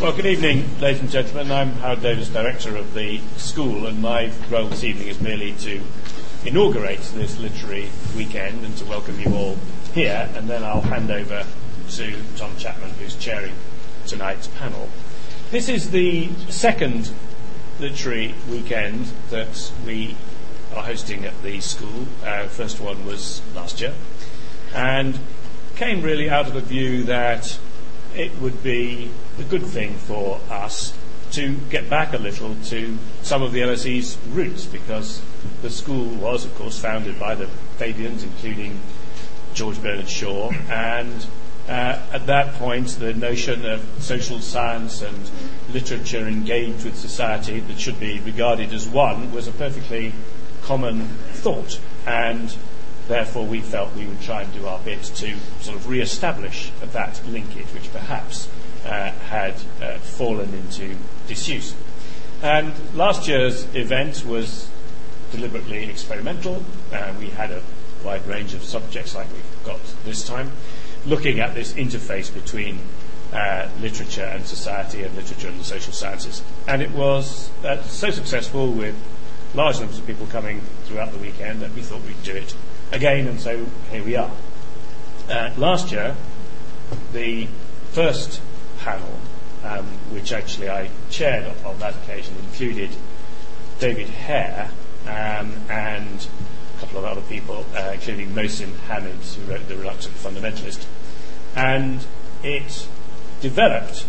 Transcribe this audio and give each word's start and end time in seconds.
Well, 0.00 0.16
good 0.16 0.24
evening, 0.24 0.64
ladies 0.80 1.02
and 1.02 1.10
gentlemen. 1.10 1.52
I'm 1.52 1.72
Howard 1.72 2.00
Davies, 2.00 2.30
Director 2.30 2.74
of 2.74 2.94
the 2.94 3.20
school, 3.36 3.86
and 3.86 4.00
my 4.00 4.32
role 4.48 4.68
this 4.68 4.82
evening 4.82 5.08
is 5.08 5.20
merely 5.20 5.52
to 5.56 5.78
inaugurate 6.46 7.02
this 7.14 7.38
literary 7.38 7.90
weekend 8.16 8.64
and 8.64 8.74
to 8.78 8.86
welcome 8.86 9.20
you 9.20 9.34
all 9.34 9.58
here, 9.92 10.26
and 10.34 10.48
then 10.48 10.64
I'll 10.64 10.80
hand 10.80 11.10
over 11.10 11.44
to 11.90 12.14
Tom 12.38 12.56
Chapman, 12.56 12.92
who's 12.92 13.14
chairing 13.14 13.52
tonight's 14.06 14.46
panel. 14.46 14.88
This 15.50 15.68
is 15.68 15.90
the 15.90 16.30
second 16.48 17.10
literary 17.78 18.34
weekend 18.48 19.04
that 19.28 19.70
we 19.84 20.16
are 20.74 20.82
hosting 20.82 21.26
at 21.26 21.42
the 21.42 21.60
school. 21.60 22.06
Our 22.24 22.46
first 22.46 22.80
one 22.80 23.04
was 23.04 23.42
last 23.54 23.82
year, 23.82 23.92
and 24.74 25.18
came 25.76 26.00
really 26.00 26.30
out 26.30 26.48
of 26.48 26.56
a 26.56 26.62
view 26.62 27.04
that 27.04 27.58
it 28.16 28.40
would 28.40 28.62
be 28.62 29.10
a 29.40 29.44
good 29.44 29.64
thing 29.64 29.94
for 29.94 30.40
us 30.50 30.94
to 31.32 31.56
get 31.70 31.88
back 31.88 32.12
a 32.12 32.18
little 32.18 32.54
to 32.64 32.98
some 33.22 33.42
of 33.42 33.52
the 33.52 33.60
LSE's 33.60 34.18
roots 34.30 34.66
because 34.66 35.22
the 35.62 35.70
school 35.70 36.08
was, 36.16 36.44
of 36.44 36.54
course, 36.56 36.78
founded 36.78 37.18
by 37.18 37.34
the 37.34 37.46
Fabians, 37.78 38.24
including 38.24 38.78
George 39.54 39.80
Bernard 39.80 40.08
Shaw, 40.08 40.50
and 40.68 41.26
uh, 41.68 42.00
at 42.12 42.26
that 42.26 42.54
point, 42.54 42.88
the 42.98 43.14
notion 43.14 43.64
of 43.64 43.80
social 44.00 44.40
science 44.40 45.02
and 45.02 45.30
literature 45.72 46.26
engaged 46.26 46.84
with 46.84 46.96
society 46.96 47.60
that 47.60 47.78
should 47.78 48.00
be 48.00 48.18
regarded 48.20 48.72
as 48.72 48.88
one 48.88 49.32
was 49.32 49.46
a 49.46 49.52
perfectly 49.52 50.12
common 50.62 51.06
thought, 51.32 51.78
and 52.06 52.56
therefore 53.06 53.46
we 53.46 53.60
felt 53.60 53.94
we 53.94 54.06
would 54.06 54.20
try 54.20 54.42
and 54.42 54.52
do 54.52 54.66
our 54.66 54.80
bit 54.80 55.02
to 55.02 55.36
sort 55.60 55.76
of 55.76 55.88
re-establish 55.88 56.72
that 56.80 57.24
linkage, 57.28 57.66
which 57.66 57.92
perhaps 57.92 58.48
had 58.84 59.54
uh, 59.82 59.98
fallen 59.98 60.52
into 60.54 60.96
disuse. 61.26 61.74
And 62.42 62.72
last 62.94 63.28
year's 63.28 63.64
event 63.74 64.24
was 64.24 64.68
deliberately 65.30 65.84
experimental. 65.84 66.64
Uh, 66.92 67.12
we 67.18 67.28
had 67.28 67.50
a 67.50 67.62
wide 68.04 68.26
range 68.26 68.54
of 68.54 68.64
subjects 68.64 69.14
like 69.14 69.28
we've 69.32 69.64
got 69.64 69.80
this 70.04 70.24
time, 70.26 70.52
looking 71.06 71.40
at 71.40 71.54
this 71.54 71.74
interface 71.74 72.32
between 72.32 72.78
uh, 73.32 73.68
literature 73.80 74.24
and 74.24 74.46
society 74.46 75.02
and 75.02 75.14
literature 75.14 75.48
and 75.48 75.60
the 75.60 75.64
social 75.64 75.92
sciences. 75.92 76.42
And 76.66 76.82
it 76.82 76.90
was 76.90 77.50
uh, 77.64 77.82
so 77.82 78.10
successful 78.10 78.72
with 78.72 78.94
large 79.54 79.78
numbers 79.78 79.98
of 79.98 80.06
people 80.06 80.26
coming 80.26 80.60
throughout 80.84 81.12
the 81.12 81.18
weekend 81.18 81.60
that 81.60 81.72
we 81.74 81.82
thought 81.82 82.02
we'd 82.02 82.22
do 82.22 82.32
it 82.32 82.54
again, 82.92 83.26
and 83.26 83.40
so 83.40 83.66
here 83.90 84.02
we 84.02 84.16
are. 84.16 84.30
Uh, 85.28 85.50
last 85.56 85.92
year, 85.92 86.16
the 87.12 87.46
first 87.92 88.40
panel, 88.80 89.12
um, 89.64 89.86
which 90.10 90.32
actually 90.32 90.68
I 90.68 90.90
chaired 91.10 91.52
on 91.64 91.78
that 91.78 91.94
occasion, 91.94 92.34
included 92.36 92.90
David 93.78 94.08
Hare 94.08 94.70
um, 95.06 95.54
and 95.68 96.26
a 96.76 96.80
couple 96.80 96.98
of 96.98 97.04
other 97.04 97.22
people, 97.22 97.64
uh, 97.74 97.92
including 97.94 98.30
Mohsin 98.30 98.76
Hamid, 98.88 99.16
who 99.16 99.50
wrote 99.50 99.68
The 99.68 99.76
Reluctant 99.76 100.14
Fundamentalist. 100.16 100.84
And 101.54 102.04
it 102.42 102.86
developed 103.40 104.06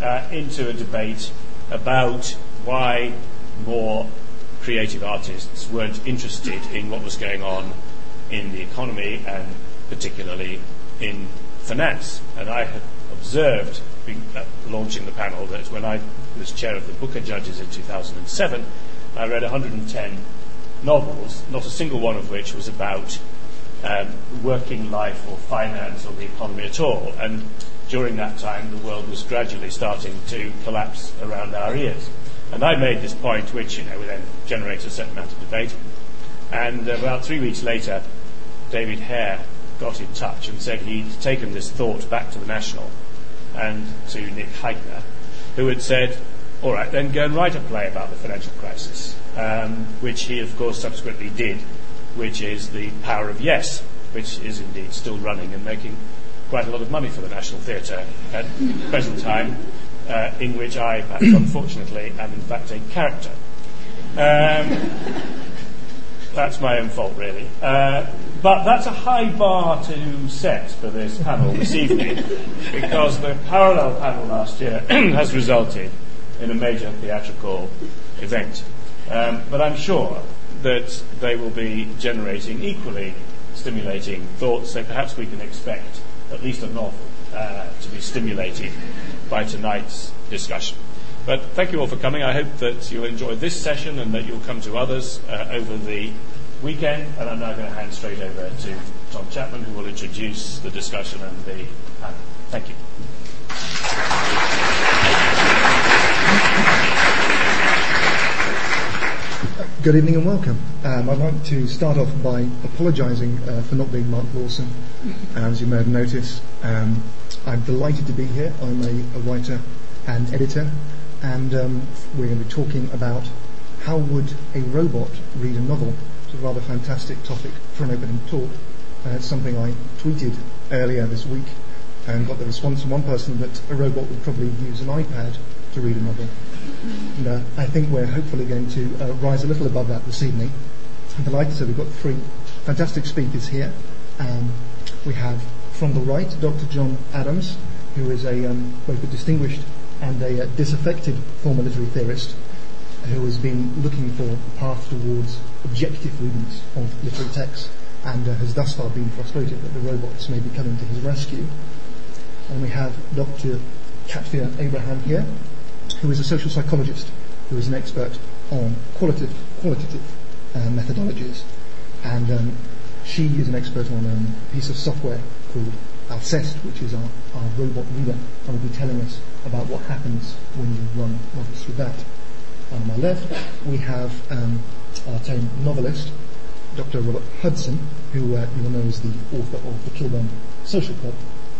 uh, 0.00 0.28
into 0.30 0.68
a 0.68 0.72
debate 0.72 1.32
about 1.70 2.36
why 2.64 3.12
more 3.64 4.08
creative 4.62 5.02
artists 5.02 5.68
weren't 5.70 6.06
interested 6.06 6.60
in 6.72 6.90
what 6.90 7.02
was 7.02 7.16
going 7.16 7.42
on 7.42 7.72
in 8.30 8.52
the 8.52 8.62
economy 8.62 9.24
and 9.26 9.46
particularly 9.88 10.60
in 11.00 11.26
finance. 11.60 12.20
And 12.36 12.48
I 12.48 12.64
had 12.64 12.82
observed, 13.12 13.80
uh, 14.34 14.44
launching 14.68 15.06
the 15.06 15.12
panel, 15.12 15.46
that 15.46 15.70
when 15.70 15.84
I 15.84 16.00
was 16.38 16.52
chair 16.52 16.76
of 16.76 16.86
the 16.86 16.92
Booker 16.94 17.20
Judges 17.20 17.60
in 17.60 17.68
2007, 17.70 18.64
I 19.16 19.26
read 19.28 19.42
110 19.42 20.18
novels, 20.82 21.42
not 21.50 21.64
a 21.64 21.70
single 21.70 22.00
one 22.00 22.16
of 22.16 22.30
which 22.30 22.54
was 22.54 22.68
about 22.68 23.18
um, 23.84 24.08
working 24.42 24.90
life 24.90 25.28
or 25.28 25.36
finance 25.36 26.06
or 26.06 26.12
the 26.12 26.24
economy 26.24 26.64
at 26.64 26.80
all. 26.80 27.14
And 27.18 27.44
during 27.88 28.16
that 28.16 28.38
time, 28.38 28.70
the 28.70 28.78
world 28.78 29.08
was 29.08 29.22
gradually 29.22 29.70
starting 29.70 30.18
to 30.28 30.52
collapse 30.64 31.12
around 31.22 31.54
our 31.54 31.74
ears. 31.76 32.08
And 32.52 32.62
I 32.62 32.76
made 32.76 33.00
this 33.00 33.14
point, 33.14 33.54
which 33.54 33.78
you 33.78 33.84
know, 33.84 34.02
then 34.04 34.22
generated 34.46 34.86
a 34.86 34.90
certain 34.90 35.12
amount 35.12 35.32
of 35.32 35.40
debate. 35.40 35.74
And 36.50 36.88
about 36.88 37.24
three 37.24 37.40
weeks 37.40 37.62
later, 37.62 38.02
David 38.70 39.00
Hare 39.00 39.44
got 39.80 40.00
in 40.00 40.12
touch 40.14 40.48
and 40.48 40.60
said 40.60 40.80
he'd 40.80 41.20
taken 41.20 41.52
this 41.52 41.70
thought 41.70 42.08
back 42.08 42.30
to 42.32 42.38
the 42.38 42.46
National 42.46 42.90
and 43.56 43.86
to 44.10 44.30
Nick 44.30 44.48
Hytner, 44.60 45.02
who 45.56 45.66
had 45.68 45.82
said, 45.82 46.16
all 46.62 46.72
right, 46.72 46.90
then 46.90 47.10
go 47.12 47.24
and 47.24 47.34
write 47.34 47.56
a 47.56 47.60
play 47.60 47.88
about 47.88 48.10
the 48.10 48.16
financial 48.16 48.52
crisis, 48.58 49.16
um, 49.36 49.86
which 50.00 50.22
he, 50.22 50.40
of 50.40 50.56
course, 50.56 50.80
subsequently 50.80 51.30
did, 51.30 51.58
which 52.14 52.40
is 52.40 52.70
The 52.70 52.90
Power 53.02 53.28
of 53.28 53.40
Yes, 53.40 53.80
which 54.12 54.38
is 54.40 54.60
indeed 54.60 54.92
still 54.92 55.18
running 55.18 55.54
and 55.54 55.64
making 55.64 55.96
quite 56.50 56.68
a 56.68 56.70
lot 56.70 56.82
of 56.82 56.90
money 56.90 57.08
for 57.08 57.22
the 57.22 57.28
National 57.28 57.60
Theatre 57.60 58.06
at 58.32 58.44
the 58.58 58.74
present 58.90 59.18
time, 59.20 59.56
uh, 60.08 60.32
in 60.38 60.56
which 60.56 60.76
I, 60.76 60.96
unfortunately, 61.20 62.12
am 62.18 62.32
in 62.32 62.40
fact 62.40 62.70
a 62.70 62.78
character. 62.90 63.30
Um, 64.12 64.78
that's 66.34 66.60
my 66.60 66.78
own 66.78 66.90
fault, 66.90 67.16
really. 67.16 67.48
Uh, 67.60 68.06
but 68.42 68.64
that's 68.64 68.86
a 68.86 68.90
high 68.90 69.30
bar 69.30 69.82
to 69.84 70.28
set 70.28 70.70
for 70.70 70.90
this 70.90 71.22
panel 71.22 71.52
this 71.52 71.74
evening, 71.74 72.16
because 72.72 73.20
the 73.20 73.38
parallel 73.46 73.98
panel 74.00 74.26
last 74.26 74.60
year 74.60 74.80
has 74.88 75.32
resulted 75.32 75.90
in 76.40 76.50
a 76.50 76.54
major 76.54 76.90
theatrical 76.90 77.70
event. 78.20 78.64
Um, 79.10 79.42
but 79.50 79.60
I'm 79.60 79.76
sure 79.76 80.22
that 80.62 81.02
they 81.20 81.36
will 81.36 81.50
be 81.50 81.88
generating 81.98 82.62
equally 82.62 83.14
stimulating 83.54 84.26
thoughts, 84.38 84.72
so 84.72 84.82
perhaps 84.82 85.16
we 85.16 85.26
can 85.26 85.40
expect 85.40 86.00
at 86.32 86.42
least 86.42 86.62
a 86.62 86.66
novel 86.66 86.98
uh, 87.34 87.68
to 87.80 87.88
be 87.90 88.00
stimulated 88.00 88.72
by 89.30 89.44
tonight's 89.44 90.12
discussion. 90.30 90.78
But 91.24 91.42
thank 91.54 91.70
you 91.70 91.80
all 91.80 91.86
for 91.86 91.96
coming. 91.96 92.22
I 92.22 92.32
hope 92.32 92.56
that 92.58 92.90
you'll 92.90 93.04
enjoy 93.04 93.36
this 93.36 93.60
session 93.60 94.00
and 94.00 94.12
that 94.14 94.26
you'll 94.26 94.40
come 94.40 94.60
to 94.62 94.76
others 94.76 95.20
uh, 95.28 95.48
over 95.52 95.76
the 95.76 96.12
weekend. 96.62 97.06
And 97.18 97.28
I'm 97.28 97.40
now 97.40 97.52
going 97.54 97.66
to 97.68 97.74
hand 97.74 97.92
straight 97.92 98.20
over 98.20 98.48
to 98.48 98.78
Tom 99.10 99.28
Chapman, 99.30 99.64
who 99.64 99.72
will 99.72 99.86
introduce 99.86 100.58
the 100.60 100.70
discussion 100.70 101.20
and 101.22 101.44
the 101.44 101.66
panel. 102.00 102.16
Thank 102.50 102.68
you. 102.68 102.74
Good 109.82 109.96
evening 109.96 110.14
and 110.14 110.24
welcome. 110.24 110.60
Um, 110.84 111.10
I'd 111.10 111.18
like 111.18 111.44
to 111.46 111.66
start 111.66 111.98
off 111.98 112.08
by 112.22 112.46
apologising 112.62 113.36
uh, 113.48 113.62
for 113.62 113.74
not 113.74 113.90
being 113.90 114.08
Mark 114.10 114.26
Lawson. 114.32 114.68
As 115.34 115.60
you 115.60 115.66
may 115.66 115.78
have 115.78 115.88
noticed, 115.88 116.40
um, 116.62 117.02
I'm 117.46 117.62
delighted 117.62 118.06
to 118.06 118.12
be 118.12 118.24
here. 118.24 118.52
I'm 118.62 118.80
a, 118.82 118.90
a 118.90 119.20
writer 119.22 119.60
and 120.06 120.32
editor, 120.32 120.70
and 121.22 121.52
um, 121.54 121.82
we're 122.16 122.26
going 122.26 122.38
to 122.38 122.44
be 122.44 122.50
talking 122.50 122.88
about 122.92 123.24
how 123.82 123.98
would 123.98 124.32
a 124.54 124.60
robot 124.60 125.10
read 125.36 125.56
a 125.56 125.60
novel. 125.60 125.94
It's 126.32 126.40
a 126.40 126.46
rather 126.46 126.62
fantastic 126.62 127.22
topic 127.24 127.50
for 127.74 127.84
an 127.84 127.90
opening 127.90 128.18
talk. 128.26 128.48
Uh, 129.04 129.10
it's 129.10 129.26
something 129.26 129.54
I 129.58 129.74
tweeted 129.98 130.34
earlier 130.70 131.06
this 131.06 131.26
week 131.26 131.44
and 132.06 132.26
got 132.26 132.38
the 132.38 132.46
response 132.46 132.80
from 132.80 132.90
one 132.90 133.02
person 133.02 133.38
that 133.40 133.60
a 133.70 133.74
robot 133.74 134.08
would 134.08 134.22
probably 134.22 134.46
use 134.66 134.80
an 134.80 134.86
iPad 134.86 135.36
to 135.74 135.80
read 135.82 135.94
a 135.94 136.00
novel. 136.00 136.26
And 137.18 137.26
uh, 137.26 137.40
I 137.58 137.66
think 137.66 137.90
we're 137.90 138.06
hopefully 138.06 138.46
going 138.46 138.66
to 138.70 138.96
uh, 139.04 139.12
rise 139.16 139.44
a 139.44 139.46
little 139.46 139.66
above 139.66 139.88
that 139.88 140.06
this 140.06 140.22
evening. 140.22 140.50
I'm 141.18 141.24
delighted 141.24 141.52
to 141.52 141.58
say, 141.58 141.64
we've 141.66 141.76
got 141.76 141.88
three 141.88 142.16
fantastic 142.64 143.04
speakers 143.04 143.48
here. 143.48 143.70
Um, 144.18 144.52
we 145.04 145.12
have 145.12 145.42
from 145.72 145.92
the 145.92 146.00
right 146.00 146.34
Dr. 146.40 146.64
Jon 146.70 146.96
Adams, 147.12 147.58
who 147.94 148.10
is 148.10 148.24
a 148.24 148.46
um, 148.46 148.72
both 148.86 149.04
a 149.04 149.06
distinguished 149.08 149.60
and 150.00 150.22
a 150.22 150.44
uh, 150.44 150.46
disaffected 150.56 151.14
former 151.42 151.62
literary 151.62 151.88
theorist 151.90 152.34
who 153.04 153.24
has 153.24 153.38
been 153.38 153.82
looking 153.82 154.10
for 154.12 154.24
a 154.24 154.58
path 154.58 154.88
towards 154.88 155.38
objective 155.64 156.20
readings 156.22 156.62
of 156.76 157.04
literary 157.04 157.30
texts 157.32 157.68
and 158.04 158.28
uh, 158.28 158.34
has 158.34 158.54
thus 158.54 158.74
far 158.76 158.90
been 158.90 159.08
frustrated 159.10 159.60
that 159.62 159.74
the 159.74 159.80
robots 159.80 160.28
may 160.28 160.40
be 160.40 160.50
coming 160.50 160.76
to 160.76 160.84
his 160.86 161.00
rescue. 161.00 161.44
And 162.50 162.62
we 162.62 162.68
have 162.68 162.94
Dr. 163.14 163.60
Kavita 164.08 164.58
Abraham 164.58 165.00
here, 165.00 165.24
who 166.00 166.10
is 166.10 166.18
a 166.18 166.24
social 166.24 166.50
psychologist 166.50 167.10
who 167.50 167.58
is 167.58 167.68
an 167.68 167.74
expert 167.74 168.18
on 168.50 168.74
qualitative, 168.94 169.36
qualitative 169.60 170.02
uh, 170.54 170.58
methodologies. 170.70 171.42
And 172.02 172.30
um, 172.30 172.56
she 173.04 173.26
is 173.26 173.48
an 173.48 173.54
expert 173.54 173.90
on 173.90 174.06
um, 174.06 174.34
a 174.48 174.54
piece 174.54 174.70
of 174.70 174.76
software 174.76 175.20
called 175.52 175.72
Alceste, 176.08 176.56
which 176.64 176.82
is 176.82 176.94
our, 176.94 177.08
our 177.34 177.48
robot 177.56 177.84
reader, 177.96 178.16
and 178.46 178.60
will 178.60 178.68
be 178.68 178.74
telling 178.74 179.00
us 179.02 179.20
about 179.46 179.66
what 179.66 179.82
happens 179.82 180.34
when 180.56 180.74
you 180.74 180.80
run 180.96 181.18
models 181.34 181.62
through 181.64 181.74
that. 181.74 181.94
On 182.72 182.88
my 182.88 182.96
left, 182.96 183.30
we 183.66 183.76
have 183.76 184.32
um, 184.32 184.58
our 185.06 185.18
tame 185.18 185.48
novelist, 185.62 186.10
Dr. 186.74 187.00
Robert 187.00 187.22
Hudson, 187.42 187.78
who 188.14 188.34
uh, 188.34 188.46
you 188.56 188.62
will 188.62 188.70
know 188.70 188.88
is 188.88 189.00
the 189.00 189.12
author 189.36 189.58
of 189.58 189.84
the 189.84 189.90
Kilburn 189.90 190.30
Social 190.64 190.94
Club, 190.96 191.12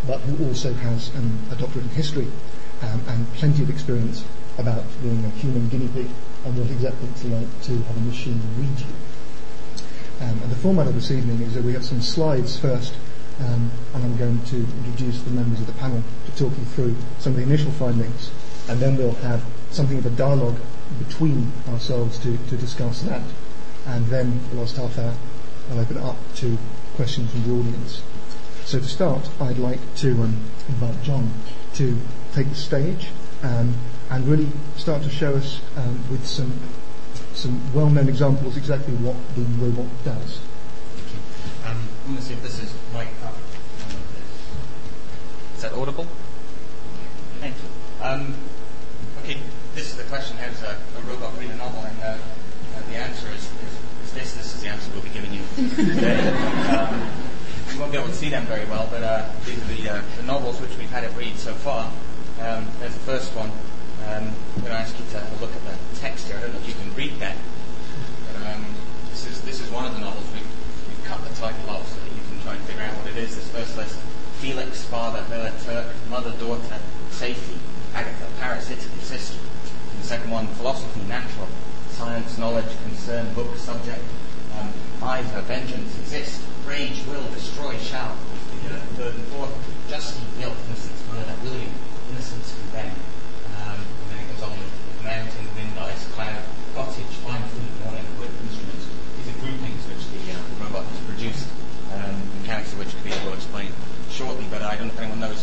but 0.07 0.21
who 0.21 0.47
also 0.47 0.73
has 0.73 1.15
um, 1.15 1.39
a 1.51 1.57
doctorate 1.57 1.85
in 1.85 1.91
history 1.91 2.29
um, 2.81 3.03
and 3.09 3.31
plenty 3.35 3.63
of 3.63 3.69
experience 3.69 4.25
about 4.57 4.85
being 5.03 5.23
a 5.25 5.29
human 5.31 5.69
guinea 5.69 5.89
pig 5.89 6.09
and 6.47 6.59
what 6.59 6.71
exactly 6.71 7.09
it's 7.09 7.25
like 7.25 7.63
to 7.63 7.73
have 7.73 7.97
a 7.97 8.01
machine 8.01 8.41
read 8.57 8.81
you. 8.81 10.27
Um, 10.27 10.41
and 10.43 10.51
the 10.51 10.57
format 10.57 10.87
of 10.87 10.95
this 10.95 11.11
evening 11.11 11.43
is 11.43 11.55
that 11.55 11.63
we 11.63 11.75
have 11.75 11.85
some 11.85 12.01
slides 12.01 12.59
first, 12.59 12.95
um, 13.41 13.71
and 13.93 14.05
I'm 14.05 14.17
going 14.17 14.43
to 14.47 14.57
introduce 14.57 15.21
the 15.23 15.31
members 15.31 15.61
of 15.61 15.67
the 15.67 15.75
panel 15.75 16.03
to 16.27 16.33
talk 16.33 16.57
you 16.59 16.65
through 16.65 16.97
some 17.19 17.33
of 17.33 17.37
the 17.37 17.43
initial 17.43 17.73
findings, 17.73 18.31
and 18.69 18.81
then 18.81 18.97
we'll 18.97 19.15
have 19.17 19.45
something 19.71 19.99
of 19.99 20.07
a 20.07 20.11
dialogue 20.11 20.59
between 20.99 21.53
ourselves 21.69 22.19
to, 22.21 22.37
to 22.49 22.57
discuss 22.57 23.03
that, 23.03 23.23
and 23.87 24.07
then 24.07 24.41
the 24.51 24.57
last 24.57 24.77
half 24.77 24.99
hour 24.99 25.15
I'll 25.71 25.81
open 25.81 25.97
it 25.97 26.03
up 26.03 26.17
to 26.37 26.59
questions 26.97 27.31
from 27.31 27.45
the 27.45 27.53
audience. 27.53 28.03
So 28.65 28.79
to 28.79 28.85
start, 28.85 29.29
I'd 29.41 29.59
like 29.59 29.81
to 29.97 30.11
um, 30.23 30.41
invite 30.69 31.03
Jon 31.03 31.33
to 31.75 31.99
take 32.33 32.49
the 32.49 32.55
stage 32.55 33.09
um, 33.43 33.75
and 34.11 34.27
really 34.27 34.49
start 34.77 35.03
to 35.03 35.11
show 35.11 35.35
us 35.35 35.61
um, 35.77 36.05
with 36.11 36.27
some 36.27 36.61
some 37.35 37.75
well-known 37.75 38.09
examples 38.09 38.57
exactly 38.57 38.95
what 38.97 39.17
the 39.35 39.43
robot 39.63 39.89
does. 40.05 40.41
Um, 41.65 41.77
I'm 42.05 42.13
going 42.13 42.17
to 42.17 42.23
see 42.23 42.35
if 42.35 42.43
this 42.43 42.63
is 42.63 42.75
mic 42.93 43.09
up. 43.25 43.35
Is 45.57 45.63
that 45.63 45.73
audible? 45.73 46.07
Thank 47.41 47.55
you. 47.57 48.05
Um, 48.05 48.35
okay, 49.23 49.39
this 49.75 49.91
is 49.91 49.97
the 49.97 50.05
question: 50.05 50.37
How 50.37 50.49
does 50.49 50.63
a, 50.63 50.77
a 50.99 51.01
robot 51.03 51.33
read 51.39 51.51
a 51.51 51.57
novel? 51.57 51.83
And 51.83 51.99
uh, 52.03 52.19
uh, 52.77 52.83
the 52.89 52.97
answer 52.97 53.29
is, 53.29 53.45
is, 53.45 53.73
is, 54.05 54.13
this. 54.13 54.35
This 54.35 54.55
is 54.55 54.61
the 54.63 54.69
answer 54.69 54.91
we'll 54.93 55.03
be 55.03 55.11
giving 55.11 55.33
you 55.33 55.43
today. 55.87 56.29
um, 56.71 57.11
you 57.73 57.81
won't 57.81 57.93
be 57.93 57.99
able 57.99 58.09
to 58.09 58.15
see 58.15 58.29
them 58.29 58.47
very 58.47 58.65
well, 58.67 58.87
but 58.91 59.03
uh, 59.03 59.29
these 59.45 59.59
are 59.59 59.75
the, 59.75 59.91
uh, 59.91 60.03
the, 60.17 60.23
novels 60.23 60.61
which 60.61 60.77
we've 60.79 60.91
had 60.91 61.05
it 61.05 61.15
read 61.17 61.37
so 61.37 61.55
far. 61.55 61.91
Um, 62.41 62.67
there's 62.79 62.95
the 62.95 63.01
first 63.01 63.35
one. 63.35 63.51
Um, 64.07 64.31
I'm 64.57 64.61
going 64.63 64.73
to 64.73 64.79
ask 64.79 64.99
you 64.99 65.05
to 65.11 65.19
have 65.21 65.39
a 65.39 65.41
look 65.41 65.55
at 65.55 65.63
the 65.65 66.01
text 66.01 66.27
here. 66.27 66.37
I 66.37 66.41
don't 66.41 66.53
know 66.53 66.59
if 66.61 66.69
you 66.69 66.75
can 66.75 66.95
read 66.95 67.19
that. 67.21 67.37
But, 68.27 68.47
um, 68.47 68.67
this 69.11 69.27
is 69.27 69.41
this 69.43 69.61
is 69.61 69.71
one 69.71 69.85
of 69.85 69.95
the 69.95 70.01
novels 70.01 70.25
we've, 70.33 70.47
we've 70.89 71.05
cut 71.05 71.23
the 71.27 71.35
title 71.35 71.71
off 71.71 71.87
so 71.89 72.01
that 72.01 72.13
you 72.15 72.23
can 72.31 72.41
try 72.43 72.55
and 72.55 72.63
figure 72.65 72.83
out 72.83 72.95
what 72.97 73.07
it 73.07 73.17
is. 73.17 73.35
This 73.37 73.49
first 73.49 73.77
list: 73.77 73.97
Felix, 74.41 74.85
father, 74.85 75.23
her, 75.23 75.53
Turk, 75.65 75.95
mother, 76.09 76.33
daughter, 76.39 76.79
safety, 77.11 77.59
Agatha, 77.95 78.27
Paris, 78.41 78.71
Italy, 78.71 79.01
sister. 79.03 79.39
The 80.01 80.07
second 80.07 80.31
one: 80.31 80.47
philosophy, 80.59 81.01
natural, 81.09 81.49
science, 81.91 82.39
knowledge, 82.39 82.71
concern, 82.85 83.33
book, 83.35 83.57
subject. 83.57 84.03
Um, 84.59 84.73
either 85.03 85.41
vengeance, 85.43 85.99
exist, 86.01 86.43
rage, 86.67 87.03
will, 87.07 87.27
destroy, 87.31 87.77
shall. 87.79 88.17
The 88.69 88.79
third 88.97 89.15
and 89.15 89.25
fourth: 89.35 89.53
justly, 89.89 90.23
guilt, 90.39 90.57
innocence, 90.69 91.03
murder, 91.11 91.35
William, 91.43 91.73
innocence, 92.11 92.55
condemned 92.55 92.97
mountain, 95.03 95.47
wind, 95.55 95.79
ice, 95.79 96.07
cloud, 96.15 96.43
cottage, 96.75 97.13
fine 97.27 97.43
food, 97.51 97.85
morning, 97.85 98.07
wood, 98.19 98.31
instruments. 98.47 98.87
These 99.19 99.35
are 99.35 99.39
groupings 99.41 99.83
which 99.91 100.03
the 100.15 100.33
uh, 100.33 100.39
robot 100.63 100.87
has 100.87 100.99
produced, 101.05 101.49
um, 101.93 102.15
mechanics 102.41 102.73
of 102.73 102.79
which 102.79 102.95
Kavita 103.03 103.25
will 103.27 103.35
explain 103.35 103.71
shortly, 104.11 104.47
but 104.51 104.63
I 104.63 104.77
don't 104.77 104.87
know 104.89 104.95
if 104.95 105.01
anyone 105.01 105.21
knows 105.21 105.43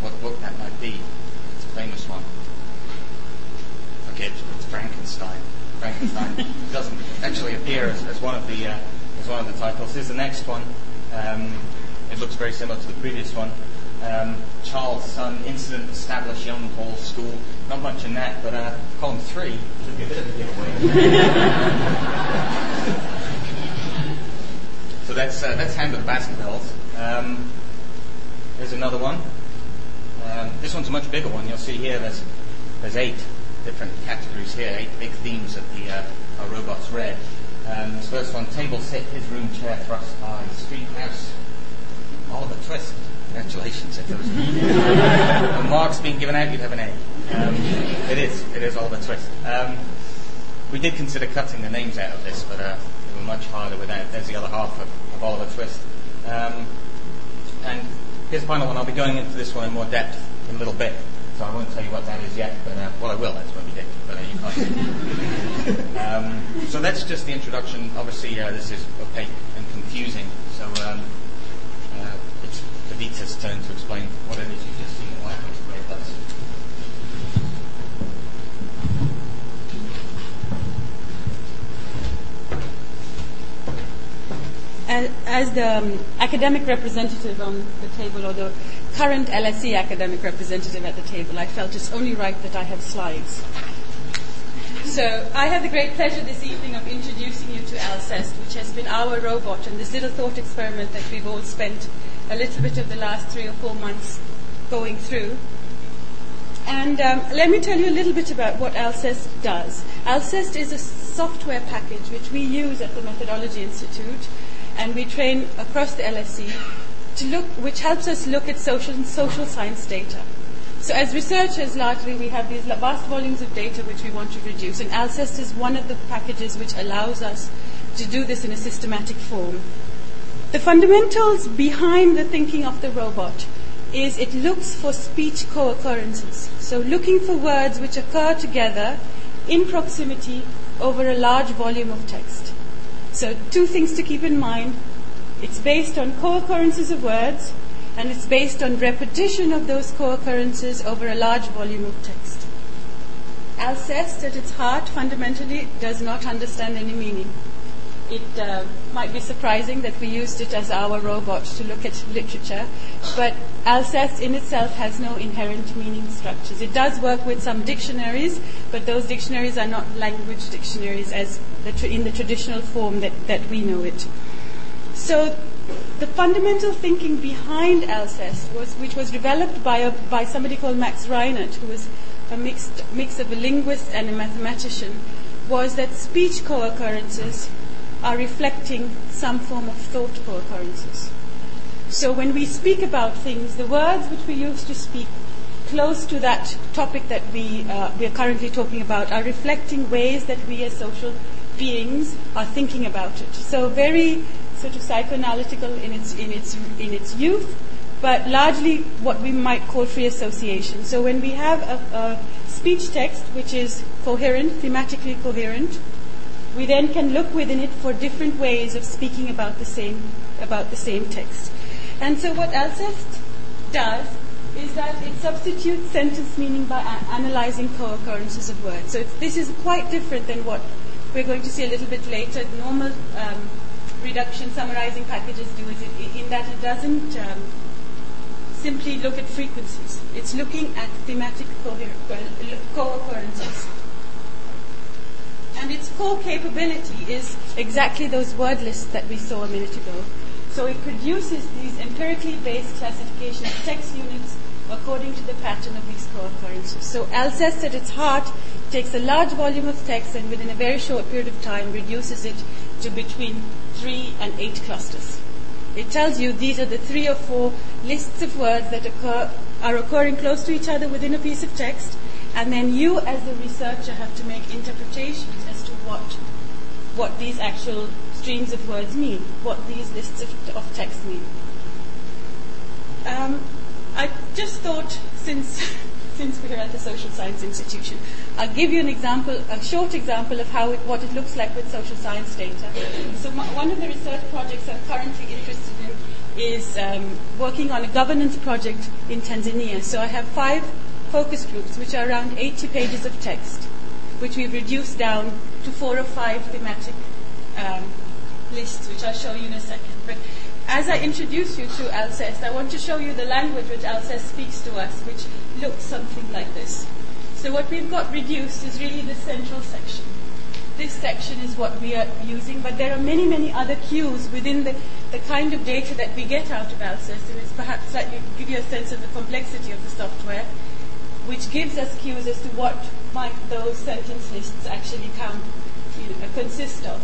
what 0.00 0.14
book 0.22 0.40
that 0.40 0.56
might 0.58 0.80
be. 0.80 1.00
It's 1.56 1.64
a 1.64 1.74
famous 1.74 2.08
one. 2.08 2.22
Okay, 4.14 4.30
it's 4.30 4.64
Frankenstein. 4.66 5.40
Frankenstein 5.80 6.46
doesn't 6.72 6.98
actually 7.22 7.54
appear 7.54 7.86
as, 7.86 8.04
as 8.06 8.17
one 8.28 8.36
of 8.36 8.46
the 8.46 8.66
uh, 8.66 8.78
as 9.20 9.26
one 9.26 9.40
of 9.40 9.46
the 9.46 9.58
titles. 9.58 9.94
Here's 9.94 10.08
the 10.08 10.12
next 10.12 10.46
one. 10.46 10.62
Um, 11.14 11.50
it 12.12 12.18
looks 12.18 12.34
very 12.34 12.52
similar 12.52 12.78
to 12.78 12.86
the 12.86 12.92
previous 13.00 13.34
one 13.34 13.50
um, 14.02 14.36
Charles' 14.64 15.10
son, 15.10 15.42
incident 15.46 15.88
established 15.88 16.44
young 16.44 16.68
Hall 16.70 16.94
School. 16.96 17.32
Not 17.70 17.80
much 17.80 18.04
in 18.04 18.12
that, 18.14 18.42
but 18.42 18.52
uh, 18.52 18.74
column 19.00 19.18
three 19.18 19.58
should 19.82 19.96
be 19.96 20.04
a 20.04 20.08
bit 20.08 20.18
of 20.18 20.26
a 20.26 20.32
giveaway. 20.36 20.68
so 25.06 25.14
that's 25.14 25.42
uh, 25.42 25.56
that's 25.56 25.74
Hound 25.74 25.94
of 25.94 26.00
the 26.00 26.06
Baskervilles. 26.06 26.70
Um, 26.98 27.50
there's 28.58 28.74
another 28.74 28.98
one. 28.98 29.22
Um, 30.30 30.50
this 30.60 30.74
one's 30.74 30.88
a 30.88 30.92
much 30.92 31.10
bigger 31.10 31.28
one. 31.28 31.48
You'll 31.48 31.56
see 31.56 31.78
here 31.78 31.98
there's 31.98 32.22
there's 32.82 32.96
eight 32.96 33.24
different 33.64 33.92
categories 34.04 34.54
here, 34.54 34.76
eight 34.78 34.90
big 35.00 35.12
themes 35.12 35.54
that 35.54 35.64
the 35.74 35.90
uh, 35.90 36.04
our 36.40 36.48
robots 36.48 36.90
read. 36.90 37.16
Um, 37.68 37.94
this 37.96 38.08
first 38.08 38.34
one: 38.34 38.46
table 38.46 38.78
sit, 38.80 39.02
his 39.04 39.26
room, 39.28 39.48
chair 39.54 39.76
thrust, 39.84 40.20
by 40.20 40.42
street 40.52 40.88
house, 40.98 41.32
Oliver 42.32 42.56
Twist. 42.64 42.94
Congratulations. 43.32 43.98
If 43.98 44.08
there 44.08 44.16
was 44.16 44.28
a 44.28 45.62
marks 45.68 46.00
being 46.00 46.18
given 46.18 46.34
out, 46.34 46.50
you'd 46.50 46.60
have 46.60 46.72
an 46.72 46.80
A. 46.80 46.90
Um, 47.36 47.54
it 48.10 48.18
is. 48.18 48.42
It 48.54 48.62
is 48.62 48.76
Oliver 48.76 48.96
Twist. 49.04 49.28
Um, 49.44 49.76
we 50.72 50.78
did 50.78 50.94
consider 50.94 51.26
cutting 51.26 51.62
the 51.62 51.70
names 51.70 51.98
out 51.98 52.14
of 52.14 52.24
this, 52.24 52.42
but 52.44 52.60
uh, 52.60 52.76
they 52.76 53.20
were 53.20 53.26
much 53.26 53.46
harder 53.46 53.76
without. 53.76 54.10
There's 54.12 54.26
the 54.26 54.36
other 54.36 54.48
half 54.48 54.74
of, 54.80 54.88
of 55.14 55.22
Oliver 55.22 55.52
Twist. 55.54 55.80
Um, 56.26 56.66
and 57.64 57.86
here's 58.30 58.42
the 58.42 58.48
final 58.48 58.66
one. 58.66 58.76
I'll 58.76 58.84
be 58.84 58.92
going 58.92 59.16
into 59.16 59.36
this 59.36 59.54
one 59.54 59.66
in 59.66 59.72
more 59.74 59.84
depth 59.86 60.18
in 60.48 60.56
a 60.56 60.58
little 60.58 60.74
bit, 60.74 60.94
so 61.38 61.44
I 61.44 61.54
won't 61.54 61.70
tell 61.72 61.84
you 61.84 61.90
what 61.90 62.04
that 62.06 62.20
is 62.24 62.36
yet. 62.36 62.56
But 62.64 62.76
uh, 62.76 62.90
well, 63.00 63.12
I 63.12 63.14
will. 63.14 63.32
That's 63.32 63.54
when 63.54 63.64
we 63.64 63.72
get. 63.72 63.86
But 64.06 64.18
uh, 64.18 64.20
you 64.20 64.38
can't. 64.38 65.96
um, 66.04 66.66
so 66.66 66.80
that's 66.80 67.04
just 67.04 67.26
the 67.26 67.32
introduction. 67.32 67.90
Obviously, 67.96 68.40
uh, 68.40 68.50
this 68.50 68.70
is 68.70 68.84
opaque 69.00 69.28
and 69.56 69.64
confusing. 69.72 70.26
So 70.58 70.66
um, 70.84 71.00
Vita's 72.98 73.36
turn 73.36 73.62
to 73.62 73.72
explain 73.72 74.08
what 74.26 74.40
it 74.40 74.48
is 74.50 74.66
you've 74.66 74.78
just 74.78 74.96
seen 74.98 75.06
and 75.06 75.22
why 75.22 75.32
it 75.32 75.38
makes 75.46 75.60
great 75.70 75.88
buzz. 75.88 76.02
As, 85.26 85.52
the 85.52 85.78
um, 85.78 85.98
academic 86.18 86.66
representative 86.66 87.40
on 87.40 87.64
the 87.82 87.88
table, 87.96 88.26
or 88.26 88.32
the 88.32 88.50
current 88.98 89.28
LSE 89.28 89.78
academic 89.78 90.24
representative 90.24 90.84
at 90.84 90.96
the 90.96 91.02
table, 91.02 91.38
I 91.38 91.46
felt 91.46 91.72
it's 91.76 91.92
only 91.92 92.16
right 92.16 92.34
that 92.42 92.56
I 92.56 92.64
have 92.64 92.80
slides. 92.80 93.44
So 94.86 95.30
I 95.36 95.46
have 95.46 95.62
the 95.62 95.68
great 95.68 95.92
pleasure 95.92 96.20
this 96.22 96.42
evening 96.42 96.74
of 96.74 96.84
introducing 96.88 97.54
you 97.54 97.60
to 97.60 97.76
Alceste, 97.76 98.34
which 98.40 98.54
has 98.54 98.72
been 98.72 98.88
our 98.88 99.20
robot 99.20 99.68
and 99.68 99.78
this 99.78 99.92
little 99.92 100.10
thought 100.10 100.36
experiment 100.36 100.92
that 100.94 101.08
we've 101.12 101.28
all 101.28 101.42
spent 101.42 101.88
a 102.28 102.34
little 102.34 102.60
bit 102.60 102.76
of 102.76 102.88
the 102.88 102.96
last 102.96 103.28
three 103.28 103.46
or 103.46 103.52
four 103.52 103.76
months 103.76 104.18
going 104.68 104.96
through. 104.96 105.38
And 106.66 107.00
um, 107.00 107.20
let 107.32 107.50
me 107.50 107.60
tell 107.60 107.78
you 107.78 107.90
a 107.90 107.94
little 107.94 108.12
bit 108.12 108.32
about 108.32 108.58
what 108.58 108.72
Alceste 108.74 109.28
does. 109.44 109.84
Alceste 110.06 110.56
is 110.56 110.72
a 110.72 110.78
software 110.78 111.60
package 111.60 112.10
which 112.10 112.32
we 112.32 112.40
use 112.40 112.80
at 112.80 112.92
the 112.96 113.02
Methodology 113.02 113.62
Institute, 113.62 114.26
and 114.76 114.96
we 114.96 115.04
train 115.04 115.46
across 115.56 115.94
the 115.94 116.02
LSE 116.02 116.52
look, 117.22 117.44
which 117.62 117.80
helps 117.80 118.08
us 118.08 118.26
look 118.26 118.48
at 118.48 118.58
social 118.58 118.94
social 119.04 119.46
science 119.46 119.86
data. 119.86 120.22
So 120.80 120.94
as 120.94 121.14
researchers, 121.14 121.76
largely 121.76 122.14
we 122.14 122.28
have 122.28 122.48
these 122.48 122.62
vast 122.62 123.04
volumes 123.06 123.42
of 123.42 123.54
data 123.54 123.82
which 123.82 124.02
we 124.02 124.10
want 124.10 124.32
to 124.32 124.40
reduce, 124.40 124.80
and 124.80 124.90
Alceste 124.90 125.40
is 125.40 125.52
one 125.54 125.76
of 125.76 125.88
the 125.88 125.96
packages 126.08 126.56
which 126.56 126.74
allows 126.76 127.22
us 127.22 127.50
to 127.96 128.06
do 128.06 128.24
this 128.24 128.44
in 128.44 128.52
a 128.52 128.56
systematic 128.56 129.16
form. 129.16 129.60
The 130.52 130.58
fundamentals 130.58 131.48
behind 131.48 132.16
the 132.16 132.24
thinking 132.24 132.64
of 132.64 132.80
the 132.80 132.90
robot 132.90 133.46
is 133.92 134.18
it 134.18 134.34
looks 134.34 134.74
for 134.74 134.92
speech 134.92 135.48
co-occurrences. 135.50 136.50
So 136.58 136.78
looking 136.78 137.20
for 137.20 137.36
words 137.36 137.80
which 137.80 137.96
occur 137.96 138.34
together 138.34 138.98
in 139.48 139.66
proximity 139.66 140.42
over 140.80 141.08
a 141.08 141.16
large 141.16 141.48
volume 141.48 141.90
of 141.90 142.06
text. 142.06 142.52
So 143.12 143.36
two 143.50 143.66
things 143.66 143.94
to 143.96 144.02
keep 144.02 144.22
in 144.22 144.38
mind. 144.38 144.74
It's 145.42 145.58
based 145.58 145.98
on 145.98 146.18
co-occurrences 146.20 146.90
of 146.90 147.02
words 147.02 147.52
and 147.96 148.10
it's 148.10 148.26
based 148.26 148.62
on 148.62 148.78
repetition 148.78 149.52
of 149.52 149.66
those 149.66 149.92
co-occurrences 149.92 150.84
over 150.84 151.08
a 151.08 151.14
large 151.14 151.46
volume 151.48 151.84
of 151.84 152.02
text. 152.02 152.46
Alceste 153.58 154.24
at 154.24 154.36
its 154.36 154.52
heart 154.52 154.88
fundamentally 154.88 155.68
does 155.80 156.00
not 156.00 156.26
understand 156.26 156.76
any 156.76 156.92
meaning 156.92 157.32
it 158.10 158.38
uh, 158.38 158.64
might 158.92 159.12
be 159.12 159.20
surprising 159.20 159.82
that 159.82 159.98
we 160.00 160.08
used 160.08 160.40
it 160.40 160.54
as 160.54 160.70
our 160.70 160.98
robot 161.00 161.44
to 161.44 161.64
look 161.64 161.84
at 161.84 162.04
literature, 162.12 162.66
but 163.16 163.34
Alceste 163.66 164.20
in 164.20 164.34
itself 164.34 164.74
has 164.76 164.98
no 164.98 165.16
inherent 165.16 165.76
meaning 165.76 166.08
structures. 166.10 166.60
It 166.60 166.72
does 166.72 166.98
work 167.00 167.24
with 167.26 167.42
some 167.42 167.64
dictionaries, 167.64 168.40
but 168.70 168.86
those 168.86 169.06
dictionaries 169.06 169.58
are 169.58 169.66
not 169.66 169.96
language 169.96 170.48
dictionaries 170.50 171.12
as 171.12 171.38
the 171.64 171.72
tra- 171.72 171.88
in 171.88 172.04
the 172.04 172.12
traditional 172.12 172.62
form 172.62 173.00
that, 173.00 173.12
that 173.26 173.46
we 173.48 173.60
know 173.60 173.82
it. 173.82 174.06
So 174.98 175.34
the 176.00 176.06
fundamental 176.06 176.72
thinking 176.72 177.16
behind 177.16 177.84
Alceste 177.84 178.52
was, 178.52 178.74
which 178.74 178.94
was 178.94 179.10
developed 179.10 179.64
by, 179.64 179.78
a, 179.78 179.90
by 179.90 180.24
somebody 180.24 180.56
called 180.56 180.76
Max 180.76 181.06
Reinert, 181.06 181.54
who 181.54 181.68
was 181.68 181.88
a 182.30 182.36
mixed, 182.36 182.84
mix 182.92 183.18
of 183.18 183.32
a 183.32 183.36
linguist 183.36 183.90
and 183.94 184.08
a 184.08 184.12
mathematician, 184.12 185.00
was 185.48 185.76
that 185.76 185.94
speech 185.94 186.44
co-occurrences 186.44 187.48
are 188.02 188.16
reflecting 188.16 188.94
some 189.08 189.38
form 189.38 189.68
of 189.68 189.76
thought 189.76 190.14
co-occurrences. 190.26 191.10
So 191.88 192.12
when 192.12 192.34
we 192.34 192.44
speak 192.44 192.82
about 192.82 193.16
things, 193.16 193.56
the 193.56 193.66
words 193.66 194.06
which 194.08 194.26
we 194.26 194.34
use 194.34 194.62
to 194.64 194.74
speak 194.74 195.08
close 195.68 196.04
to 196.06 196.20
that 196.20 196.56
topic 196.74 197.08
that 197.08 197.22
we, 197.32 197.64
uh, 197.70 197.90
we 197.98 198.06
are 198.06 198.10
currently 198.10 198.50
talking 198.50 198.82
about 198.82 199.10
are 199.10 199.22
reflecting 199.22 199.88
ways 199.90 200.26
that 200.26 200.44
we 200.46 200.64
as 200.64 200.76
social 200.76 201.14
beings 201.56 202.16
are 202.36 202.44
thinking 202.44 202.86
about 202.86 203.20
it. 203.20 203.34
So 203.34 203.68
very 203.68 204.24
sort 204.58 204.76
of 204.76 204.82
psychoanalytical 204.82 205.82
in 205.82 205.92
its, 205.92 206.14
in 206.14 206.32
its, 206.32 206.54
in 206.78 206.92
its 206.92 207.16
youth, 207.16 207.56
but 208.00 208.28
largely 208.28 208.78
what 209.02 209.20
we 209.20 209.32
might 209.32 209.66
call 209.68 209.86
free 209.86 210.06
association. 210.06 210.84
So 210.84 211.02
when 211.02 211.20
we 211.20 211.30
have 211.30 211.62
a, 211.62 211.96
a 211.96 212.48
speech 212.48 212.92
text 212.92 213.22
which 213.34 213.52
is 213.52 213.82
coherent, 214.04 214.52
thematically 214.62 215.20
coherent, 215.22 215.78
we 216.56 216.66
then 216.66 216.92
can 216.92 217.12
look 217.12 217.32
within 217.34 217.60
it 217.60 217.70
for 217.70 217.92
different 217.92 218.38
ways 218.38 218.74
of 218.74 218.84
speaking 218.84 219.28
about 219.30 219.58
the 219.58 219.64
same, 219.64 220.02
about 220.40 220.70
the 220.70 220.76
same 220.76 221.06
text. 221.08 221.52
And 222.00 222.18
so 222.18 222.32
what 222.34 222.50
Alceste 222.50 223.20
does 223.72 224.06
is 224.56 224.74
that 224.74 225.00
it 225.06 225.14
substitutes 225.20 225.90
sentence 225.90 226.36
meaning 226.38 226.64
by 226.64 226.80
a- 226.80 227.12
analyzing 227.14 227.68
co-occurrences 227.76 228.50
of 228.50 228.64
words. 228.64 228.92
So 228.92 229.02
this 229.20 229.36
is 229.36 229.50
quite 229.62 229.90
different 229.90 230.26
than 230.26 230.44
what 230.44 230.60
we're 231.14 231.24
going 231.24 231.42
to 231.42 231.50
see 231.50 231.64
a 231.64 231.68
little 231.68 231.86
bit 231.86 232.06
later. 232.08 232.44
Normal 232.58 232.92
um, 233.16 233.48
reduction 234.02 234.50
summarizing 234.52 235.04
packages 235.04 235.48
do 235.52 235.68
is 235.68 235.82
it, 235.82 236.16
in 236.16 236.28
that 236.30 236.48
it 236.48 236.60
doesn't 236.62 237.18
um, 237.18 237.42
simply 238.54 238.98
look 238.98 239.18
at 239.18 239.26
frequencies. 239.26 240.00
It's 240.14 240.34
looking 240.34 240.74
at 240.76 240.88
thematic 241.06 241.46
co-occurrences. 242.74 243.66
And 245.58 245.72
its 245.72 245.90
core 245.90 246.18
capability 246.20 247.12
is 247.12 247.36
exactly 247.56 248.06
those 248.06 248.34
word 248.34 248.62
lists 248.62 248.86
that 248.92 249.08
we 249.08 249.16
saw 249.16 249.44
a 249.44 249.48
minute 249.48 249.76
ago. 249.76 250.04
So 250.50 250.66
it 250.66 250.80
produces 250.82 251.46
these 251.60 251.78
empirically 251.80 252.36
based 252.44 252.76
classification 252.76 253.46
of 253.46 253.52
text 253.64 253.96
units 253.96 254.36
according 254.70 255.14
to 255.14 255.22
the 255.26 255.34
pattern 255.34 255.76
of 255.76 255.86
these 255.88 256.06
co-occurrences. 256.14 256.84
So 256.84 257.06
Alceste 257.06 257.64
at 257.64 257.74
its 257.74 257.90
heart 257.90 258.30
takes 258.70 258.94
a 258.94 258.98
large 258.98 259.30
volume 259.30 259.66
of 259.66 259.84
text 259.86 260.14
and 260.14 260.28
within 260.30 260.50
a 260.50 260.54
very 260.54 260.78
short 260.78 261.08
period 261.10 261.28
of 261.28 261.40
time 261.42 261.72
reduces 261.72 262.24
it 262.24 262.36
to 262.82 262.90
between 262.90 263.42
three 263.74 264.14
and 264.20 264.38
eight 264.38 264.56
clusters. 264.64 265.20
It 265.76 265.90
tells 265.90 266.18
you 266.18 266.32
these 266.32 266.58
are 266.58 266.64
the 266.66 266.78
three 266.78 267.06
or 267.08 267.14
four 267.14 267.52
lists 267.84 268.22
of 268.22 268.38
words 268.38 268.70
that 268.70 268.86
occur, 268.86 269.30
are 269.62 269.76
occurring 269.76 270.16
close 270.16 270.44
to 270.44 270.52
each 270.52 270.68
other 270.68 270.88
within 270.88 271.14
a 271.14 271.18
piece 271.18 271.42
of 271.42 271.54
text, 271.56 271.96
and 272.34 272.52
then 272.52 272.74
you 272.74 272.98
as 273.00 273.22
the 273.24 273.34
researcher 273.36 273.92
have 273.92 274.14
to 274.16 274.24
make 274.24 274.52
interpretations 274.54 275.46
as 275.48 275.62
to 275.64 275.72
what, 275.86 276.14
what 276.96 277.18
these 277.18 277.38
actual 277.38 277.88
streams 278.14 278.52
of 278.52 278.68
words 278.68 278.96
mean, 278.96 279.20
what 279.42 279.66
these 279.68 279.92
lists 279.92 280.22
of, 280.22 280.56
of 280.56 280.74
text 280.74 281.04
mean. 281.04 281.24
Um, 283.06 283.40
I 283.96 284.10
just 284.34 284.60
thought, 284.60 284.98
since 285.16 285.60
since 286.18 286.42
we're 286.42 286.56
at 286.56 286.72
the 286.72 286.78
Social 286.80 287.08
Science 287.10 287.44
Institution, 287.44 287.96
I'll 288.38 288.52
give 288.52 288.72
you 288.72 288.80
an 288.80 288.88
example, 288.88 289.40
a 289.50 289.62
short 289.62 289.94
example 289.94 290.40
of 290.40 290.50
how 290.50 290.72
it, 290.72 290.80
what 290.80 291.00
it 291.04 291.14
looks 291.14 291.36
like 291.36 291.54
with 291.54 291.70
social 291.70 291.94
science 291.94 292.34
data. 292.34 292.68
So 293.18 293.30
my, 293.30 293.44
one 293.54 293.70
of 293.70 293.80
the 293.80 293.86
research 293.86 294.20
projects 294.30 294.68
I'm 294.68 294.82
currently 294.88 295.32
interested 295.32 295.74
in 295.84 296.42
is 296.42 296.76
um, 296.76 297.16
working 297.38 297.70
on 297.70 297.84
a 297.84 297.88
governance 297.88 298.36
project 298.36 298.90
in 299.08 299.20
Tanzania. 299.20 299.80
So 299.80 300.00
I 300.00 300.06
have 300.06 300.24
five 300.24 300.64
focus 301.12 301.46
groups, 301.46 301.78
which 301.78 301.94
are 301.94 302.08
around 302.08 302.36
80 302.36 302.66
pages 302.68 303.06
of 303.06 303.20
text, 303.20 303.62
which 304.18 304.36
we've 304.36 304.52
reduced 304.52 304.98
down 304.98 305.26
to 305.62 305.70
four 305.70 305.96
or 305.98 306.04
five 306.04 306.42
thematic 306.46 306.94
um, 307.58 307.84
lists, 308.52 308.88
which 308.88 309.04
I'll 309.04 309.12
show 309.12 309.34
you 309.34 309.46
in 309.46 309.52
a 309.52 309.60
second. 309.60 309.94
But 310.04 310.16
as 310.66 310.88
I 310.88 310.98
introduce 310.98 311.58
you 311.58 311.66
to 311.66 311.84
Alceste, 311.94 312.42
I 312.42 312.50
want 312.50 312.72
to 312.72 312.78
show 312.78 312.96
you 312.96 313.14
the 313.14 313.24
language 313.24 313.68
which 313.68 313.84
Alceste 313.84 314.26
speaks 314.26 314.60
to 314.62 314.76
us, 314.76 315.00
which 315.02 315.24
looks 315.60 315.82
something 315.82 316.32
like 316.32 316.52
this. 316.54 316.86
So 317.36 317.52
what 317.52 317.70
we've 317.70 317.88
got 317.90 318.12
reduced 318.12 318.64
is 318.64 318.80
really 318.80 319.02
the 319.02 319.14
central 319.14 319.60
section. 319.60 320.04
This 320.76 320.92
section 320.92 321.40
is 321.40 321.56
what 321.56 321.80
we 321.80 321.94
are 321.94 322.06
using, 322.24 322.60
but 322.60 322.78
there 322.78 322.92
are 322.92 323.00
many, 323.00 323.26
many 323.26 323.52
other 323.52 323.76
cues 323.76 324.30
within 324.30 324.64
the, 324.64 324.74
the 325.10 325.18
kind 325.20 325.52
of 325.52 325.64
data 325.64 325.94
that 325.96 326.14
we 326.14 326.24
get 326.24 326.50
out 326.50 326.72
of 326.72 326.78
Alceste, 326.80 327.30
and 327.30 327.38
it's 327.38 327.52
perhaps 327.52 327.90
slightly 327.90 328.20
give 328.38 328.48
you 328.48 328.58
a 328.58 328.62
sense 328.62 328.92
of 328.92 329.00
the 329.00 329.08
complexity 329.08 329.72
of 329.72 329.82
the 329.82 329.90
software, 329.90 330.44
which 331.26 331.50
gives 331.50 331.76
us 331.78 331.98
cues 332.00 332.26
as 332.26 332.40
to 332.42 332.48
what 332.50 332.76
might 333.12 333.34
those 333.50 333.76
sentence 333.76 334.32
lists 334.32 334.66
actually 334.66 335.10
count, 335.16 335.42
you 336.00 336.10
know, 336.10 336.28
consist 336.34 336.86
of. 336.86 337.02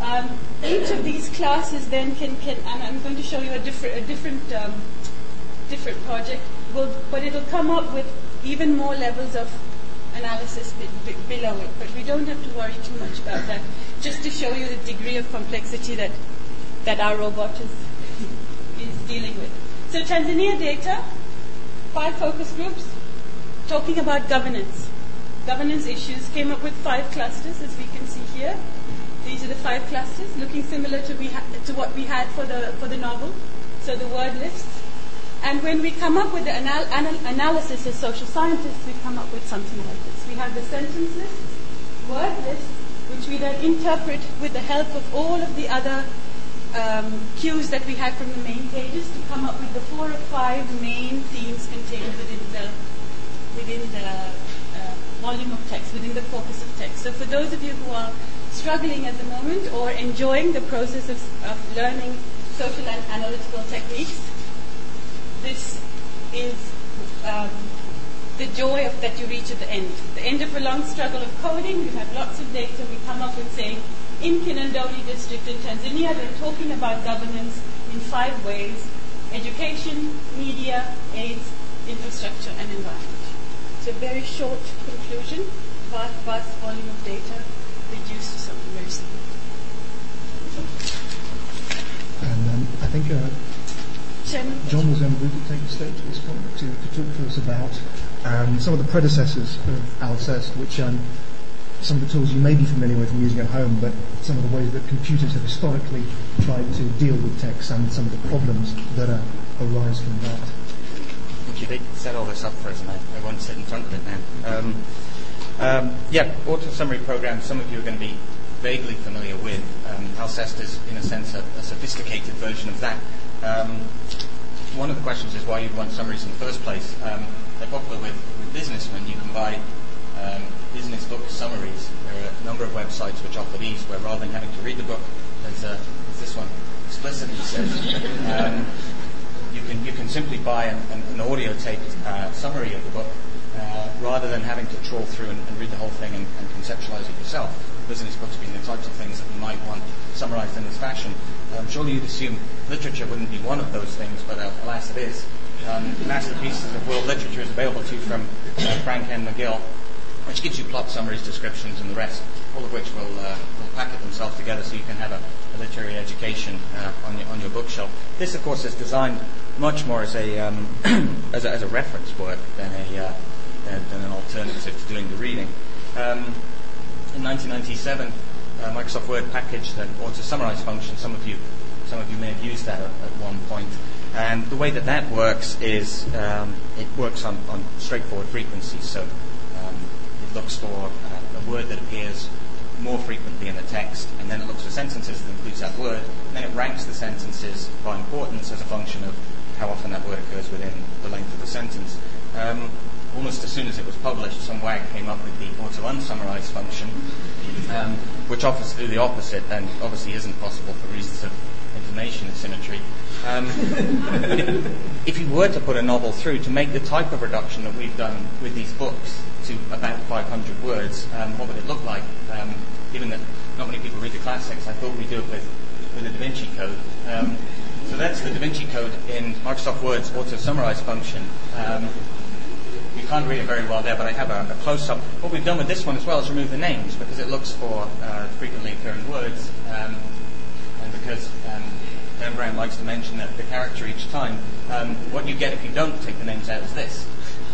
Um, 0.00 0.38
each 0.64 0.90
of 0.90 1.02
these 1.04 1.28
classes 1.30 1.88
then 1.88 2.14
can, 2.16 2.36
can 2.36 2.56
and 2.66 2.82
I'm 2.82 3.02
going 3.02 3.16
to 3.16 3.22
show 3.22 3.40
you 3.40 3.50
a 3.50 3.58
different, 3.58 3.96
a 3.96 4.00
different, 4.02 4.52
um, 4.52 4.74
different 5.68 6.04
project, 6.04 6.42
will, 6.74 6.94
but 7.10 7.22
it'll 7.22 7.42
come 7.42 7.70
up 7.70 7.92
with 7.92 8.06
even 8.44 8.76
more 8.76 8.94
levels 8.94 9.34
of 9.34 9.50
analysis 10.14 10.72
be, 10.72 10.86
be, 11.06 11.16
below 11.28 11.56
it. 11.60 11.70
But 11.78 11.94
we 11.94 12.02
don't 12.02 12.26
have 12.26 12.42
to 12.42 12.50
worry 12.56 12.74
too 12.82 12.98
much 12.98 13.18
about 13.20 13.46
that. 13.46 13.60
Just 14.00 14.22
to 14.22 14.30
show 14.30 14.52
you 14.52 14.68
the 14.68 14.92
degree 14.92 15.16
of 15.16 15.30
complexity 15.30 15.94
that 15.96 16.10
that 16.84 17.00
our 17.00 17.16
robot 17.16 17.60
is 17.60 17.70
is 18.80 18.94
dealing 19.08 19.34
with. 19.38 19.50
So 19.90 20.02
Tanzania 20.02 20.58
data, 20.58 21.02
five 21.94 22.14
focus 22.16 22.52
groups, 22.52 22.88
talking 23.68 23.98
about 23.98 24.28
governance. 24.28 24.88
Governance 25.46 25.86
issues 25.86 26.28
came 26.30 26.50
up 26.50 26.62
with 26.62 26.74
five 26.74 27.10
clusters, 27.10 27.60
as 27.62 27.76
we 27.78 27.84
can 27.84 28.06
see 28.06 28.20
here. 28.38 28.56
These 29.24 29.44
are 29.44 29.48
the 29.48 29.54
five 29.56 29.82
clusters, 29.86 30.36
looking 30.36 30.62
similar 30.62 31.00
to, 31.02 31.28
ha- 31.28 31.44
to 31.66 31.72
what 31.74 31.94
we 31.94 32.04
had 32.04 32.28
for 32.28 32.44
the, 32.44 32.72
for 32.78 32.86
the 32.86 32.96
novel. 32.96 33.32
So 33.82 33.96
the 33.96 34.06
word 34.08 34.34
lists. 34.38 34.77
And 35.42 35.62
when 35.62 35.80
we 35.80 35.92
come 35.92 36.18
up 36.18 36.32
with 36.32 36.44
the 36.44 36.54
anal- 36.54 36.88
anal- 36.92 37.26
analysis 37.26 37.86
as 37.86 37.94
social 37.94 38.26
scientists, 38.26 38.86
we 38.86 38.92
come 39.02 39.18
up 39.18 39.32
with 39.32 39.46
something 39.46 39.78
like 39.86 40.04
this. 40.04 40.26
We 40.28 40.34
have 40.34 40.54
the 40.54 40.62
sentence 40.62 41.16
list, 41.16 41.42
word 42.10 42.36
list, 42.44 42.68
which 43.10 43.28
we 43.28 43.38
then 43.38 43.64
interpret 43.64 44.20
with 44.40 44.52
the 44.52 44.60
help 44.60 44.88
of 44.94 45.14
all 45.14 45.40
of 45.40 45.54
the 45.56 45.68
other 45.68 46.04
um, 46.74 47.20
cues 47.36 47.70
that 47.70 47.84
we 47.86 47.94
had 47.94 48.12
from 48.14 48.30
the 48.32 48.42
main 48.48 48.68
pages 48.70 49.08
to 49.10 49.18
come 49.28 49.44
up 49.44 49.58
with 49.60 49.72
the 49.72 49.80
four 49.80 50.06
or 50.10 50.20
five 50.28 50.64
main 50.82 51.20
themes 51.32 51.66
contained 51.68 52.14
within 52.16 52.40
the 52.52 52.68
within 53.56 53.80
the 53.92 54.06
uh, 54.06 54.94
volume 55.20 55.50
of 55.52 55.68
text, 55.68 55.92
within 55.92 56.14
the 56.14 56.20
corpus 56.30 56.62
of 56.62 56.78
text. 56.78 56.98
So 56.98 57.10
for 57.10 57.24
those 57.24 57.52
of 57.52 57.62
you 57.62 57.72
who 57.72 57.92
are 57.92 58.12
struggling 58.52 59.06
at 59.06 59.16
the 59.18 59.24
moment 59.24 59.72
or 59.72 59.90
enjoying 59.90 60.52
the 60.52 60.60
process 60.62 61.08
of, 61.08 61.18
of 61.44 61.76
learning 61.76 62.16
social 62.54 62.86
and 62.86 63.04
analytical 63.10 63.62
techniques, 63.64 64.20
this 65.42 65.80
is 66.32 66.54
um, 67.24 67.50
the 68.38 68.46
joy 68.54 68.86
of 68.86 69.00
that 69.00 69.18
you 69.18 69.26
reach 69.26 69.50
at 69.50 69.58
the 69.58 69.70
end. 69.70 69.90
The 70.14 70.22
end 70.22 70.42
of 70.42 70.54
a 70.56 70.60
long 70.60 70.84
struggle 70.84 71.22
of 71.22 71.42
coding, 71.42 71.84
you 71.84 71.90
have 71.90 72.12
lots 72.14 72.40
of 72.40 72.52
data, 72.52 72.86
we 72.90 72.96
come 73.06 73.20
up 73.22 73.36
with 73.36 73.52
saying, 73.52 73.82
in 74.22 74.40
Kinondoni 74.40 75.04
district 75.06 75.46
in 75.48 75.56
Tanzania, 75.58 76.14
they're 76.14 76.38
talking 76.38 76.72
about 76.72 77.04
governance 77.04 77.60
in 77.92 78.00
five 78.00 78.44
ways, 78.44 78.86
education, 79.32 80.18
media, 80.36 80.94
AIDS, 81.14 81.50
infrastructure, 81.88 82.50
and 82.58 82.70
environment. 82.70 83.24
It's 83.78 83.88
a 83.88 83.92
very 83.92 84.22
short 84.22 84.58
conclusion, 84.86 85.44
vast, 85.90 86.14
vast 86.24 86.50
volume 86.58 86.88
of 86.88 87.04
data 87.04 87.42
reduced 87.90 88.32
to 88.34 88.38
something 88.38 88.72
very 88.72 88.90
simple. 88.90 89.18
And 92.22 92.50
um, 92.50 92.66
I 92.82 92.86
think 92.86 93.10
uh, 93.10 93.47
Chairman? 94.28 94.60
Jon 94.68 94.90
was 94.90 95.00
then 95.00 95.12
able 95.16 95.28
to 95.28 95.48
take 95.48 95.60
the 95.62 95.68
stage 95.68 95.94
at 95.96 96.04
this 96.04 96.18
point 96.20 96.40
to, 96.58 96.66
to 96.66 96.88
talk 96.92 97.16
to 97.16 97.26
us 97.26 97.38
about 97.38 97.72
um, 98.24 98.60
some 98.60 98.74
of 98.74 98.78
the 98.84 98.90
predecessors 98.90 99.56
of 99.56 99.80
Alceste, 100.00 100.54
which 100.56 100.78
um, 100.80 101.00
some 101.80 101.96
of 101.96 102.06
the 102.06 102.12
tools 102.12 102.32
you 102.32 102.40
may 102.40 102.54
be 102.54 102.64
familiar 102.64 102.96
with 102.96 103.08
from 103.10 103.22
using 103.22 103.40
at 103.40 103.46
home, 103.46 103.78
but 103.80 103.92
some 104.22 104.36
of 104.36 104.50
the 104.50 104.56
ways 104.56 104.70
that 104.72 104.86
computers 104.88 105.32
have 105.32 105.42
historically 105.42 106.02
tried 106.42 106.66
to 106.74 106.82
deal 106.98 107.14
with 107.14 107.40
text 107.40 107.70
and 107.70 107.90
some 107.92 108.04
of 108.06 108.22
the 108.22 108.28
problems 108.28 108.74
that 108.96 109.08
uh, 109.08 109.20
arise 109.60 110.00
from 110.00 110.18
that. 110.20 110.40
Thank 111.46 111.60
you. 111.62 111.66
They 111.66 111.80
set 111.94 112.14
all 112.14 112.24
this 112.26 112.44
up 112.44 112.52
for 112.54 112.68
us, 112.68 112.80
and 112.80 112.90
I, 112.90 112.98
I 113.16 113.24
won't 113.24 113.40
sit 113.40 113.56
in 113.56 113.62
front 113.64 113.86
of 113.86 113.94
it 113.94 114.00
now. 114.04 114.58
Um, 114.58 114.74
um, 115.60 115.96
yeah, 116.10 116.34
auto 116.46 116.68
summary 116.70 116.98
programs. 116.98 117.44
Some 117.44 117.60
of 117.60 117.72
you 117.72 117.78
are 117.78 117.82
going 117.82 117.94
to 117.94 118.00
be 118.00 118.16
vaguely 118.60 118.94
familiar 118.94 119.36
with. 119.36 119.62
Um, 119.88 120.06
Alceste 120.18 120.60
is, 120.60 120.78
in 120.90 120.96
a 120.96 121.02
sense, 121.02 121.34
a, 121.34 121.38
a 121.58 121.62
sophisticated 121.62 122.34
version 122.34 122.68
of 122.68 122.80
that. 122.80 122.98
Um, 123.42 123.80
one 124.76 124.90
of 124.90 124.96
the 124.96 125.02
questions 125.02 125.34
is 125.34 125.44
why 125.44 125.60
you'd 125.60 125.76
want 125.76 125.90
summaries 125.92 126.24
in 126.24 126.30
the 126.30 126.36
first 126.36 126.60
place. 126.62 126.94
Um, 127.02 127.26
they're 127.58 127.68
popular 127.68 128.00
with, 128.00 128.14
with 128.38 128.52
businessmen. 128.52 129.06
You 129.06 129.14
can 129.14 129.32
buy 129.32 129.58
um, 130.22 130.42
business 130.72 131.04
book 131.04 131.28
summaries. 131.28 131.90
There 132.06 132.24
are 132.24 132.32
a 132.40 132.44
number 132.44 132.64
of 132.64 132.70
websites 132.70 133.22
which 133.22 133.36
offer 133.36 133.58
these, 133.58 133.82
where 133.84 133.98
rather 134.00 134.20
than 134.20 134.30
having 134.30 134.52
to 134.52 134.60
read 134.62 134.76
the 134.76 134.82
book, 134.84 135.00
as 135.46 135.62
this 136.20 136.36
one 136.36 136.48
explicitly 136.86 137.36
says, 137.36 137.70
um, 138.32 138.66
you 139.52 139.60
can 139.62 139.84
you 139.84 139.92
can 139.92 140.08
simply 140.08 140.38
buy 140.38 140.66
an, 140.66 140.78
an, 140.92 141.02
an 141.14 141.20
audio 141.20 141.52
taped 141.54 141.96
uh, 142.06 142.30
summary 142.32 142.74
of 142.74 142.84
the 142.84 142.90
book 142.90 143.06
uh, 143.58 143.88
rather 144.00 144.28
than 144.28 144.42
having 144.42 144.66
to 144.66 144.76
trawl 144.82 145.02
through 145.02 145.30
and, 145.30 145.48
and 145.48 145.58
read 145.58 145.70
the 145.70 145.76
whole 145.76 145.90
thing 145.90 146.14
and, 146.14 146.26
and, 146.38 146.48
conceptualize 146.50 147.08
it 147.08 147.18
yourself. 147.18 147.77
Business 147.88 148.16
books 148.16 148.36
being 148.36 148.52
the 148.52 148.58
types 148.60 148.86
of 148.86 148.92
things 148.92 149.20
that 149.20 149.34
you 149.34 149.40
might 149.40 149.58
want 149.66 149.82
summarized 150.14 150.56
in 150.56 150.64
this 150.64 150.76
fashion. 150.76 151.14
Um, 151.56 151.66
surely 151.68 151.92
you'd 151.92 152.04
assume 152.04 152.38
literature 152.68 153.06
wouldn't 153.06 153.30
be 153.30 153.38
one 153.38 153.58
of 153.58 153.72
those 153.72 153.88
things, 153.96 154.22
but 154.28 154.38
uh, 154.38 154.50
alas, 154.64 154.90
it 154.90 154.98
is. 154.98 155.26
um, 155.66 155.94
masterpieces 156.06 156.74
of 156.74 156.88
world 156.88 157.06
literature 157.06 157.40
is 157.40 157.50
available 157.50 157.82
to 157.82 157.94
you 157.94 158.00
from 158.00 158.22
uh, 158.58 158.78
Frank 158.80 159.08
N. 159.08 159.26
Magill, 159.26 159.60
which 160.26 160.42
gives 160.42 160.58
you 160.58 160.64
plot 160.64 160.90
summaries, 160.90 161.24
descriptions, 161.24 161.80
and 161.80 161.90
the 161.90 161.94
rest, 161.94 162.22
all 162.56 162.64
of 162.64 162.72
which 162.72 162.92
will, 162.94 163.18
uh, 163.20 163.36
will 163.58 163.68
packet 163.74 164.00
themselves 164.00 164.36
together 164.36 164.62
so 164.62 164.74
you 164.74 164.82
can 164.82 164.96
have 164.96 165.12
a, 165.12 165.20
a 165.56 165.58
literary 165.58 165.96
education 165.96 166.58
uh, 166.76 166.92
on, 167.06 167.18
your, 167.18 167.28
on 167.28 167.40
your 167.40 167.50
bookshelf. 167.50 167.90
This, 168.18 168.34
of 168.34 168.42
course, 168.42 168.64
is 168.64 168.74
designed 168.74 169.20
much 169.58 169.86
more 169.86 170.02
as 170.02 170.14
a, 170.14 170.38
um, 170.38 170.68
as 171.32 171.44
a, 171.44 171.50
as 171.50 171.62
a 171.62 171.68
reference 171.68 172.16
work 172.18 172.38
than, 172.56 172.70
a, 172.72 173.06
uh, 173.06 173.12
than, 173.64 173.82
than, 173.90 174.02
an 174.02 174.12
alternative 174.12 174.80
to 174.80 174.88
doing 174.92 175.08
the 175.10 175.16
reading. 175.16 175.48
Um, 175.96 176.34
in 177.14 177.22
1997, 177.22 178.12
uh, 178.62 178.72
Microsoft 178.72 179.08
Word 179.08 179.30
packaged 179.32 179.78
an 179.78 179.88
auto 180.02 180.20
summarize 180.20 180.62
function. 180.62 180.96
Some 180.96 181.14
of 181.14 181.26
you, 181.26 181.36
some 181.86 182.00
of 182.00 182.10
you 182.10 182.16
may 182.18 182.32
have 182.32 182.44
used 182.44 182.66
that 182.66 182.80
at, 182.80 182.90
at 182.90 183.12
one 183.20 183.38
point. 183.48 183.68
And 184.14 184.44
the 184.46 184.56
way 184.56 184.70
that 184.70 184.86
that 184.86 185.10
works 185.10 185.60
is 185.60 186.12
um, 186.14 186.54
it 186.78 186.86
works 186.96 187.24
on, 187.24 187.38
on 187.48 187.64
straightforward 187.78 188.26
frequencies. 188.28 188.84
So 188.84 189.02
um, 189.02 189.76
it 190.22 190.34
looks 190.34 190.56
for 190.56 190.66
uh, 190.66 191.38
a 191.38 191.50
word 191.50 191.68
that 191.68 191.78
appears 191.78 192.28
more 192.80 192.98
frequently 192.98 193.48
in 193.48 193.56
the 193.56 193.62
text, 193.62 194.08
and 194.20 194.30
then 194.30 194.40
it 194.40 194.46
looks 194.46 194.62
for 194.62 194.70
sentences 194.70 195.20
that 195.22 195.30
includes 195.30 195.60
that 195.60 195.76
word, 195.78 196.02
and 196.28 196.36
then 196.36 196.44
it 196.44 196.54
ranks 196.54 196.84
the 196.84 196.94
sentences 196.94 197.68
by 197.84 197.96
importance 197.96 198.52
as 198.52 198.60
a 198.60 198.64
function 198.64 199.02
of 199.04 199.16
how 199.58 199.68
often 199.68 199.90
that 199.90 200.04
word 200.06 200.18
occurs 200.18 200.48
within 200.50 200.72
the 201.02 201.08
length 201.08 201.32
of 201.34 201.40
the 201.40 201.46
sentence. 201.46 201.98
Um, 202.36 202.70
almost 203.18 203.42
as 203.42 203.50
soon 203.50 203.66
as 203.66 203.80
it 203.80 203.84
was 203.84 203.96
published, 203.96 204.40
some 204.42 204.62
wag 204.62 204.80
came 204.90 205.08
up 205.08 205.18
with 205.24 205.36
the 205.40 205.46
auto 205.60 205.82
unsummarize 205.82 206.52
function, 206.52 206.88
um, 207.74 207.96
which 208.28 208.44
offers 208.44 208.72
do 208.74 208.86
the 208.86 208.96
opposite 208.96 209.42
and 209.50 209.68
obviously 209.82 210.12
isn't 210.12 210.40
possible 210.40 210.72
for 210.74 210.86
reasons 210.94 211.24
of 211.24 211.32
information 211.74 212.28
asymmetry. 212.28 212.78
Um, 213.26 213.50
if, 215.04 215.18
you 215.18 215.26
were 215.30 215.48
to 215.48 215.58
put 215.58 215.76
a 215.76 215.82
novel 215.82 216.12
through 216.12 216.38
to 216.44 216.50
make 216.50 216.72
the 216.72 216.78
type 216.78 217.10
of 217.10 217.20
reduction 217.20 217.64
that 217.64 217.74
we've 217.74 217.96
done 217.96 218.28
with 218.40 218.54
these 218.54 218.72
books 218.74 219.20
to 219.46 219.54
about 219.72 219.98
500 220.02 220.62
words, 220.62 221.08
um, 221.16 221.36
what 221.38 221.48
would 221.48 221.56
it 221.56 221.66
look 221.66 221.82
like? 221.82 222.04
Um, 222.30 222.54
given 222.92 223.10
that 223.10 223.18
not 223.58 223.66
many 223.66 223.80
people 223.80 223.98
read 223.98 224.12
the 224.12 224.18
classics, 224.18 224.68
I 224.68 224.72
thought 224.74 224.96
we'd 224.96 225.10
do 225.10 225.18
it 225.18 225.28
with, 225.28 225.44
with 225.96 226.04
the 226.04 226.10
Da 226.10 226.18
Vinci 226.18 226.48
Code. 226.56 226.78
Um, 227.08 227.36
so 227.86 227.96
that's 227.96 228.20
the 228.20 228.30
Da 228.30 228.38
Vinci 228.38 228.66
Code 228.66 228.92
in 229.10 229.34
Microsoft 229.42 229.82
Word's 229.82 230.14
auto 230.14 230.36
summarize 230.36 230.80
function. 230.80 231.24
You 232.96 233.06
can't 233.06 233.26
read 233.26 233.38
it 233.38 233.46
very 233.46 233.66
well 233.66 233.82
there, 233.82 233.96
but 233.96 234.06
I 234.06 234.12
have 234.12 234.30
a, 234.30 234.52
a 234.52 234.56
close-up. 234.62 234.98
What 235.22 235.32
we've 235.32 235.44
done 235.44 235.58
with 235.58 235.68
this 235.68 235.86
one 235.86 235.96
as 235.96 236.04
well 236.04 236.20
is 236.20 236.28
remove 236.28 236.50
the 236.50 236.58
names 236.58 236.94
because 236.96 237.18
it 237.18 237.28
looks 237.28 237.52
for 237.52 237.88
uh, 238.02 238.26
frequently 238.38 238.72
occurring 238.72 239.08
words, 239.08 239.50
um, 239.68 239.96
and 240.82 240.92
because 240.92 241.30
um, 241.52 241.62
Dan 242.18 242.34
Brown 242.34 242.56
likes 242.56 242.76
to 242.76 242.84
mention 242.84 243.18
that 243.18 243.36
the 243.36 243.44
character 243.44 243.86
each 243.86 244.10
time. 244.10 244.38
Um, 244.70 244.96
what 245.12 245.28
you 245.28 245.34
get 245.34 245.52
if 245.52 245.64
you 245.64 245.70
don't 245.70 246.00
take 246.02 246.18
the 246.18 246.24
names 246.24 246.48
out 246.48 246.62
is 246.62 246.74
this. 246.74 247.06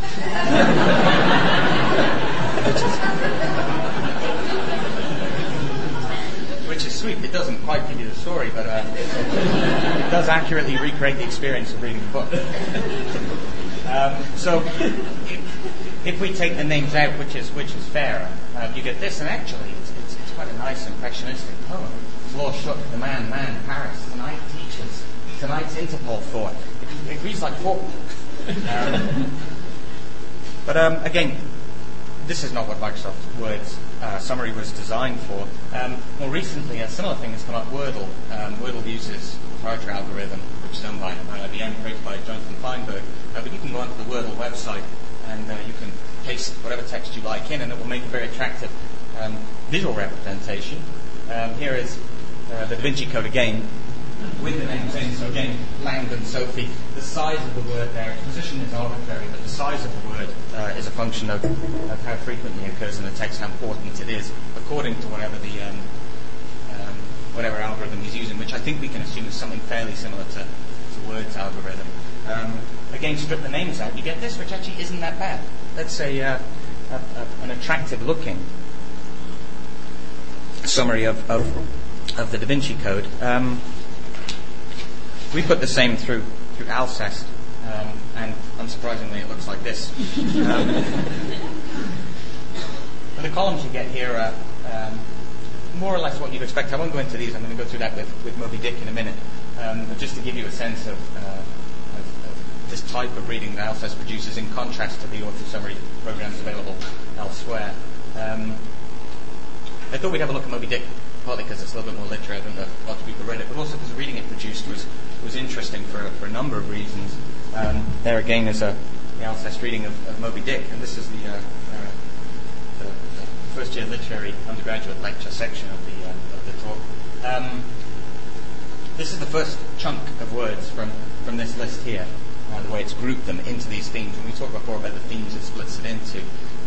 which 6.68 6.86
is 6.86 6.94
sweet. 6.94 7.22
It 7.22 7.32
doesn't 7.32 7.62
quite 7.62 7.86
give 7.88 8.00
you 8.00 8.08
the 8.08 8.14
story, 8.16 8.50
but 8.54 8.66
uh, 8.66 8.84
it 8.96 10.10
does 10.10 10.28
accurately 10.28 10.76
recreate 10.76 11.18
the 11.18 11.24
experience 11.24 11.72
of 11.72 11.82
reading 11.82 12.00
the 12.00 12.06
book. 12.08 12.28
Um, 13.84 14.16
so, 14.34 14.60
if, 16.04 16.20
we 16.20 16.32
take 16.32 16.56
the 16.56 16.64
names 16.64 16.94
out, 16.94 17.18
which 17.18 17.34
is 17.34 17.50
which 17.52 17.74
is 17.74 17.86
fairer, 17.88 18.28
uh, 18.56 18.72
you 18.74 18.82
get 18.82 19.00
this, 19.00 19.20
and 19.20 19.28
actually, 19.28 19.70
it's, 19.80 19.90
it's, 19.98 20.20
it's 20.20 20.30
quite 20.32 20.48
a 20.48 20.58
nice 20.58 20.86
impressionistic 20.86 21.60
poem. 21.66 21.90
Floor 22.32 22.52
shook, 22.52 22.78
the 22.90 22.98
man, 22.98 23.28
man, 23.30 23.62
Paris, 23.64 24.04
tonight 24.10 24.38
teaches, 24.52 25.04
tonight's 25.40 25.74
Interpol 25.74 26.20
thought. 26.20 26.54
It, 27.08 27.22
reads 27.22 27.42
like 27.42 27.54
Faulkner. 27.54 27.88
Um, 28.70 29.30
but 30.66 30.76
um, 30.76 30.96
again, 31.04 31.36
this 32.26 32.44
is 32.44 32.52
not 32.52 32.66
what 32.66 32.78
Microsoft 32.78 33.38
Word's 33.38 33.78
uh, 34.00 34.18
summary 34.18 34.52
was 34.52 34.72
designed 34.72 35.20
for. 35.20 35.46
Um, 35.74 35.96
more 36.18 36.30
recently, 36.30 36.80
a 36.80 36.88
similar 36.88 37.14
thing 37.16 37.32
has 37.32 37.42
come 37.44 37.54
up, 37.54 37.66
Wordle. 37.66 38.08
Um, 38.32 38.54
Wordle 38.56 38.84
uses 38.86 39.36
a 39.36 39.38
proprietary 39.50 39.92
algorithm, 39.92 40.40
which 40.62 40.72
is 40.72 40.82
done 40.82 40.98
by 40.98 41.12
uh, 41.12 41.48
IBM, 41.48 41.80
created 41.82 42.04
by 42.04 42.16
Jonathan 42.18 42.54
Feinberg. 42.56 43.02
Uh, 43.34 43.42
but 43.42 43.52
you 43.52 43.58
can 43.58 43.72
go 43.72 43.80
onto 43.80 43.94
the 44.02 44.10
Wordle 44.10 44.34
website 44.36 44.82
and 45.28 45.50
uh, 45.50 45.56
you 45.66 45.72
can 45.74 45.90
paste 46.24 46.54
whatever 46.64 46.82
text 46.82 47.16
you 47.16 47.22
like 47.22 47.50
in, 47.50 47.60
and 47.60 47.72
it 47.72 47.78
will 47.78 47.86
make 47.86 48.02
a 48.02 48.08
very 48.08 48.26
attractive 48.26 48.70
um, 49.20 49.36
visual 49.70 49.94
representation. 49.94 50.80
Um, 51.32 51.54
here 51.54 51.74
is 51.74 51.98
uh, 52.52 52.66
the 52.66 52.76
Da 52.76 52.82
Vinci 52.82 53.06
Code 53.06 53.26
again, 53.26 53.66
with 54.42 54.58
the 54.58 54.66
names 54.66 54.94
in. 54.94 55.12
So 55.14 55.28
again, 55.28 55.56
Langdon, 55.82 56.24
Sophie. 56.24 56.68
The 56.94 57.02
size 57.02 57.44
of 57.44 57.54
the 57.54 57.70
word 57.70 57.92
there, 57.92 58.12
its 58.12 58.22
position 58.24 58.60
is 58.60 58.72
arbitrary, 58.72 59.26
but 59.30 59.42
the 59.42 59.48
size 59.48 59.84
of 59.84 60.02
the 60.02 60.08
word 60.08 60.28
uh, 60.54 60.74
is 60.78 60.86
a 60.86 60.90
function 60.90 61.30
of, 61.30 61.44
of, 61.44 62.04
how 62.04 62.16
frequently 62.16 62.64
it 62.64 62.72
occurs 62.74 62.98
in 62.98 63.04
the 63.04 63.10
text, 63.12 63.40
how 63.40 63.46
important 63.46 64.00
it 64.00 64.08
is, 64.08 64.32
according 64.56 64.94
to 65.00 65.08
whatever 65.08 65.36
the 65.38 65.60
um, 65.62 65.78
um, 66.72 66.94
whatever 67.34 67.56
algorithm 67.56 68.00
he's 68.02 68.16
using, 68.16 68.38
which 68.38 68.52
I 68.52 68.58
think 68.58 68.80
we 68.80 68.88
can 68.88 69.02
assume 69.02 69.26
is 69.26 69.34
something 69.34 69.60
fairly 69.60 69.94
similar 69.94 70.24
to, 70.24 70.44
to 70.44 71.08
Word's 71.08 71.36
algorithm. 71.36 71.86
Um, 72.26 72.58
again, 72.92 73.16
strip 73.16 73.42
the 73.42 73.48
names 73.48 73.80
out, 73.80 73.96
you 73.96 74.02
get 74.02 74.20
this, 74.20 74.38
which 74.38 74.52
actually 74.52 74.80
isn't 74.80 75.00
that 75.00 75.18
bad. 75.18 75.40
That's 75.76 76.00
a, 76.00 76.22
uh, 76.22 76.38
a, 76.90 76.94
a 76.94 77.26
an 77.42 77.50
attractive 77.50 78.02
looking 78.02 78.38
summary 80.64 81.04
of, 81.04 81.30
of, 81.30 81.56
of 82.18 82.30
the 82.30 82.38
Da 82.38 82.46
Vinci 82.46 82.74
Code. 82.74 83.06
Um, 83.20 83.60
we 85.34 85.42
put 85.42 85.60
the 85.60 85.66
same 85.66 85.96
through 85.96 86.24
through 86.54 86.66
Alceste, 86.66 87.26
um, 87.66 87.98
and 88.16 88.34
unsurprisingly, 88.58 89.20
it 89.20 89.28
looks 89.28 89.48
like 89.48 89.62
this. 89.62 89.90
Um, 90.18 90.68
the 93.22 93.30
columns 93.30 93.64
you 93.64 93.70
get 93.70 93.86
here 93.86 94.12
are 94.12 94.34
um, 94.72 95.00
more 95.78 95.94
or 95.94 95.98
less 95.98 96.18
what 96.20 96.32
you'd 96.32 96.42
expect. 96.42 96.72
I 96.72 96.76
won't 96.76 96.92
go 96.92 97.00
into 97.00 97.16
these. 97.16 97.34
I'm 97.34 97.42
going 97.42 97.56
to 97.56 97.62
go 97.62 97.68
through 97.68 97.80
that 97.80 97.96
with, 97.96 98.08
with 98.24 98.38
Moby 98.38 98.58
Dick 98.58 98.80
in 98.80 98.86
a 98.88 98.92
minute, 98.92 99.16
um, 99.60 99.86
but 99.86 99.98
just 99.98 100.14
to 100.16 100.22
give 100.22 100.36
you 100.36 100.46
a 100.46 100.50
sense 100.50 100.86
of, 100.86 101.16
uh, 101.16 101.42
this 102.74 102.90
type 102.90 103.16
of 103.16 103.28
reading 103.28 103.54
that 103.54 103.72
Alceste 103.72 103.94
produces, 103.94 104.36
in 104.36 104.50
contrast 104.50 105.00
to 105.00 105.06
the 105.06 105.24
author 105.24 105.44
summary 105.44 105.76
programs 106.02 106.40
available 106.40 106.74
elsewhere. 107.16 107.72
Um, 108.18 108.50
I 109.92 109.96
thought 109.96 110.10
we'd 110.10 110.20
have 110.20 110.30
a 110.30 110.32
look 110.32 110.42
at 110.42 110.50
Moby 110.50 110.66
Dick 110.66 110.82
partly 111.24 111.44
because 111.44 111.62
it's 111.62 111.72
a 111.72 111.76
little 111.76 111.92
bit 111.92 112.00
more 112.00 112.10
literary. 112.10 112.40
I 112.40 112.44
don't 112.44 112.56
know 112.56 112.62
if 112.62 112.88
lots 112.88 113.00
of 113.00 113.06
people 113.06 113.24
read 113.26 113.40
it, 113.40 113.46
but 113.48 113.56
also 113.58 113.74
because 113.74 113.90
the 113.90 113.94
reading 113.94 114.16
it 114.16 114.26
produced 114.26 114.66
was, 114.66 114.86
was 115.22 115.36
interesting 115.36 115.84
for, 115.84 116.10
for 116.18 116.26
a 116.26 116.30
number 116.30 116.56
of 116.56 116.68
reasons. 116.68 117.16
Um, 117.54 117.86
there 118.02 118.18
again 118.18 118.48
is 118.48 118.60
a 118.60 118.76
the 119.20 119.24
Alceste 119.24 119.62
reading 119.62 119.84
of, 119.84 120.08
of, 120.08 120.18
Moby 120.18 120.40
Dick, 120.40 120.64
and 120.72 120.82
this 120.82 120.98
is 120.98 121.08
the, 121.10 121.28
uh, 121.28 121.36
uh, 121.36 121.86
the, 122.80 122.86
the, 122.86 123.26
first 123.54 123.76
year 123.76 123.86
literary 123.86 124.34
undergraduate 124.48 125.00
lecture 125.00 125.30
section 125.30 125.70
of 125.70 125.78
the, 125.86 126.08
uh, 126.08 126.10
of 126.10 126.44
the 126.44 126.52
talk. 126.66 127.34
Um, 127.36 127.62
this 128.96 129.12
is 129.12 129.20
the 129.20 129.26
first 129.26 129.56
chunk 129.78 130.00
of 130.20 130.34
words 130.34 130.68
from, 130.70 130.90
from 131.24 131.36
this 131.36 131.56
list 131.56 131.80
here, 131.84 132.06
the 132.62 132.70
way 132.70 132.80
it's 132.80 132.92
grouped 132.94 133.26
them 133.26 133.40
into 133.40 133.68
these 133.68 133.88
themes. 133.88 134.16
When 134.16 134.26
we 134.26 134.32
talk 134.32 134.52
before 134.52 134.76
about 134.76 134.94
the 134.94 135.00
themes 135.00 135.34
it 135.34 135.42
splits 135.42 135.78
it 135.78 135.86
into. 135.86 136.20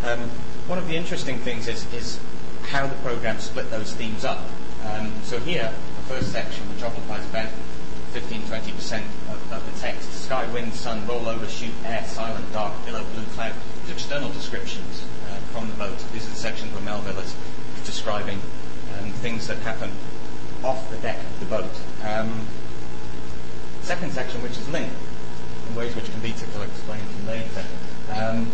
Um, 0.04 0.30
one 0.66 0.78
of 0.78 0.86
the 0.86 0.96
interesting 0.96 1.38
things 1.38 1.66
is, 1.68 1.92
is 1.94 2.20
how 2.68 2.86
the 2.86 2.94
program 2.96 3.38
split 3.38 3.70
those 3.70 3.94
themes 3.94 4.24
up. 4.24 4.44
Um, 4.84 5.12
so 5.24 5.38
here, 5.40 5.72
the 5.96 6.02
first 6.14 6.30
section, 6.32 6.68
which 6.68 6.82
occupies 6.82 7.24
about 7.26 7.48
15-20% 8.12 9.02
of, 9.30 9.52
of, 9.52 9.72
the 9.72 9.80
text, 9.80 10.10
sky, 10.24 10.46
wind, 10.52 10.72
sun, 10.74 11.06
roll 11.06 11.28
over, 11.28 11.46
shoot, 11.48 11.72
air, 11.84 12.04
silent, 12.06 12.50
dark, 12.52 12.72
billow, 12.84 13.04
blue 13.14 13.24
cloud, 13.34 13.52
external 13.90 14.30
descriptions 14.30 15.04
uh, 15.30 15.36
from 15.52 15.68
the 15.68 15.74
boat. 15.74 15.98
These 16.12 16.26
are 16.26 16.30
the 16.30 16.36
sections 16.36 16.72
where 16.72 16.82
Melville 16.82 17.18
is, 17.18 17.34
describing 17.84 18.40
um, 18.98 19.10
things 19.12 19.46
that 19.46 19.58
happen 19.58 19.90
off 20.62 20.90
the 20.90 20.98
deck 20.98 21.18
of 21.18 21.40
the 21.40 21.46
boat. 21.46 21.80
Um, 22.04 22.46
second 23.82 24.12
section, 24.12 24.42
which 24.42 24.52
is 24.52 24.68
link, 24.68 24.90
in 24.90 25.07
ways 25.74 25.94
which 25.94 26.10
can 26.10 26.20
be 26.20 26.32
to 26.32 26.62
explain 26.62 27.00
later. 27.26 27.64
Um, 28.14 28.50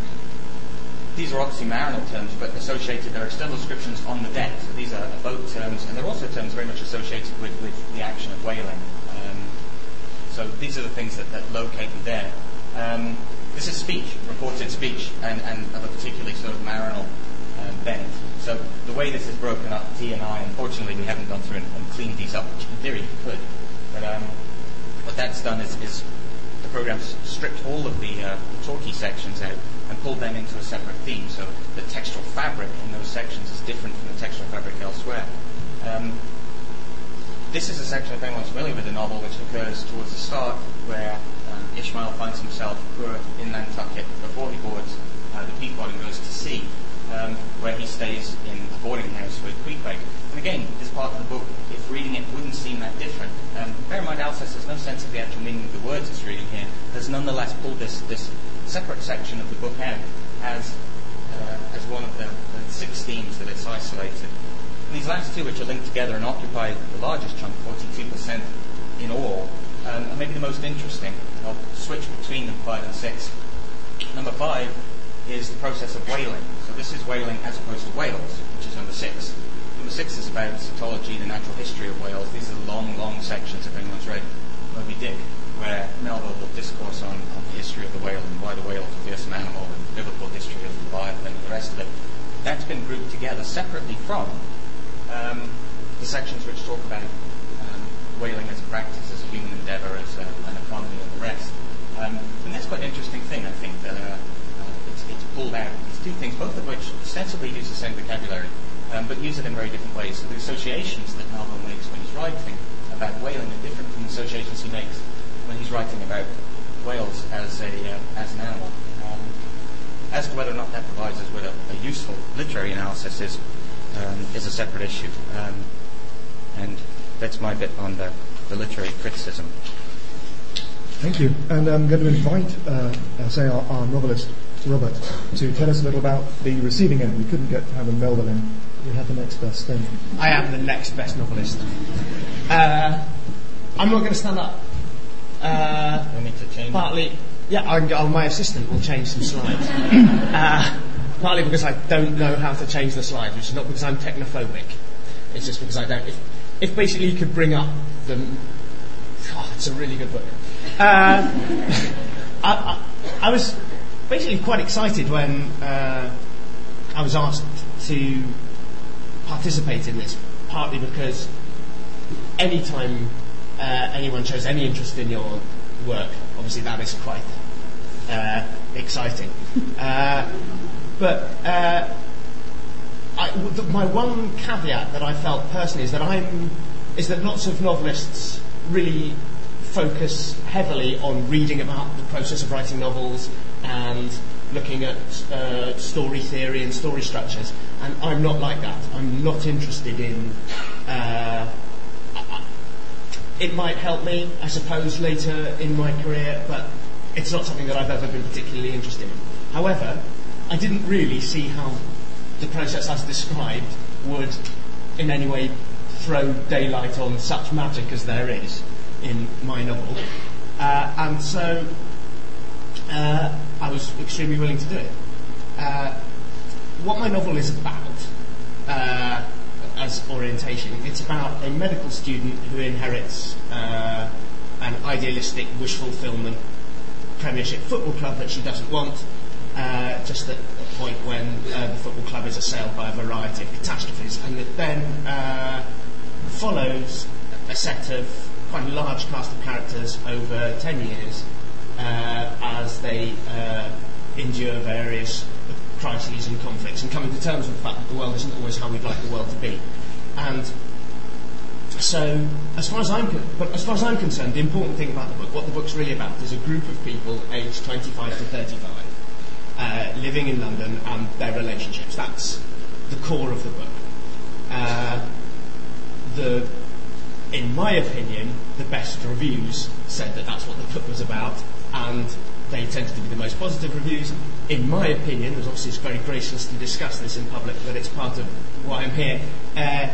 these 1.17 1.33
are 1.33 1.41
obviously 1.41 1.67
marinal 1.67 2.09
terms, 2.11 2.35
but 2.41 2.51
associated, 2.55 3.13
there 3.13 3.23
are 3.23 3.27
external 3.27 3.57
descriptions 3.57 4.05
on 4.07 4.23
the 4.23 4.29
deck. 4.31 4.51
So 4.61 4.73
these 4.73 4.93
are 4.93 5.07
boat 5.23 5.47
terms, 5.49 5.85
and 5.87 5.97
they're 5.97 6.05
also 6.05 6.27
terms 6.29 6.53
very 6.55 6.67
much 6.67 6.81
associated 6.81 7.41
with, 7.41 7.53
with 7.63 7.95
the 7.95 8.03
action 8.03 8.33
of 8.33 8.45
whaling. 8.45 8.79
Um, 9.11 9.39
so 10.31 10.49
these 10.59 10.77
are 10.77 10.83
the 10.83 10.89
things 10.89 11.17
that, 11.17 11.31
that 11.31 11.51
locate 11.53 11.89
you 11.89 12.03
there. 12.03 12.33
Um, 12.77 13.17
this 13.55 13.69
is 13.69 13.77
speech, 13.77 14.17
reported 14.29 14.71
speech, 14.71 15.11
and, 15.23 15.41
and 15.43 15.65
of 15.77 15.85
a 15.85 15.89
particularly 15.89 16.33
sort 16.33 16.53
of 16.53 16.61
marinal 16.63 17.07
um, 17.61 17.77
bent. 17.85 18.09
So 18.41 18.59
the 18.87 18.93
way 18.93 19.11
this 19.11 19.29
is 19.29 19.37
broken 19.37 19.73
up, 19.73 19.97
T 19.97 20.13
and 20.13 20.23
I, 20.23 20.41
unfortunately 20.43 20.97
we 20.97 21.05
haven't 21.05 21.29
gone 21.29 21.41
through 21.43 21.59
and, 21.59 21.67
and 21.77 21.89
cleaned 21.91 22.19
these 22.19 22.35
up, 22.35 22.45
which 22.45 22.67
in 22.67 22.77
theory 22.79 23.01
you 23.03 23.07
could. 23.25 23.39
But 23.93 24.03
um, 24.03 24.23
what 25.05 25.15
that's 25.17 25.41
done 25.41 25.61
is, 25.61 25.81
is 25.81 26.03
the 26.65 26.71
program 26.71 26.99
stripped 27.23 27.65
all 27.67 27.87
of 27.87 28.01
the, 28.01 28.23
uh, 28.23 28.37
the 28.59 28.67
talky 28.67 28.93
sections 28.93 29.41
out 29.43 29.57
and 29.89 30.01
pulled 30.01 30.19
them 30.19 30.35
into 30.35 30.57
a 30.59 30.63
separate 30.63 30.97
theme. 31.07 31.29
So 31.29 31.47
the 31.77 31.83
textual 31.83 32.25
fabric 32.25 32.71
in 32.85 32.93
those 32.93 33.07
sections 33.07 33.51
is 33.51 33.61
different 33.61 33.95
from 33.97 34.09
the 34.15 34.21
textual 34.21 34.49
fabric 34.49 34.75
elsewhere. 34.81 35.25
Um, 35.87 36.19
this 37.53 37.69
is 37.69 37.79
a 37.79 37.85
section, 37.85 38.15
if 38.15 38.23
anyone's 38.23 38.49
familiar 38.49 38.75
with 38.75 38.85
the 38.85 38.93
novel, 38.93 39.21
which 39.21 39.37
occurs 39.49 39.85
towards 39.85 40.11
the 40.11 40.17
start, 40.17 40.57
where 40.89 41.21
um, 41.53 41.79
Ishmael 41.79 42.11
finds 42.13 42.41
himself 42.41 42.83
poor 42.97 43.21
in 43.41 43.53
Nantucket 43.53 44.07
before 44.23 44.51
he 44.51 44.57
boards 44.59 44.97
uh, 45.35 45.47
the 45.47 45.53
Pequod 45.61 45.91
and 45.91 46.01
goes 46.01 46.19
to 46.19 46.33
sea, 46.33 46.65
um, 47.15 47.35
where 47.63 47.77
he 47.77 47.87
stays 47.87 48.37
in 48.51 48.59
the 48.71 48.79
boarding 48.83 49.09
house 49.15 49.41
with 49.43 49.55
Queequeg. 49.65 49.97
And 50.31 50.39
again, 50.39 50.67
this 50.79 50.91
part 50.91 51.13
of 51.13 51.19
the 51.19 51.25
book, 51.25 51.45
if 51.71 51.91
reading 51.91 52.15
it 52.15 52.25
wouldn't 52.35 52.55
seem 52.55 52.81
that 52.81 52.99
different. 52.99 53.33
Um, 53.59 53.75
bear 53.89 53.99
in 53.99 54.05
mind, 54.05 54.21
Alceste 54.21 54.55
has 54.55 54.67
no 54.67 54.77
sense 54.77 55.05
of 55.05 55.13
the 55.13 55.21
actual 55.21 55.43
meaning 55.43 55.65
of 55.65 55.73
the 55.73 55.87
words 55.87 56.11
it's 56.11 56.25
reading 56.25 56.47
here, 56.47 56.67
has 56.93 57.09
nonetheless 57.09 57.53
pulled 57.63 57.79
this, 57.79 58.01
this 58.03 58.31
separate 58.67 59.03
section 59.03 59.41
of 59.41 59.49
the 59.49 59.57
book 59.57 59.79
out 59.81 59.99
as, 60.43 60.75
uh, 61.35 61.57
as 61.75 61.85
one 61.87 62.03
of 62.03 62.19
the, 62.19 62.25
the 62.25 62.73
six 62.73 63.03
themes 63.05 63.39
that 63.39 63.49
it's 63.49 63.67
isolated. 63.67 64.29
And 64.89 64.97
these 64.97 65.09
last 65.09 65.35
two, 65.35 65.45
which 65.45 65.61
are 65.61 65.65
linked 65.65 65.87
together 65.87 66.17
and 66.17 66.25
occupy 66.25 66.75
the 66.75 66.99
largest 66.99 67.39
chunk, 67.39 67.55
42% 67.67 68.41
in 69.01 69.11
all, 69.11 69.49
um, 69.87 70.11
are 70.11 70.17
maybe 70.17 70.33
the 70.33 70.41
most 70.41 70.65
interesting. 70.65 71.13
I'll 71.45 71.57
switch 71.75 72.05
between 72.21 72.47
them, 72.47 72.55
five 72.65 72.85
and 72.85 72.95
six. 72.95 73.31
Number 74.15 74.33
five 74.33 74.71
is 75.29 75.51
the 75.51 75.57
process 75.59 75.95
of 75.95 76.07
whaling. 76.09 76.43
So 76.67 76.73
this 76.75 76.93
is 76.93 77.05
whaling 77.07 77.39
as 77.45 77.59
opposed 77.59 77.87
to 77.87 77.93
whales, 77.97 78.39
which 78.57 78.67
is 78.67 78.77
number 78.77 78.93
six. 78.93 79.35
Number 79.79 79.93
six 79.93 80.19
is 80.19 80.29
about 80.29 80.53
cetology, 80.55 81.19
the 81.19 81.27
natural 81.27 81.55
history 81.57 81.89
of 81.89 82.01
whales. 82.01 82.31
These 82.33 82.51
are 82.51 82.59
long, 82.67 82.97
long 82.99 83.21
sections, 83.21 83.67
if 83.67 83.77
anyone's 83.77 84.07
read 84.07 84.23
Moby 84.75 84.95
Dick, 84.99 85.17
where 85.59 85.89
Melville 86.03 86.35
will 86.41 86.55
discourse 86.55 87.03
on, 87.03 87.15
on 87.15 87.43
the 87.51 87.57
history 87.57 87.87
of 87.87 87.93
the 87.93 87.99
whale 87.99 88.21
and 88.21 88.43
why 88.43 88.55
the 88.55 88.63
whale 88.63 88.83
is 88.83 88.95
a 88.95 89.03
fearsome 89.07 89.33
animal 89.33 89.63
and 89.63 89.97
biblical 89.97 90.29
history 90.29 90.63
of 90.65 90.73
the 90.75 90.97
Leviathan 90.97 91.33
and 91.33 91.45
the 91.45 91.51
rest 91.51 91.73
of 91.73 91.81
it. 91.81 91.87
That's 92.43 92.65
been 92.65 92.85
grouped 92.87 93.11
together 93.11 93.45
separately 93.45 93.95
from 94.07 94.29
um, 95.13 95.51
the 96.01 96.07
sections 96.07 96.45
which 96.47 96.61
talk 96.65 96.83
about 96.85 97.03
um, 97.03 97.81
whaling 98.21 98.49
as 98.49 98.59
a 98.59 98.67
practice, 98.69 99.13
as 99.13 99.23
a 99.23 99.27
human 99.29 99.53
endeavour, 99.53 99.97
as 99.97 100.19
a, 100.19 100.27
an 100.51 100.57
economy 100.67 100.97
and 101.01 101.11
the 101.13 101.23
rest. 101.23 101.53
Um, 101.99 102.19
and 102.45 102.55
that's 102.55 102.67
quite 102.67 102.83
interesting 102.83 103.21
thing, 103.23 103.47
I 103.47 103.53
think, 103.53 103.81
that 103.83 103.95
uh, 103.95 104.19
uh, 104.19 104.91
it's, 104.91 105.05
it's, 105.09 105.24
pulled 105.35 105.55
out 105.55 105.71
these 105.89 106.05
two 106.05 106.13
things, 106.13 106.35
both 106.37 106.57
of 106.57 106.67
which 106.67 106.91
ostensibly 107.03 107.51
use 107.51 107.69
the 107.69 107.75
same 107.75 107.93
vocabulary, 107.93 108.49
um, 108.93 109.07
but 109.07 109.19
use 109.19 109.39
it 109.39 109.47
in 109.47 109.55
very 109.55 109.71
different 109.71 109.95
ways. 109.97 110.19
So 110.19 110.29
the 110.29 110.37
associations 110.37 111.15
that 111.15 111.31
Melville 111.33 111.69
makes 111.69 111.87
when 111.91 112.01
he's 112.01 112.13
writing 112.13 112.57
about 112.93 113.15
whaling 113.21 113.47
are 113.47 113.63
different 113.63 113.91
from 113.91 114.03
the 114.03 114.09
associations 114.09 114.63
he 114.63 114.71
makes 114.71 114.99
when 115.47 115.59
he's 115.59 115.71
writing 115.71 116.03
about 116.03 116.27
whales 116.87 117.25
as 117.33 117.61
a 117.61 117.67
uh, 117.67 117.99
as 118.17 118.33
an 118.35 118.41
animal. 118.41 118.69
Um, 119.05 119.21
as 120.13 120.29
to 120.29 120.37
whether 120.37 120.53
or 120.53 120.55
not 120.55 120.71
that 120.73 120.85
provides 120.85 121.21
us 121.21 121.31
with 121.33 121.45
a, 121.45 121.53
a 121.73 121.77
useful 121.85 122.15
literary 122.37 122.73
analysis 122.73 123.21
is 123.21 123.39
um, 123.99 124.27
is 124.35 124.47
a 124.47 124.51
separate 124.51 124.83
issue, 124.83 125.11
um, 125.37 125.55
and 126.59 126.79
that's 127.21 127.41
my 127.41 127.55
bit 127.55 127.71
on 127.79 127.97
the, 127.97 128.13
the 128.49 128.57
literary 128.57 128.91
criticism. 129.01 129.47
Thank 131.01 131.21
you. 131.21 131.35
And 131.51 131.69
I'm 131.69 131.89
going 131.89 132.01
to 132.01 132.09
invite, 132.09 132.57
uh, 132.67 133.29
say, 133.29 133.47
our, 133.47 133.63
our, 133.69 133.87
novelist, 133.87 134.29
Robert, 134.67 134.95
to 135.37 135.53
tell 135.53 135.69
us 135.69 135.83
a 135.83 135.85
little 135.85 136.01
about 136.01 136.25
the 136.43 136.61
receiving 136.61 137.03
end. 137.03 137.19
We 137.19 137.25
couldn't 137.25 137.51
get 137.51 137.67
to 137.69 137.75
have 137.75 137.89
a 137.89 137.93
Melville 137.93 138.29
in. 138.29 138.43
We 138.87 138.93
have 138.93 139.09
the 139.09 139.15
next 139.15 139.37
best 139.37 139.67
thing. 139.67 139.83
I 140.19 140.31
am 140.31 140.51
the 140.53 140.59
next 140.59 140.91
best 140.91 141.17
novelist. 141.17 141.59
Uh, 142.51 143.05
I'm 143.79 143.91
not 143.91 143.99
going 143.99 144.13
to 144.13 144.15
stand 144.15 144.39
up. 144.39 144.61
Uh, 145.43 146.07
need 146.23 146.37
to 146.39 146.47
change. 146.55 146.73
Partly, 146.73 147.13
yeah, 147.49 147.63
I, 147.71 147.81
oh, 147.93 148.09
my 148.09 148.25
assistant 148.25 148.71
will 148.71 148.81
change 148.81 149.09
some 149.09 149.23
slides. 149.23 149.69
uh, 149.71 150.81
partly 151.21 151.45
because 151.45 151.65
I 151.65 151.73
don't 151.89 152.19
know 152.19 152.37
how 152.37 152.55
to 152.55 152.67
change 152.67 152.95
the 152.95 153.03
slides, 153.03 153.35
which 153.35 153.49
is 153.49 153.55
not 153.55 153.67
because 153.67 153.85
I'm 153.85 153.97
technophobic. 153.97 154.65
It's 155.35 155.47
just 155.47 155.61
because 155.61 155.77
I 155.77 155.85
don't. 155.85 156.07
If, 156.07 156.19
if 156.61 156.77
basically 156.77 157.09
you 157.09 157.19
could 157.19 157.35
bring 157.35 157.55
up 157.55 157.69
the. 158.07 158.25
Oh, 159.33 159.53
it's 159.55 159.67
a 159.67 159.73
really 159.75 159.97
good 159.97 160.13
book. 160.13 160.25
Uh, 160.79 161.31
I, 162.45 162.45
I, 162.45 162.83
I, 163.23 163.31
was 163.31 163.57
basically 164.15 164.39
quite 164.45 164.61
excited 164.61 165.11
when 165.11 165.43
uh, 165.61 166.09
I 166.95 167.03
was 167.03 167.17
asked 167.17 167.43
to 167.89 168.23
participate 169.27 169.89
in 169.89 169.99
this, 169.99 170.17
partly 170.47 170.79
because 170.79 171.29
anytime 172.39 173.11
uh, 173.59 173.91
anyone 173.93 174.23
shows 174.23 174.47
any 174.47 174.67
interest 174.67 174.99
in 174.99 175.11
your 175.11 175.41
work, 175.85 176.11
obviously 176.37 176.63
that 176.63 176.79
is 176.79 176.95
quite 177.03 177.25
uh, 178.09 178.47
exciting. 178.77 179.31
Uh, 179.79 180.31
but 181.01 181.23
uh, 181.45 181.93
I, 183.19 183.37
my 183.71 183.85
one 183.85 184.37
caveat 184.39 184.93
that 184.93 185.03
I 185.03 185.13
felt 185.13 185.51
personally 185.51 185.85
is 185.85 185.91
that 185.91 186.03
I'm 186.03 186.51
is 186.97 187.09
that 187.09 187.25
lots 187.25 187.49
of 187.49 187.61
novelists 187.61 188.41
really 188.71 189.13
focus 189.73 190.41
heavily 190.43 190.99
on 191.01 191.29
reading 191.29 191.61
about 191.61 191.97
the 191.97 192.05
process 192.05 192.45
of 192.45 192.53
writing 192.53 192.79
novels 192.79 193.29
and 193.65 194.11
looking 194.53 194.85
at 194.85 194.97
uh, 195.33 195.77
story 195.77 196.21
theory 196.21 196.63
and 196.63 196.73
story 196.73 197.03
structures. 197.03 197.53
And 197.83 197.95
I'm 198.03 198.23
not 198.23 198.41
like 198.41 198.61
that. 198.61 198.83
I'm 198.95 199.25
not 199.25 199.47
interested 199.47 199.99
in. 199.99 200.31
Uh, 200.87 201.51
it 203.41 203.55
might 203.55 203.77
help 203.77 204.05
me, 204.05 204.31
I 204.43 204.49
suppose, 204.49 205.01
later 205.01 205.57
in 205.59 205.77
my 205.77 205.91
career, 206.03 206.45
but 206.47 206.71
it's 207.17 207.33
not 207.33 207.45
something 207.45 207.67
that 207.67 207.77
I've 207.77 207.91
ever 207.91 208.07
been 208.07 208.23
particularly 208.23 208.73
interested 208.73 209.09
in. 209.11 209.19
However, 209.53 210.01
I 210.51 210.57
didn't 210.57 210.87
really 210.87 211.21
see 211.21 211.49
how 211.49 211.77
the 212.41 212.47
process 212.49 212.89
as 212.89 213.03
described 213.03 213.65
would 214.07 214.37
in 214.99 215.11
any 215.11 215.27
way 215.27 215.51
throw 215.89 216.33
daylight 216.49 216.99
on 216.99 217.19
such 217.19 217.53
magic 217.53 217.91
as 217.93 218.05
there 218.05 218.29
is 218.29 218.63
in 219.03 219.27
my 219.45 219.65
novel. 219.65 219.97
Uh, 220.59 220.95
and 220.97 221.23
so 221.23 221.67
uh, 222.91 223.39
I 223.61 223.71
was 223.71 223.93
extremely 224.01 224.39
willing 224.39 224.59
to 224.59 224.65
do 224.67 224.77
it. 224.77 224.91
Uh, 225.59 225.95
what 226.83 226.99
my 226.99 227.09
novel 227.09 227.37
is 227.37 227.57
about, 227.59 228.07
uh, 228.69 229.25
as 229.77 230.09
orientation, 230.11 230.73
it's 230.85 231.01
about 231.01 231.45
a 231.45 231.51
medical 231.51 231.91
student 231.91 232.35
who 232.51 232.61
inherits 232.61 233.37
uh, 233.51 234.11
an 234.61 234.75
idealistic 234.85 235.47
wish 235.61 235.77
fulfillment 235.77 236.37
Premiership 237.21 237.61
football 237.61 237.95
club 237.95 238.19
that 238.19 238.29
she 238.29 238.43
doesn't 238.43 238.71
want. 238.71 239.03
Uh, 239.57 240.05
just 240.05 240.29
at 240.29 240.37
a 240.37 240.75
point 240.77 240.97
when 241.07 241.27
uh, 241.55 241.69
the 241.69 241.77
football 241.77 242.05
club 242.05 242.27
is 242.27 242.37
assailed 242.37 242.77
by 242.77 242.91
a 242.91 242.93
variety 242.93 243.45
of 243.45 243.53
catastrophes, 243.53 244.21
and 244.27 244.37
it 244.39 244.57
then 244.57 244.83
uh, 245.07 245.65
follows 246.27 247.07
a 247.49 247.55
set 247.55 247.89
of 247.91 248.07
quite 248.51 248.65
a 248.65 248.69
large 248.75 249.07
cast 249.07 249.33
of 249.33 249.41
characters 249.43 249.99
over 250.07 250.59
10 250.61 250.87
years 250.87 251.25
as 251.79 252.81
they 252.81 253.15
uh, 253.29 253.71
endure 254.17 254.59
various 254.61 255.27
crises 255.79 256.27
and 256.27 256.41
conflicts 256.41 256.83
and 256.83 256.91
coming 256.91 257.13
to 257.15 257.21
terms 257.21 257.47
with 257.47 257.57
the 257.57 257.63
fact 257.63 257.79
that 257.79 257.89
the 257.89 257.99
world 257.99 258.15
isn't 258.15 258.35
always 258.37 258.57
how 258.57 258.69
we'd 258.69 258.83
like 258.83 259.01
the 259.03 259.09
world 259.09 259.29
to 259.29 259.37
be. 259.37 259.61
And 260.17 260.51
so, 261.79 262.27
as 262.57 262.69
far 262.71 262.81
as 262.81 262.91
I'm 262.91 263.07
but 263.39 263.51
as 263.53 263.65
far 263.65 263.75
as 263.75 263.83
I'm 263.83 263.99
concerned, 263.99 264.35
the 264.35 264.41
important 264.41 264.77
thing 264.77 264.93
about 264.93 265.09
the 265.09 265.15
book, 265.23 265.35
what 265.35 265.47
the 265.47 265.53
book's 265.53 265.75
really 265.75 265.93
about, 265.93 266.21
is 266.23 266.33
a 266.33 266.37
group 266.37 266.67
of 266.69 266.85
people 266.85 267.21
aged 267.33 267.65
25 267.65 268.17
to 268.19 268.25
35, 268.25 268.71
uh, 269.59 269.93
living 269.99 270.29
in 270.29 270.41
London 270.41 270.81
and 270.87 271.09
their 271.19 271.37
relationships. 271.37 271.97
That's 271.97 272.41
the 272.91 272.97
core 272.97 273.33
of 273.33 273.43
the 273.43 273.51
book. 273.51 273.69
Uh, 274.51 275.07
the 276.15 276.47
in 277.33 277.55
my 277.55 277.73
opinion, 277.73 278.33
the 278.59 278.65
best 278.65 279.05
reviews 279.05 279.69
said 279.89 280.15
that 280.15 280.25
that's 280.25 280.47
what 280.47 280.57
the 280.57 280.73
book 280.73 280.89
was 280.89 281.01
about, 281.01 281.43
and 281.75 282.07
they 282.51 282.65
tended 282.67 282.95
to 282.95 283.01
be 283.01 283.09
the 283.09 283.17
most 283.17 283.39
positive 283.39 283.75
reviews. 283.75 284.13
In 284.49 284.69
my 284.69 284.87
opinion, 284.89 285.35
as 285.35 285.47
obviously 285.47 285.71
it's 285.71 285.79
very 285.79 285.99
gracious 285.99 286.47
to 286.47 286.55
discuss 286.57 287.01
this 287.01 287.17
in 287.17 287.27
public, 287.27 287.57
but 287.67 287.77
it's 287.77 287.89
part 287.89 288.19
of 288.19 288.27
why 288.65 288.85
I'm 288.85 288.91
here. 288.91 289.21
Uh, 289.57 289.89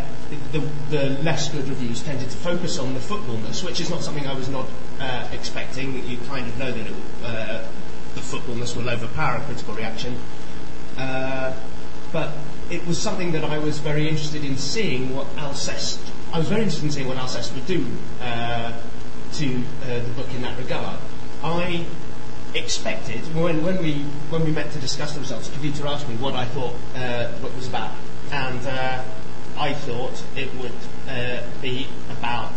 the, 0.52 0.58
the, 0.90 1.08
less 1.22 1.50
good 1.50 1.68
reviews 1.68 2.02
tended 2.02 2.30
to 2.30 2.36
focus 2.36 2.78
on 2.78 2.94
the 2.94 3.00
footballness, 3.00 3.64
which 3.64 3.80
is 3.80 3.90
not 3.90 4.02
something 4.02 4.26
I 4.26 4.34
was 4.34 4.48
not 4.48 4.68
uh, 5.00 5.28
expecting. 5.32 6.06
You 6.06 6.18
kind 6.28 6.46
of 6.46 6.58
know 6.58 6.70
that 6.70 6.86
it, 6.86 6.94
uh, 7.24 7.66
the 8.14 8.20
footballness 8.20 8.76
will 8.76 8.88
overpower 8.88 9.36
a 9.36 9.44
critical 9.44 9.74
reaction. 9.74 10.16
Uh, 10.96 11.56
but 12.12 12.32
it 12.70 12.86
was 12.86 13.00
something 13.00 13.32
that 13.32 13.44
I 13.44 13.58
was 13.58 13.78
very 13.78 14.08
interested 14.08 14.44
in 14.44 14.56
seeing 14.56 15.14
what 15.14 15.26
Alceste 15.36 16.10
I 16.32 16.38
was 16.38 16.48
very 16.48 16.62
interested 16.62 16.84
in 16.84 16.92
seeing 16.92 17.08
what 17.08 17.16
Alceste 17.16 17.52
would 17.54 17.66
do 17.66 17.84
uh, 18.20 18.72
to 19.32 19.64
uh, 19.82 19.98
the 19.98 20.12
book 20.14 20.32
in 20.32 20.42
that 20.42 20.56
regard. 20.58 21.00
I 21.42 21.87
expected 22.55 23.20
when, 23.35 23.64
when 23.64 23.79
we 23.79 23.94
when 24.31 24.44
we 24.44 24.50
met 24.50 24.70
to 24.72 24.79
discuss 24.79 25.14
the 25.14 25.20
results, 25.20 25.48
Kavita 25.48 25.85
asked 25.87 26.09
me 26.09 26.16
what 26.16 26.35
I 26.35 26.44
thought 26.46 26.74
uh, 26.94 27.33
was 27.57 27.68
about, 27.68 27.92
and 28.33 28.66
uh, 28.66 29.03
I 29.57 29.72
thought 29.74 30.22
it 30.37 30.53
would 30.57 30.72
uh, 31.09 31.42
be 31.62 31.87
about. 32.11 32.53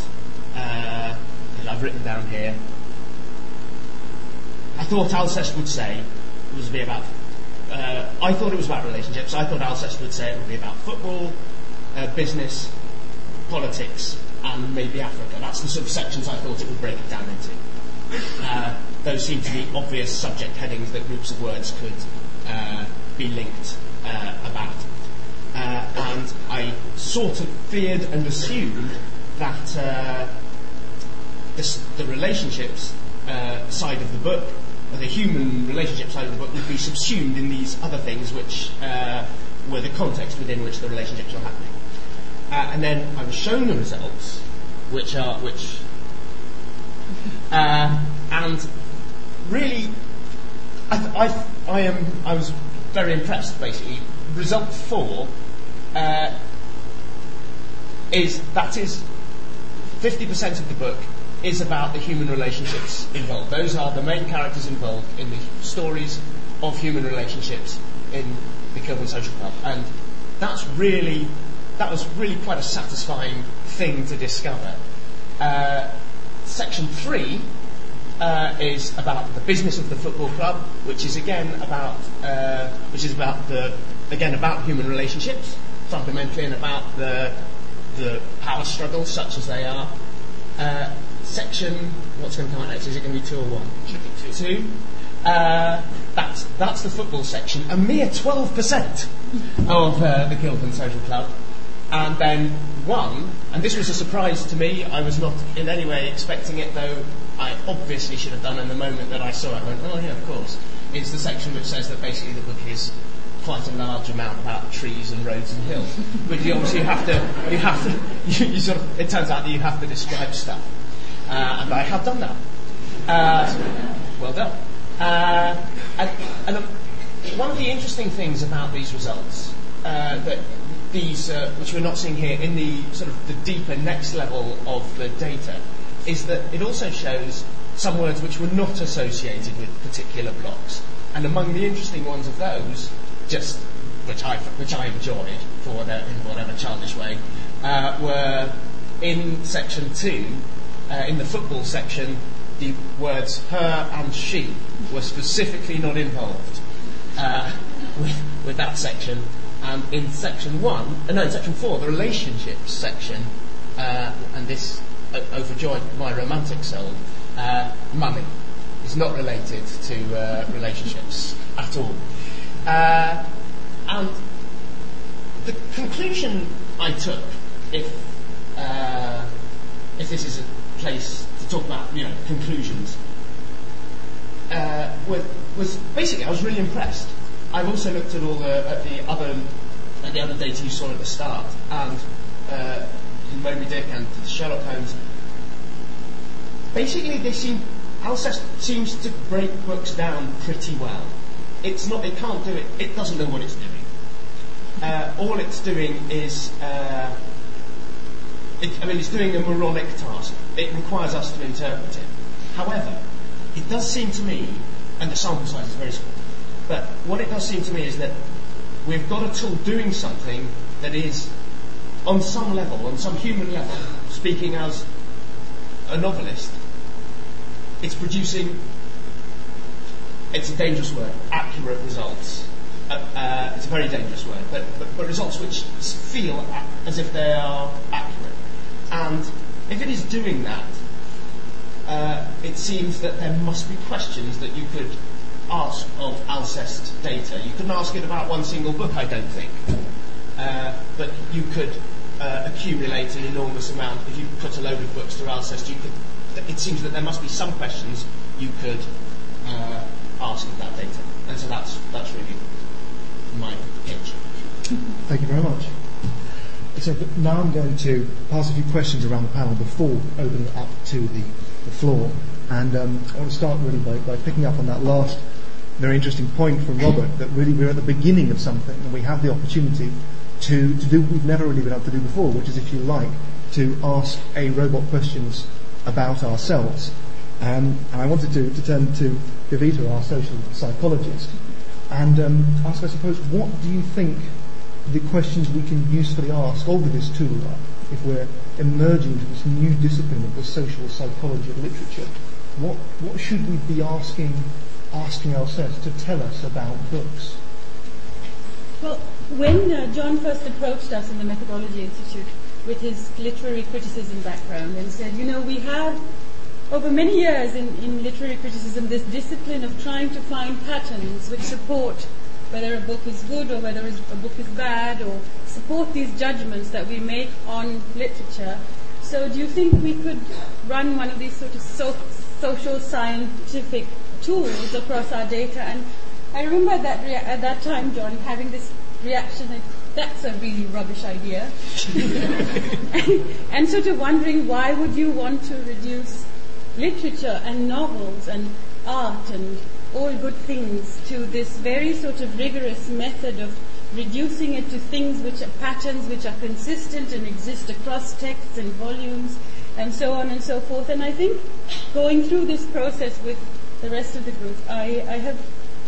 Uh, 0.56 1.16
I've 1.68 1.82
written 1.82 2.04
down 2.04 2.28
here. 2.28 2.54
I 4.78 4.84
thought 4.84 5.12
Alceste 5.12 5.56
would 5.56 5.70
say 5.70 6.00
it 6.00 6.56
was 6.56 6.70
be 6.70 6.82
about. 6.82 7.04
I 7.72 8.34
thought 8.34 8.54
it 8.54 8.58
was 8.58 8.68
about 8.68 8.86
relationships. 8.86 9.34
I 9.34 9.46
thought 9.46 9.62
Alceste 9.62 10.00
would 10.02 10.14
say 10.14 10.32
it 10.32 10.38
would 10.38 10.48
be 10.48 10.56
about 10.56 10.76
football, 10.78 11.32
business, 12.16 12.72
politics, 13.50 14.20
and 14.44 14.76
maybe 14.76 15.02
Africa. 15.02 15.38
That's 15.40 15.62
the 15.62 15.68
sort 15.68 15.86
of 15.86 15.92
sections 15.92 16.28
I 16.28 16.36
thought 16.36 16.62
it 16.62 16.68
would 16.68 16.82
break 16.82 17.00
it 17.00 17.10
down 17.10 17.28
into. 17.30 17.50
Uh, 18.42 18.78
those 19.04 19.26
seem 19.26 19.42
to 19.42 19.52
be 19.52 19.68
obvious 19.76 20.16
subject 20.16 20.56
headings 20.58 20.92
that 20.92 21.06
groups 21.08 21.32
of 21.32 21.42
words 21.42 21.74
could 21.80 21.94
uh, 22.48 22.86
be 23.18 23.28
linked 23.28 23.78
uh, 24.06 24.38
about. 24.46 24.76
Uh, 25.56 25.86
and 25.96 26.34
I 26.50 26.74
sort 26.96 27.40
of 27.40 27.50
feared 27.70 28.02
and 28.02 28.26
assumed 28.28 28.92
that 29.40 29.78
uh, 29.78 30.28
this, 31.56 31.78
the 31.98 32.06
relationships 32.06 32.94
side 33.70 34.02
of 34.02 34.12
the 34.12 34.20
book, 34.20 34.44
or 34.92 34.98
the 34.98 35.06
human 35.06 35.68
relationship 35.68 36.10
side 36.10 36.26
of 36.26 36.32
the 36.34 36.38
book, 36.38 36.54
would 36.54 36.68
be 36.68 36.78
subsumed 36.78 37.38
in 37.38 37.50
these 37.50 37.82
other 37.82 37.98
things 37.98 38.34
which 38.34 38.72
were 39.72 39.82
the 39.82 39.90
context 39.96 40.38
within 40.38 40.64
which 40.64 40.80
the 40.80 40.90
relationships 40.90 41.34
were 41.34 41.40
happening. 41.40 41.70
And 42.52 42.84
then 42.84 43.18
I 43.18 43.24
was 43.24 43.34
shown 43.34 43.68
the 43.68 43.76
results, 43.76 44.40
which 44.92 45.16
are 45.16 45.40
which, 45.40 45.80
uh, 47.54 48.04
and 48.32 48.68
really, 49.50 49.90
I, 50.90 50.98
I, 51.68 51.72
I 51.72 51.80
am 51.82 52.06
I 52.26 52.34
was 52.34 52.50
very 52.94 53.14
impressed. 53.14 53.60
Basically, 53.60 54.00
result 54.36 54.74
four 54.74 55.28
uh, 55.96 56.34
is 58.12 58.42
that 58.54 58.76
is 58.76 59.04
fifty 60.00 60.26
percent 60.26 60.60
of 60.60 60.68
the 60.68 60.76
book 60.76 60.98
is 61.44 61.62
about 61.62 61.94
the 61.94 62.00
human 62.00 62.30
relationships 62.30 63.08
involved. 63.14 63.52
Those 63.52 63.76
are 63.76 63.92
the 63.92 64.02
main 64.02 64.26
characters 64.26 64.66
involved 64.68 65.20
in 65.20 65.30
the 65.30 65.38
stories 65.62 66.20
of 66.64 66.80
human 66.80 67.04
relationships 67.04 67.80
in 68.14 68.26
the 68.74 68.80
Kilburn 68.80 69.08
Social 69.08 69.34
Club, 69.34 69.54
and 69.64 69.86
that's 70.40 70.66
really 70.70 71.28
that 71.78 71.92
was 71.92 72.08
really 72.16 72.38
quite 72.38 72.58
a 72.58 72.64
satisfying 72.64 73.44
thing 73.66 74.06
to 74.08 74.16
discover. 74.16 74.76
Uh, 75.40 75.90
section 76.46 76.88
three 76.88 77.42
uh, 78.20 78.56
is 78.60 78.98
about 78.98 79.34
the 79.36 79.42
business 79.42 79.80
of 79.80 79.90
the 79.90 79.96
football 79.96 80.30
club, 80.30 80.58
which 80.86 81.06
is 81.06 81.16
again 81.16 81.62
about 81.62 81.98
uh, 82.24 82.70
which 82.92 83.04
is 83.04 83.14
about 83.14 83.48
the 83.48 83.76
again 84.12 84.34
about 84.34 84.64
human 84.64 84.88
relationships 84.88 85.58
fundamentally 85.90 86.46
and 86.46 86.54
about 86.54 86.84
the 86.98 87.34
the 87.98 88.22
power 88.42 88.66
struggles 88.66 89.10
such 89.10 89.38
as 89.38 89.48
they 89.48 89.66
are. 89.66 89.88
Uh, 90.58 90.94
section 91.24 91.74
what's 92.20 92.38
going 92.38 92.48
to 92.48 92.56
come 92.56 92.64
out 92.64 92.70
next? 92.70 92.86
Is 92.86 92.96
it 92.96 93.04
going 93.04 93.14
to 93.14 93.20
be 93.20 93.26
two 93.26 93.38
or 93.38 93.60
one? 93.60 93.68
Two. 93.88 94.34
two. 94.34 94.66
Uh, 95.26 95.82
that's 96.16 96.44
that's 96.60 96.84
the 96.84 96.90
football 96.90 97.24
section. 97.24 97.64
A 97.72 97.78
mere 97.78 98.10
twelve 98.10 98.54
percent 98.54 99.08
of 99.68 100.02
uh, 100.02 100.28
the 100.28 100.36
Kilburn 100.36 100.74
Social 100.74 101.00
Club 101.02 101.30
and 101.94 102.18
then 102.18 102.50
one, 102.88 103.30
and 103.54 103.62
this 103.62 103.78
was 103.78 103.88
a 103.88 103.94
surprise 103.94 104.46
to 104.48 104.56
me, 104.56 104.84
I 104.84 105.02
was 105.02 105.20
not 105.20 105.34
in 105.56 105.70
any 105.70 105.86
way 105.86 106.10
expecting 106.12 106.58
it, 106.58 106.74
though 106.74 107.06
I 107.38 107.56
obviously 107.68 108.16
should 108.16 108.32
have 108.32 108.42
done 108.42 108.58
in 108.58 108.68
the 108.68 108.74
moment 108.74 109.12
that 109.12 109.22
I 109.22 109.30
saw 109.30 109.56
it. 109.56 109.62
I 109.62 109.68
went, 109.68 109.80
oh 109.84 110.00
yeah, 110.00 110.12
of 110.12 110.26
course. 110.26 110.58
It's 110.92 111.12
the 111.12 111.20
section 111.20 111.54
which 111.54 111.66
says 111.66 111.90
that 111.90 112.02
basically 112.02 112.34
the 112.34 112.42
book 112.42 112.58
is 112.68 112.92
quite 113.44 113.68
a 113.68 113.72
large 113.74 114.10
amount 114.10 114.40
about 114.40 114.72
trees 114.72 115.12
and 115.12 115.24
roads 115.24 115.54
and 115.54 115.64
hills. 115.66 116.00
but 116.28 116.44
you 116.44 116.54
obviously 116.54 116.80
have 116.80 117.06
to, 117.06 117.52
you 117.52 117.60
have 117.60 117.84
to, 117.84 117.92
you, 118.46 118.54
you, 118.54 118.60
sort 118.60 118.80
of, 118.80 119.00
it 119.00 119.12
turns 119.12 119.30
out 119.30 119.44
that 119.44 119.52
you 119.52 119.60
have 119.60 119.80
to 119.80 119.86
describe 119.86 120.34
stuff. 120.34 120.62
Uh, 121.30 121.62
and 121.62 121.72
I 121.72 121.84
have 121.84 122.04
done 122.04 122.22
that. 122.22 122.36
Uh, 123.08 123.86
well 124.20 124.34
done. 124.34 124.58
Uh, 125.00 125.64
and, 126.00 126.10
and 126.48 126.58
um, 126.58 126.64
one 127.38 127.52
of 127.52 127.58
the 127.58 127.66
interesting 127.66 128.10
things 128.10 128.42
about 128.42 128.74
these 128.74 128.92
results 128.96 129.54
uh, 129.86 130.18
that 130.24 130.40
these, 130.94 131.30
uh, 131.30 131.52
which 131.60 131.74
we're 131.74 131.80
not 131.80 131.98
seeing 131.98 132.16
here, 132.16 132.40
in 132.40 132.56
the 132.56 132.84
sort 132.94 133.10
of 133.10 133.28
the 133.28 133.34
deeper 133.34 133.76
next 133.76 134.14
level 134.14 134.58
of 134.66 134.98
the 134.98 135.10
data, 135.10 135.60
is 136.06 136.26
that 136.28 136.54
it 136.54 136.62
also 136.62 136.90
shows 136.90 137.44
some 137.76 137.98
words 137.98 138.22
which 138.22 138.40
were 138.40 138.48
not 138.48 138.80
associated 138.80 139.58
with 139.58 139.70
particular 139.84 140.32
blocks. 140.42 140.82
And 141.14 141.26
among 141.26 141.54
the 141.54 141.66
interesting 141.66 142.06
ones 142.06 142.28
of 142.28 142.38
those, 142.38 142.90
just 143.28 143.60
which 144.06 144.24
I 144.24 144.38
which 144.38 144.74
I 144.74 144.88
enjoyed 144.88 145.40
for 145.62 145.72
whatever, 145.72 146.06
in 146.06 146.16
whatever 146.28 146.54
childish 146.58 146.96
way, 146.96 147.18
uh, 147.64 147.98
were 148.02 148.54
in 149.02 149.44
section 149.44 149.94
two, 149.94 150.28
uh, 150.90 151.06
in 151.08 151.18
the 151.18 151.26
football 151.26 151.64
section, 151.64 152.18
the 152.60 152.74
words 153.00 153.46
her 153.48 153.90
and 153.94 154.14
she 154.14 154.54
were 154.94 155.02
specifically 155.02 155.78
not 155.78 155.98
involved 155.98 156.60
uh, 157.18 157.52
with, 158.00 158.24
with 158.46 158.58
that 158.58 158.78
section, 158.78 159.24
and 159.64 159.94
in 159.94 160.12
section 160.12 160.62
one, 160.62 160.86
uh, 161.08 161.14
no, 161.14 161.24
in 161.24 161.32
section 161.32 161.54
four, 161.54 161.80
the 161.80 161.88
relationships 161.88 162.72
section, 162.72 163.24
uh, 163.78 164.12
and 164.36 164.48
this 164.48 164.82
uh, 165.14 165.22
overjoyed 165.34 165.82
my 165.98 166.14
romantic 166.14 166.64
soul, 166.64 166.92
uh, 167.38 167.72
money 167.94 168.24
is 168.84 168.98
not 168.98 169.16
related 169.16 169.66
to 169.66 170.20
uh, 170.20 170.46
relationships 170.54 171.36
at 171.58 171.78
all. 171.78 171.96
And 172.66 174.10
the 175.46 175.56
conclusion 175.74 176.48
I 176.80 176.92
took, 176.92 177.22
if 177.72 177.92
if 180.00 180.10
this 180.10 180.26
is 180.26 180.40
a 180.40 180.44
place 180.80 181.26
to 181.40 181.50
talk 181.50 181.66
about, 181.66 181.96
you 181.96 182.04
know, 182.04 182.14
conclusions, 182.28 182.98
was, 185.08 185.24
was 185.58 185.76
basically 185.96 186.26
I 186.26 186.30
was 186.30 186.44
really 186.44 186.60
impressed 186.60 187.08
I've 187.54 187.68
also 187.68 187.94
looked 187.94 188.16
at 188.16 188.24
all 188.24 188.36
the 188.36 188.68
at 188.68 188.84
the 188.84 189.08
other 189.08 189.40
at 190.04 190.14
the 190.14 190.22
other 190.22 190.34
data 190.34 190.64
you 190.64 190.70
saw 190.70 190.90
at 190.90 190.98
the 190.98 191.06
start, 191.06 191.46
and 191.70 192.00
uh, 192.50 192.86
Moby 193.42 193.66
Dick 193.66 193.86
and 193.92 194.08
Sherlock 194.26 194.64
Holmes. 194.64 194.96
Basically, 196.74 197.18
they 197.20 197.32
seem 197.32 197.62
Alceste 198.02 198.44
seems 198.60 198.96
to 199.04 199.10
break 199.30 199.66
books 199.66 199.92
down 199.94 200.34
pretty 200.42 200.76
well. 200.76 201.06
It's 201.64 201.88
not. 201.88 202.04
It 202.04 202.18
can't 202.18 202.44
do 202.44 202.52
it. 202.52 202.66
It 202.80 202.96
doesn't 202.96 203.18
know 203.18 203.32
what 203.32 203.42
it's 203.42 203.56
doing. 203.56 203.86
Uh, 204.82 205.14
all 205.20 205.40
it's 205.40 205.60
doing 205.60 206.10
is. 206.10 206.52
Uh, 206.60 207.16
it, 208.62 208.82
I 208.82 208.86
mean, 208.86 208.98
it's 208.98 209.10
doing 209.10 209.36
a 209.36 209.40
moronic 209.40 209.88
task. 209.98 210.34
It 210.58 210.74
requires 210.74 211.14
us 211.14 211.32
to 211.38 211.44
interpret 211.44 211.98
it. 211.98 212.04
However, 212.56 212.98
it 213.56 213.70
does 213.70 213.90
seem 213.90 214.12
to 214.12 214.22
me, 214.24 214.50
and 215.00 215.12
the 215.12 215.16
sample 215.16 215.46
size 215.46 215.68
is 215.68 215.76
very 215.76 215.92
small, 215.92 216.13
but 216.68 216.84
what 217.06 217.22
it 217.22 217.30
does 217.30 217.48
seem 217.48 217.62
to 217.64 217.74
me 217.74 217.86
is 217.86 217.98
that 217.98 218.12
we've 218.88 219.08
got 219.10 219.30
a 219.30 219.40
tool 219.40 219.56
doing 219.58 219.92
something 219.92 220.48
that 220.82 220.96
is, 220.96 221.30
on 222.06 222.22
some 222.22 222.56
level, 222.56 222.86
on 222.88 222.98
some 222.98 223.16
human 223.18 223.54
level, 223.54 223.76
speaking 224.10 224.56
as 224.56 224.86
a 225.90 225.98
novelist, 225.98 226.52
it's 227.82 227.96
producing, 227.96 228.60
it's 230.34 230.50
a 230.50 230.56
dangerous 230.56 230.94
word, 230.94 231.12
accurate 231.32 231.80
results. 231.82 232.48
Uh, 232.90 232.94
uh, 233.16 233.54
it's 233.56 233.66
a 233.66 233.70
very 233.70 233.88
dangerous 233.88 234.26
word, 234.26 234.44
but, 234.52 234.64
but, 234.80 234.88
but 234.98 235.08
results 235.08 235.40
which 235.40 235.62
feel 235.62 236.46
as 236.86 236.98
if 236.98 237.12
they 237.14 237.34
are 237.34 237.72
accurate. 237.92 238.34
And 238.92 239.20
if 239.70 239.82
it 239.82 239.90
is 239.90 240.04
doing 240.04 240.44
that, 240.44 240.66
uh, 241.88 242.32
it 242.44 242.58
seems 242.58 243.02
that 243.02 243.20
there 243.20 243.34
must 243.40 243.70
be 243.70 243.76
questions 243.88 244.40
that 244.40 244.56
you 244.56 244.66
could 244.74 244.90
ask 245.54 245.88
of 246.00 246.20
Alceste 246.28 246.92
data. 247.04 247.40
You 247.40 247.52
couldn't 247.52 247.72
ask 247.72 247.96
it 247.96 248.04
about 248.04 248.28
one 248.28 248.44
single 248.44 248.74
book, 248.74 248.96
I 248.96 249.06
don't 249.06 249.28
think. 249.28 249.52
Uh, 250.38 250.74
but 250.98 251.12
you 251.32 251.44
could 251.54 251.72
uh, 252.20 252.50
accumulate 252.52 253.16
an 253.16 253.26
enormous 253.26 253.72
amount. 253.72 254.02
If 254.08 254.18
you 254.18 254.26
put 254.40 254.58
a 254.58 254.62
load 254.62 254.80
of 254.80 254.94
books 254.96 255.16
through 255.16 255.28
Alceste, 255.28 255.70
you 255.70 255.76
could, 255.76 256.50
it 256.50 256.58
seems 256.58 256.82
that 256.82 256.92
there 256.92 257.04
must 257.04 257.22
be 257.22 257.28
some 257.28 257.52
questions 257.54 258.06
you 258.40 258.50
could 258.62 258.80
uh, 259.46 259.86
ask 260.20 260.48
of 260.48 260.58
that 260.58 260.76
data. 260.76 261.00
And 261.28 261.38
so 261.38 261.48
that's, 261.48 261.78
that's 261.92 262.12
really 262.14 262.36
my 263.38 263.54
pitch. 263.86 264.14
Thank 265.08 265.22
you 265.22 265.28
very 265.28 265.44
much. 265.44 265.66
So 266.80 266.96
now 267.18 267.40
I'm 267.40 267.54
going 267.54 267.78
to 267.78 268.08
pass 268.32 268.50
a 268.50 268.54
few 268.54 268.64
questions 268.72 269.06
around 269.06 269.24
the 269.24 269.34
panel 269.34 269.54
before 269.54 270.02
opening 270.18 270.48
it 270.48 270.56
up 270.56 270.68
to 270.86 271.00
the, 271.00 271.22
the 271.66 271.72
floor. 271.72 272.10
And 272.50 272.76
um, 272.76 273.04
I 273.14 273.20
want 273.20 273.32
to 273.32 273.38
start 273.38 273.60
really 273.62 273.78
by, 273.78 273.98
by 274.00 274.16
picking 274.18 274.46
up 274.46 274.58
on 274.58 274.66
that 274.66 274.84
last 274.84 275.20
very 275.84 275.98
interesting 275.98 276.30
point 276.38 276.64
from 276.64 276.80
Robert 276.80 277.10
that 277.18 277.28
really 277.32 277.52
we're 277.52 277.68
at 277.68 277.76
the 277.76 277.82
beginning 277.82 278.32
of 278.32 278.40
something 278.40 278.74
and 278.74 278.94
we 278.94 279.02
have 279.02 279.22
the 279.22 279.30
opportunity 279.30 279.92
to, 280.40 280.74
to 280.78 280.86
do 280.86 281.02
what 281.02 281.12
we've 281.12 281.26
never 281.26 281.46
really 281.46 281.62
been 281.62 281.74
able 281.74 281.84
to 281.84 281.92
do 281.92 282.00
before, 282.00 282.32
which 282.32 282.48
is, 282.48 282.56
if 282.56 282.72
you 282.72 282.80
like, 282.80 283.10
to 283.52 283.78
ask 283.84 284.18
a 284.38 284.50
robot 284.52 284.82
questions 284.90 285.46
about 285.86 286.24
ourselves. 286.24 286.90
Um, 287.42 287.78
and 287.92 288.02
I 288.02 288.06
wanted 288.06 288.32
to, 288.32 288.50
to 288.50 288.66
turn 288.66 288.94
to 288.94 289.20
Kavita, 289.50 289.92
our 289.92 290.02
social 290.04 290.38
psychologist, 290.54 291.30
and 291.92 292.18
um, 292.18 292.46
ask, 292.66 292.82
I 292.82 292.88
suppose, 292.88 293.20
what 293.28 293.50
do 293.62 293.68
you 293.68 293.82
think 293.82 294.18
the 294.94 295.02
questions 295.12 295.50
we 295.50 295.64
can 295.64 295.92
usefully 295.92 296.32
ask 296.32 296.66
over 296.70 296.88
this 296.88 297.10
tool 297.18 297.46
are 297.50 297.58
if 297.92 298.02
we're 298.06 298.30
emerging 298.58 299.12
into 299.12 299.26
this 299.26 299.46
new 299.46 299.74
discipline 299.76 300.24
of 300.24 300.34
the 300.38 300.46
social 300.46 300.88
psychology 300.88 301.50
of 301.50 301.62
literature? 301.62 302.10
What, 302.60 302.78
what 303.04 303.20
should 303.20 303.50
we 303.50 303.58
be 303.76 303.82
asking 303.82 304.32
asking 304.94 305.36
ourselves 305.36 305.78
to 305.84 305.92
tell 305.92 306.22
us 306.22 306.44
about 306.44 306.76
books? 306.92 307.38
Well, 308.82 308.98
when 309.38 309.72
uh, 309.72 309.94
Jon 309.94 310.18
first 310.18 310.46
approached 310.48 310.92
us 310.92 311.10
in 311.10 311.18
the 311.18 311.24
Methodology 311.24 311.84
Institute 311.84 312.28
with 312.68 312.82
his 312.82 313.10
literary 313.18 313.64
criticism 313.64 314.22
background 314.22 314.78
and 314.78 314.92
said, 314.92 315.14
you 315.14 315.26
know, 315.26 315.42
we 315.42 315.60
have 315.60 316.00
over 316.72 316.90
many 316.90 317.20
years 317.20 317.56
in, 317.56 317.68
in 317.84 318.04
literary 318.04 318.36
criticism, 318.38 318.88
this 318.88 319.04
discipline 319.04 319.64
of 319.64 319.82
trying 319.84 320.10
to 320.10 320.20
find 320.22 320.60
patterns 320.66 321.30
which 321.30 321.42
support 321.42 322.08
whether 322.54 322.76
a 322.76 322.82
book 322.82 323.06
is 323.08 323.24
good 323.24 323.50
or 323.52 323.60
whether 323.60 323.82
a 323.82 324.16
book 324.18 324.38
is 324.38 324.48
bad, 324.50 325.02
or 325.02 325.20
support 325.48 325.92
these 325.94 326.20
judgments 326.20 326.70
that 326.70 326.86
we 326.88 327.00
make 327.00 327.30
on 327.48 327.82
literature. 327.96 328.60
So, 329.02 329.28
do 329.28 329.40
you 329.40 329.48
think 329.48 329.74
we 329.82 329.96
could 329.96 330.20
run 330.68 330.96
one 330.96 331.10
of 331.10 331.18
these 331.18 331.36
sort 331.36 331.56
of 331.56 331.62
so, 331.62 331.96
social 332.40 332.80
scientific 332.80 333.88
tools 334.24 334.74
across 334.74 335.12
our 335.12 335.26
data? 335.26 335.62
And 335.62 335.86
I 336.34 336.44
remember 336.44 336.78
that 336.82 337.04
rea- 337.06 337.16
at 337.16 337.42
that 337.42 337.62
time, 337.62 337.94
Jon, 337.94 338.18
having 338.18 338.52
this 338.52 338.72
reaction 339.04 339.48
that 339.50 339.62
that's 339.96 340.24
a 340.24 340.34
really 340.34 340.66
rubbish 340.68 341.04
idea, 341.04 341.52
and, 342.94 343.26
and 343.52 343.70
sort 343.70 343.86
of 343.86 344.00
wondering 344.00 344.48
why 344.48 344.74
would 344.74 344.96
you 344.96 345.12
want 345.12 345.44
to 345.44 345.56
reduce 345.64 346.26
literature 346.78 347.40
and 347.44 347.68
novels 347.68 348.28
and 348.28 348.50
art 348.88 349.30
and 349.30 349.60
all 349.94 350.12
good 350.14 350.34
things 350.34 351.00
to 351.08 351.26
this 351.28 351.58
very 351.60 351.94
sort 351.94 352.22
of 352.22 352.38
rigorous 352.38 352.90
method 352.90 353.40
of 353.40 353.56
reducing 353.96 354.54
it 354.56 354.68
to 354.72 354.80
things 354.80 355.22
which 355.22 355.42
are 355.42 355.52
patterns 355.60 356.08
which 356.08 356.26
are 356.26 356.36
consistent 356.40 357.14
and 357.14 357.28
exist 357.28 357.70
across 357.70 358.20
texts 358.20 358.58
and 358.58 358.72
volumes 358.74 359.38
and 359.78 359.94
so 359.94 360.14
on 360.14 360.30
and 360.30 360.42
so 360.42 360.60
forth. 360.60 360.90
And 360.90 361.04
I 361.04 361.12
think 361.12 361.40
going 361.94 362.24
through 362.24 362.46
this 362.46 362.66
process 362.66 363.22
with 363.24 363.38
the 363.84 363.90
rest 363.90 364.16
of 364.16 364.24
the 364.24 364.32
group, 364.32 364.56
I, 364.70 365.04
I 365.10 365.18
have 365.18 365.38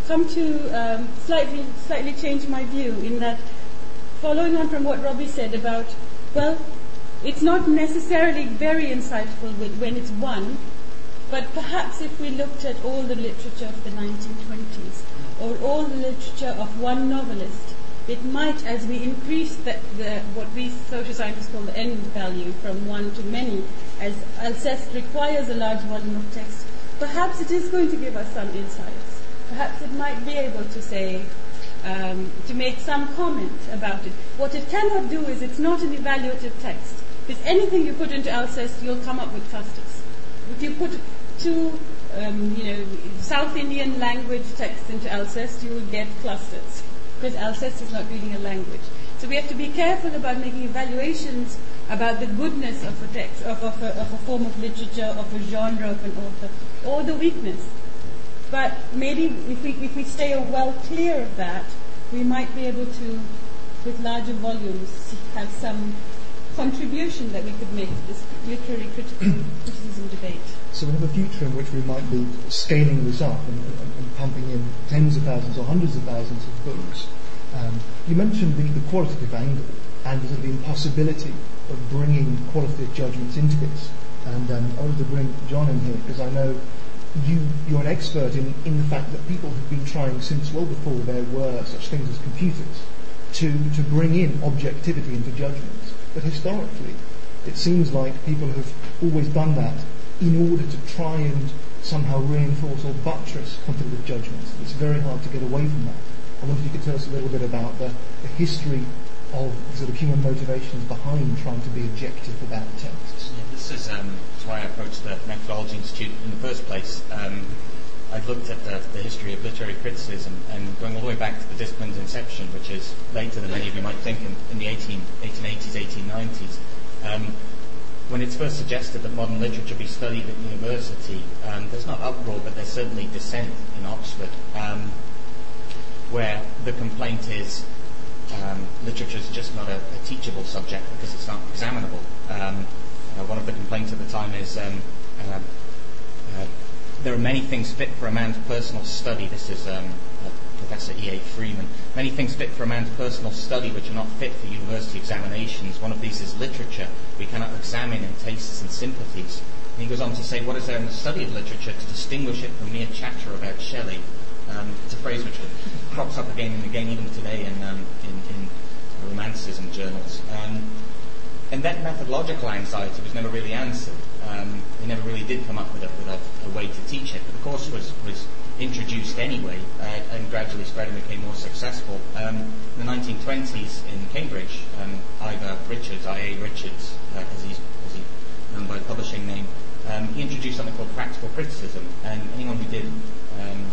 come 0.06 0.28
to 0.28 0.68
um, 0.78 1.08
slightly, 1.24 1.64
slightly 1.86 2.12
change 2.12 2.46
my 2.46 2.62
view 2.64 2.92
in 3.00 3.18
that 3.20 3.38
following 4.20 4.54
on 4.54 4.68
from 4.68 4.84
what 4.84 5.02
Robbie 5.02 5.26
said 5.26 5.54
about, 5.54 5.86
well, 6.34 6.58
it's 7.24 7.40
not 7.40 7.68
necessarily 7.68 8.44
very 8.44 8.84
insightful 8.84 9.50
when 9.80 9.96
it's 9.96 10.10
one, 10.10 10.58
but 11.30 11.50
perhaps 11.54 12.02
if 12.02 12.20
we 12.20 12.28
looked 12.28 12.66
at 12.66 12.76
all 12.84 13.02
the 13.02 13.14
literature 13.14 13.64
of 13.64 13.82
the 13.82 13.90
1920s, 13.90 15.02
or 15.40 15.56
all 15.66 15.84
the 15.84 15.96
literature 15.96 16.54
of 16.58 16.78
one 16.78 17.08
novelist, 17.08 17.74
it 18.08 18.22
might, 18.24 18.64
as 18.66 18.86
we 18.86 19.02
increase 19.02 19.56
the, 19.56 19.76
the, 19.96 20.20
what 20.34 20.52
we 20.52 20.68
social 20.90 21.14
scientists 21.14 21.48
call 21.48 21.62
the 21.62 21.76
end 21.76 21.96
value 22.12 22.52
from 22.62 22.86
one 22.86 23.10
to 23.14 23.22
many, 23.22 23.64
as 24.00 24.14
Alceste 24.38 24.94
requires 24.94 25.48
a 25.48 25.54
large 25.54 25.80
volume 25.80 26.14
of 26.16 26.34
text, 26.34 26.65
perhaps 26.98 27.40
it 27.40 27.50
is 27.50 27.68
going 27.68 27.90
to 27.90 27.96
give 27.96 28.16
us 28.16 28.32
some 28.32 28.48
insights. 28.50 29.22
Perhaps 29.48 29.82
it 29.82 29.92
might 29.92 30.24
be 30.26 30.32
able 30.32 30.64
to 30.64 30.82
say, 30.82 31.22
um, 31.84 32.30
to 32.46 32.54
make 32.54 32.78
some 32.78 33.14
comment 33.14 33.52
about 33.72 34.04
it. 34.06 34.12
What 34.36 34.54
it 34.54 34.68
cannot 34.68 35.08
do 35.08 35.20
is 35.26 35.42
it's 35.42 35.58
not 35.58 35.82
an 35.82 35.96
evaluative 35.96 36.52
text. 36.60 36.94
Because 37.26 37.42
anything 37.44 37.86
you 37.86 37.92
put 37.92 38.12
into 38.12 38.30
Alceste, 38.30 38.82
you'll 38.82 39.04
come 39.04 39.18
up 39.18 39.32
with 39.32 39.48
clusters. 39.50 40.02
If 40.50 40.62
you 40.62 40.74
put 40.74 40.98
two, 41.38 41.78
um, 42.16 42.54
you 42.56 42.64
know, 42.64 42.86
South 43.20 43.56
Indian 43.56 43.98
language 43.98 44.44
texts 44.56 44.90
into 44.90 45.08
Alceste, 45.08 45.64
you 45.64 45.70
will 45.70 45.86
get 45.86 46.08
clusters 46.20 46.82
because 47.20 47.34
Alceste 47.36 47.82
is 47.82 47.92
not 47.92 48.08
reading 48.10 48.34
a 48.34 48.38
language. 48.38 48.80
So 49.18 49.28
we 49.28 49.36
have 49.36 49.48
to 49.48 49.54
be 49.54 49.68
careful 49.68 50.14
about 50.14 50.38
making 50.38 50.64
evaluations 50.64 51.58
about 51.88 52.20
the 52.20 52.26
goodness 52.26 52.84
of 52.84 53.02
a 53.02 53.06
text, 53.14 53.42
of, 53.42 53.62
of, 53.62 53.82
a, 53.82 54.00
of 54.00 54.12
a 54.12 54.18
form 54.18 54.46
of 54.46 54.58
literature, 54.60 55.14
of 55.16 55.32
a 55.34 55.38
genre 55.44 55.90
of 55.90 56.04
an 56.04 56.12
author, 56.24 56.48
or 56.84 57.02
the 57.02 57.14
weakness. 57.14 57.68
But 58.50 58.74
maybe 58.94 59.26
if 59.48 59.62
we, 59.62 59.70
if 59.72 59.96
we 59.96 60.04
stay 60.04 60.36
well 60.36 60.72
clear 60.84 61.22
of 61.22 61.36
that, 61.36 61.64
we 62.12 62.22
might 62.22 62.54
be 62.54 62.66
able 62.66 62.86
to, 62.86 63.20
with 63.84 64.00
larger 64.00 64.32
volumes, 64.34 65.14
have 65.34 65.48
some 65.50 65.94
contribution 66.56 67.30
that 67.32 67.44
we 67.44 67.52
could 67.52 67.72
make 67.74 67.88
to 67.88 68.06
this 68.06 68.24
literary 68.48 68.88
criticism 68.94 70.08
debate. 70.08 70.40
So 70.72 70.86
we 70.86 70.92
have 70.92 71.02
a 71.02 71.08
future 71.08 71.44
in 71.44 71.54
which 71.54 71.70
we 71.70 71.82
might 71.82 72.10
be 72.10 72.26
scaling 72.48 73.04
this 73.04 73.20
up 73.20 73.38
and, 73.46 73.58
and, 73.60 73.92
and 73.98 74.16
pumping 74.16 74.50
in 74.50 74.64
tens 74.88 75.16
of 75.16 75.24
thousands 75.24 75.58
or 75.58 75.64
hundreds 75.64 75.96
of 75.96 76.02
thousands 76.04 76.42
of 76.42 76.64
books. 76.64 77.08
Um, 77.54 77.80
you 78.08 78.16
mentioned 78.16 78.56
the, 78.56 78.62
the, 78.62 78.88
qualitative 78.88 79.32
angle 79.32 79.64
and 80.06 80.22
the, 80.22 80.36
the 80.36 80.48
impossibility 80.48 81.32
of 81.68 81.90
bringing 81.90 82.36
qualitative 82.52 82.94
judgments 82.94 83.36
into 83.36 83.56
this. 83.56 83.90
And 84.26 84.50
um, 84.50 84.72
I 84.78 84.82
wanted 84.82 84.98
to 84.98 85.04
bring 85.04 85.34
Jon 85.48 85.68
in 85.68 85.80
here 85.80 85.96
because 86.06 86.20
I 86.20 86.30
know 86.30 86.58
you, 87.24 87.40
you're 87.68 87.80
an 87.80 87.86
expert 87.86 88.34
in, 88.34 88.54
in 88.64 88.78
the 88.78 88.84
fact 88.84 89.10
that 89.12 89.26
people 89.28 89.50
have 89.50 89.70
been 89.70 89.84
trying 89.84 90.20
since 90.20 90.52
well 90.52 90.66
before 90.66 90.94
there 91.00 91.22
were 91.24 91.64
such 91.64 91.88
things 91.88 92.08
as 92.08 92.18
computers 92.18 92.86
to, 93.34 93.52
to 93.74 93.82
bring 93.82 94.14
in 94.14 94.42
objectivity 94.44 95.14
into 95.14 95.30
judgments. 95.32 95.92
But 96.14 96.22
historically, 96.22 96.94
it 97.46 97.56
seems 97.56 97.92
like 97.92 98.24
people 98.26 98.48
have 98.48 98.72
always 99.02 99.28
done 99.28 99.54
that 99.56 99.74
in 100.20 100.50
order 100.50 100.62
to 100.62 100.86
try 100.94 101.16
and 101.16 101.50
somehow 101.82 102.18
reinforce 102.20 102.84
or 102.84 102.92
buttress 103.04 103.58
quantitative 103.64 104.04
judgments. 104.04 104.52
It's 104.62 104.72
very 104.72 105.00
hard 105.00 105.22
to 105.22 105.28
get 105.28 105.42
away 105.42 105.66
from 105.66 105.86
that. 105.86 105.94
I 106.42 106.46
wonder 106.46 106.60
if 106.60 106.64
you 106.64 106.70
could 106.70 106.84
tell 106.84 106.96
us 106.96 107.06
a 107.06 107.10
little 107.10 107.28
bit 107.28 107.42
about 107.42 107.78
the, 107.78 107.90
the 108.22 108.28
history 108.28 108.82
of 109.36 109.54
sort 109.74 109.90
of 109.90 109.96
human 109.96 110.22
motivations 110.22 110.82
behind 110.84 111.36
trying 111.38 111.60
to 111.60 111.68
be 111.70 111.82
objective 111.82 112.40
about 112.42 112.66
texts. 112.78 113.30
Yeah, 113.36 113.44
this 113.50 113.70
is 113.70 113.88
um, 113.90 114.08
why 114.46 114.60
I 114.60 114.64
approached 114.64 115.04
the 115.04 115.18
Methodology 115.26 115.76
Institute 115.76 116.12
in 116.24 116.30
the 116.30 116.36
first 116.38 116.64
place. 116.66 117.02
Um, 117.12 117.44
I've 118.12 118.26
looked 118.28 118.48
at 118.48 118.64
the, 118.64 118.80
the, 118.92 119.02
history 119.02 119.34
of 119.34 119.44
literary 119.44 119.74
criticism 119.74 120.34
and 120.52 120.78
going 120.80 120.94
all 120.94 121.02
the 121.02 121.08
way 121.08 121.16
back 121.16 121.38
to 121.38 121.48
the 121.48 121.56
discipline's 121.56 121.98
inception, 121.98 122.46
which 122.54 122.70
is 122.70 122.94
later 123.12 123.40
than 123.40 123.50
many 123.50 123.68
of 123.68 123.74
you 123.74 123.82
might 123.82 123.96
think, 123.96 124.20
in, 124.20 124.34
in 124.52 124.58
the 124.58 124.68
18, 124.68 125.00
1880s, 125.22 125.84
1890s. 125.84 126.58
Um, 127.04 127.34
when 128.08 128.22
it's 128.22 128.36
first 128.36 128.56
suggested 128.56 129.02
that 129.02 129.12
modern 129.14 129.40
literature 129.40 129.74
be 129.74 129.86
studied 129.86 130.28
at 130.28 130.38
university, 130.38 131.20
um, 131.44 131.68
there's 131.70 131.86
not 131.86 132.00
uproar, 132.00 132.40
but 132.44 132.54
there's 132.54 132.68
certainly 132.68 133.08
dissent 133.08 133.52
in 133.76 133.84
Oxford, 133.84 134.30
um, 134.54 134.92
where 136.12 136.40
the 136.64 136.72
complaint 136.72 137.28
is 137.28 137.66
um, 138.42 138.66
literature 138.84 139.18
is 139.18 139.28
just 139.30 139.54
not 139.54 139.68
a, 139.68 139.76
a, 139.76 139.98
teachable 140.04 140.44
subject 140.44 140.84
because 140.92 141.14
it's 141.14 141.28
not 141.28 141.40
examinable. 141.50 142.00
Um, 142.28 142.66
uh, 143.16 143.24
one 143.24 143.38
of 143.38 143.46
the 143.46 143.52
complaints 143.52 143.92
at 143.92 143.98
the 143.98 144.08
time 144.10 144.34
is 144.34 144.58
um, 144.58 144.80
uh, 145.28 145.38
uh, 146.38 146.46
there 147.02 147.14
are 147.14 147.18
many 147.18 147.40
things 147.40 147.72
fit 147.72 147.90
for 147.90 148.08
a 148.08 148.12
man's 148.12 148.36
personal 148.48 148.84
study. 148.84 149.26
This 149.28 149.48
is 149.48 149.68
um, 149.68 149.94
Professor 150.58 150.92
E.A. 150.98 151.18
Freeman. 151.20 151.68
Many 151.94 152.10
things 152.10 152.34
fit 152.34 152.50
for 152.50 152.64
a 152.64 152.66
man's 152.66 152.90
personal 152.96 153.30
study 153.30 153.70
which 153.70 153.88
are 153.90 153.94
not 153.94 154.08
fit 154.18 154.32
for 154.32 154.46
university 154.48 154.98
examinations. 154.98 155.80
One 155.80 155.92
of 155.92 156.00
these 156.00 156.20
is 156.20 156.36
literature. 156.38 156.88
We 157.18 157.26
cannot 157.26 157.54
examine 157.54 158.02
in 158.02 158.14
tastes 158.16 158.60
and 158.62 158.70
sympathies. 158.70 159.42
And 159.74 159.82
he 159.82 159.88
goes 159.88 160.00
on 160.00 160.14
to 160.14 160.24
say, 160.24 160.44
what 160.44 160.56
is 160.56 160.66
there 160.66 160.78
in 160.78 160.86
the 160.86 160.92
study 160.92 161.24
of 161.24 161.32
literature 161.32 161.72
to 161.72 161.86
distinguish 161.86 162.42
it 162.42 162.50
from 162.52 162.72
mere 162.72 162.88
chatter 162.92 163.34
about 163.34 163.60
Shelley? 163.60 164.00
Um, 164.50 164.74
it's 164.84 164.94
a 164.94 164.98
phrase 164.98 165.24
which 165.24 165.38
crops 165.96 166.18
up 166.18 166.30
again 166.30 166.52
and 166.52 166.62
again, 166.66 166.88
even 166.88 167.08
today, 167.14 167.46
in, 167.46 167.62
um, 167.64 167.80
in, 168.04 168.12
in 168.36 168.48
and 169.18 169.72
journals. 169.72 170.20
Um, 170.30 170.62
and 171.50 171.62
that 171.62 171.82
methodological 171.82 172.50
anxiety 172.50 173.00
was 173.00 173.14
never 173.14 173.28
really 173.28 173.54
answered. 173.54 173.94
Um, 174.28 174.60
they 174.78 174.88
never 174.88 175.00
really 175.08 175.24
did 175.24 175.46
come 175.46 175.56
up 175.56 175.72
with, 175.72 175.84
a, 175.84 175.86
with 175.86 176.08
a, 176.08 176.18
a, 176.48 176.50
way 176.52 176.66
to 176.66 176.80
teach 176.86 177.14
it. 177.14 177.22
But 177.24 177.36
the 177.36 177.42
course 177.42 177.70
was, 177.70 177.94
was 178.04 178.26
introduced 178.60 179.18
anyway 179.18 179.58
uh, 179.80 179.84
and 180.12 180.28
gradually 180.28 180.64
spread 180.64 180.88
and 180.88 181.02
became 181.02 181.22
more 181.22 181.34
successful. 181.34 181.98
Um, 182.14 182.52
in 182.78 182.84
the 182.84 182.92
1920s 182.92 183.80
in 183.90 184.04
Cambridge, 184.12 184.64
um, 184.82 184.98
Ivor 185.22 185.56
Richards, 185.66 186.06
I.A. 186.06 186.36
Richards, 186.36 186.94
uh, 187.14 187.20
as, 187.20 187.42
he's, 187.42 187.58
as 187.86 187.94
he's 187.94 188.04
known 188.54 188.66
by 188.66 188.78
the 188.78 188.84
publishing 188.84 189.26
name, 189.26 189.46
um, 189.88 190.08
he 190.08 190.20
introduced 190.20 190.58
something 190.58 190.76
called 190.76 190.92
practical 190.94 191.30
criticism. 191.30 191.86
And 192.04 192.20
anyone 192.34 192.58
who 192.58 192.70
did 192.70 192.84
um, 192.84 193.64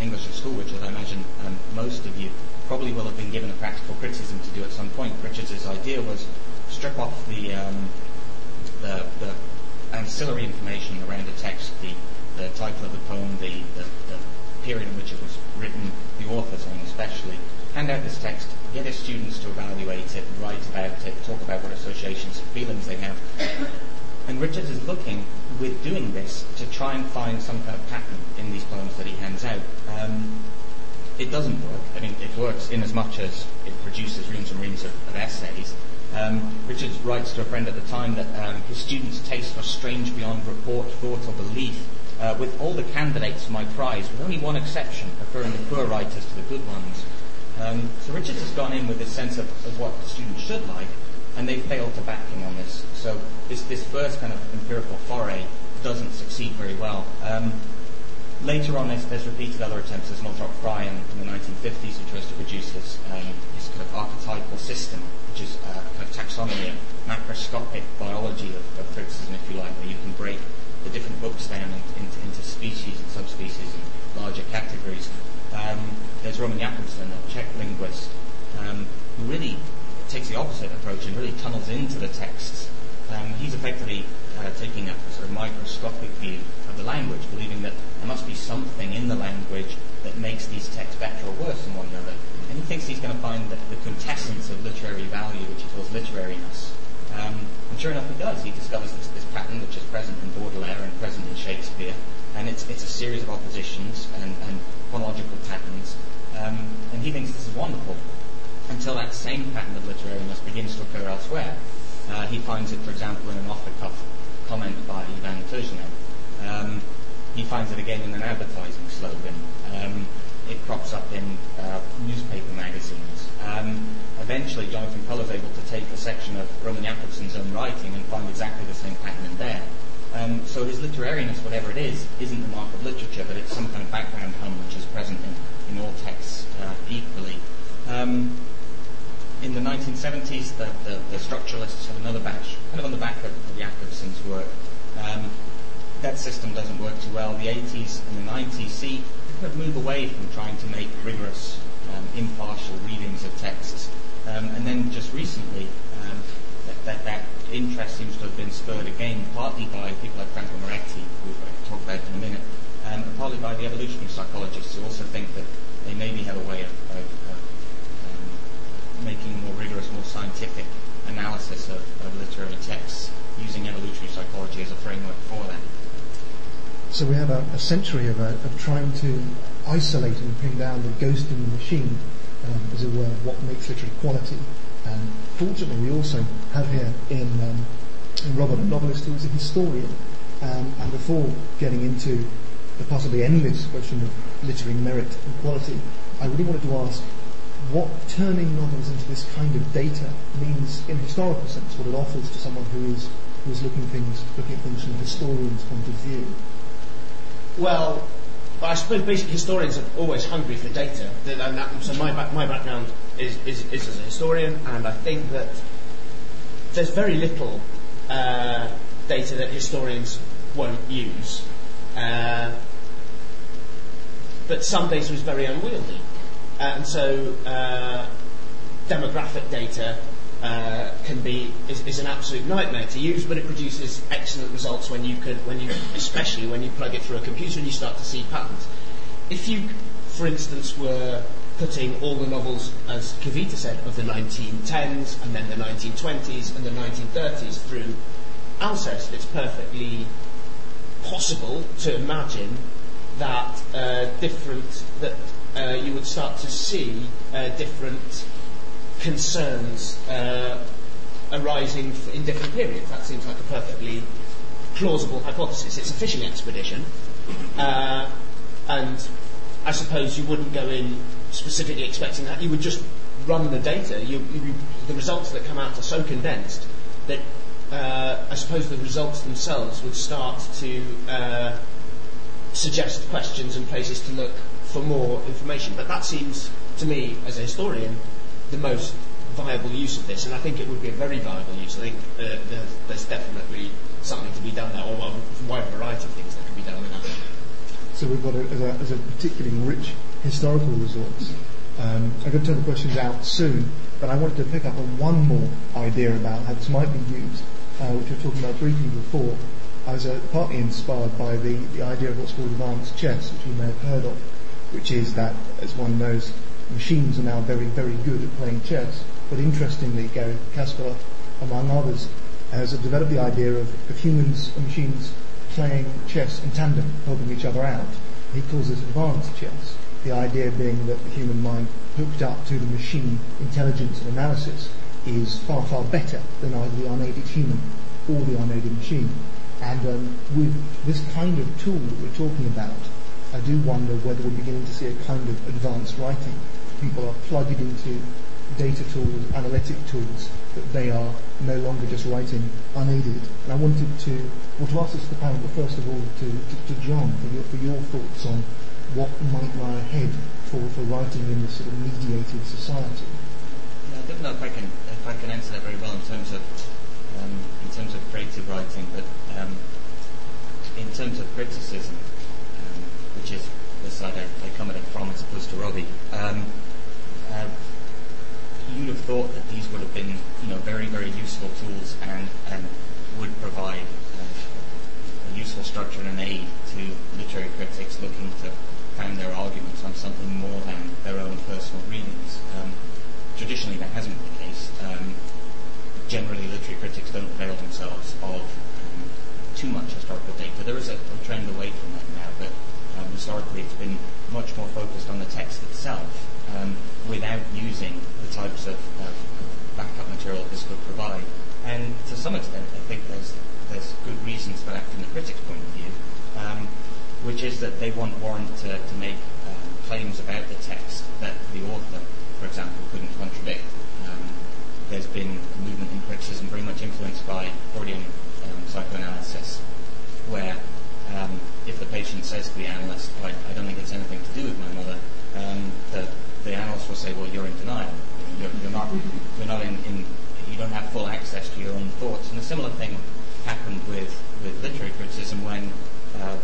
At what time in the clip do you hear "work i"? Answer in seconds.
31.70-32.00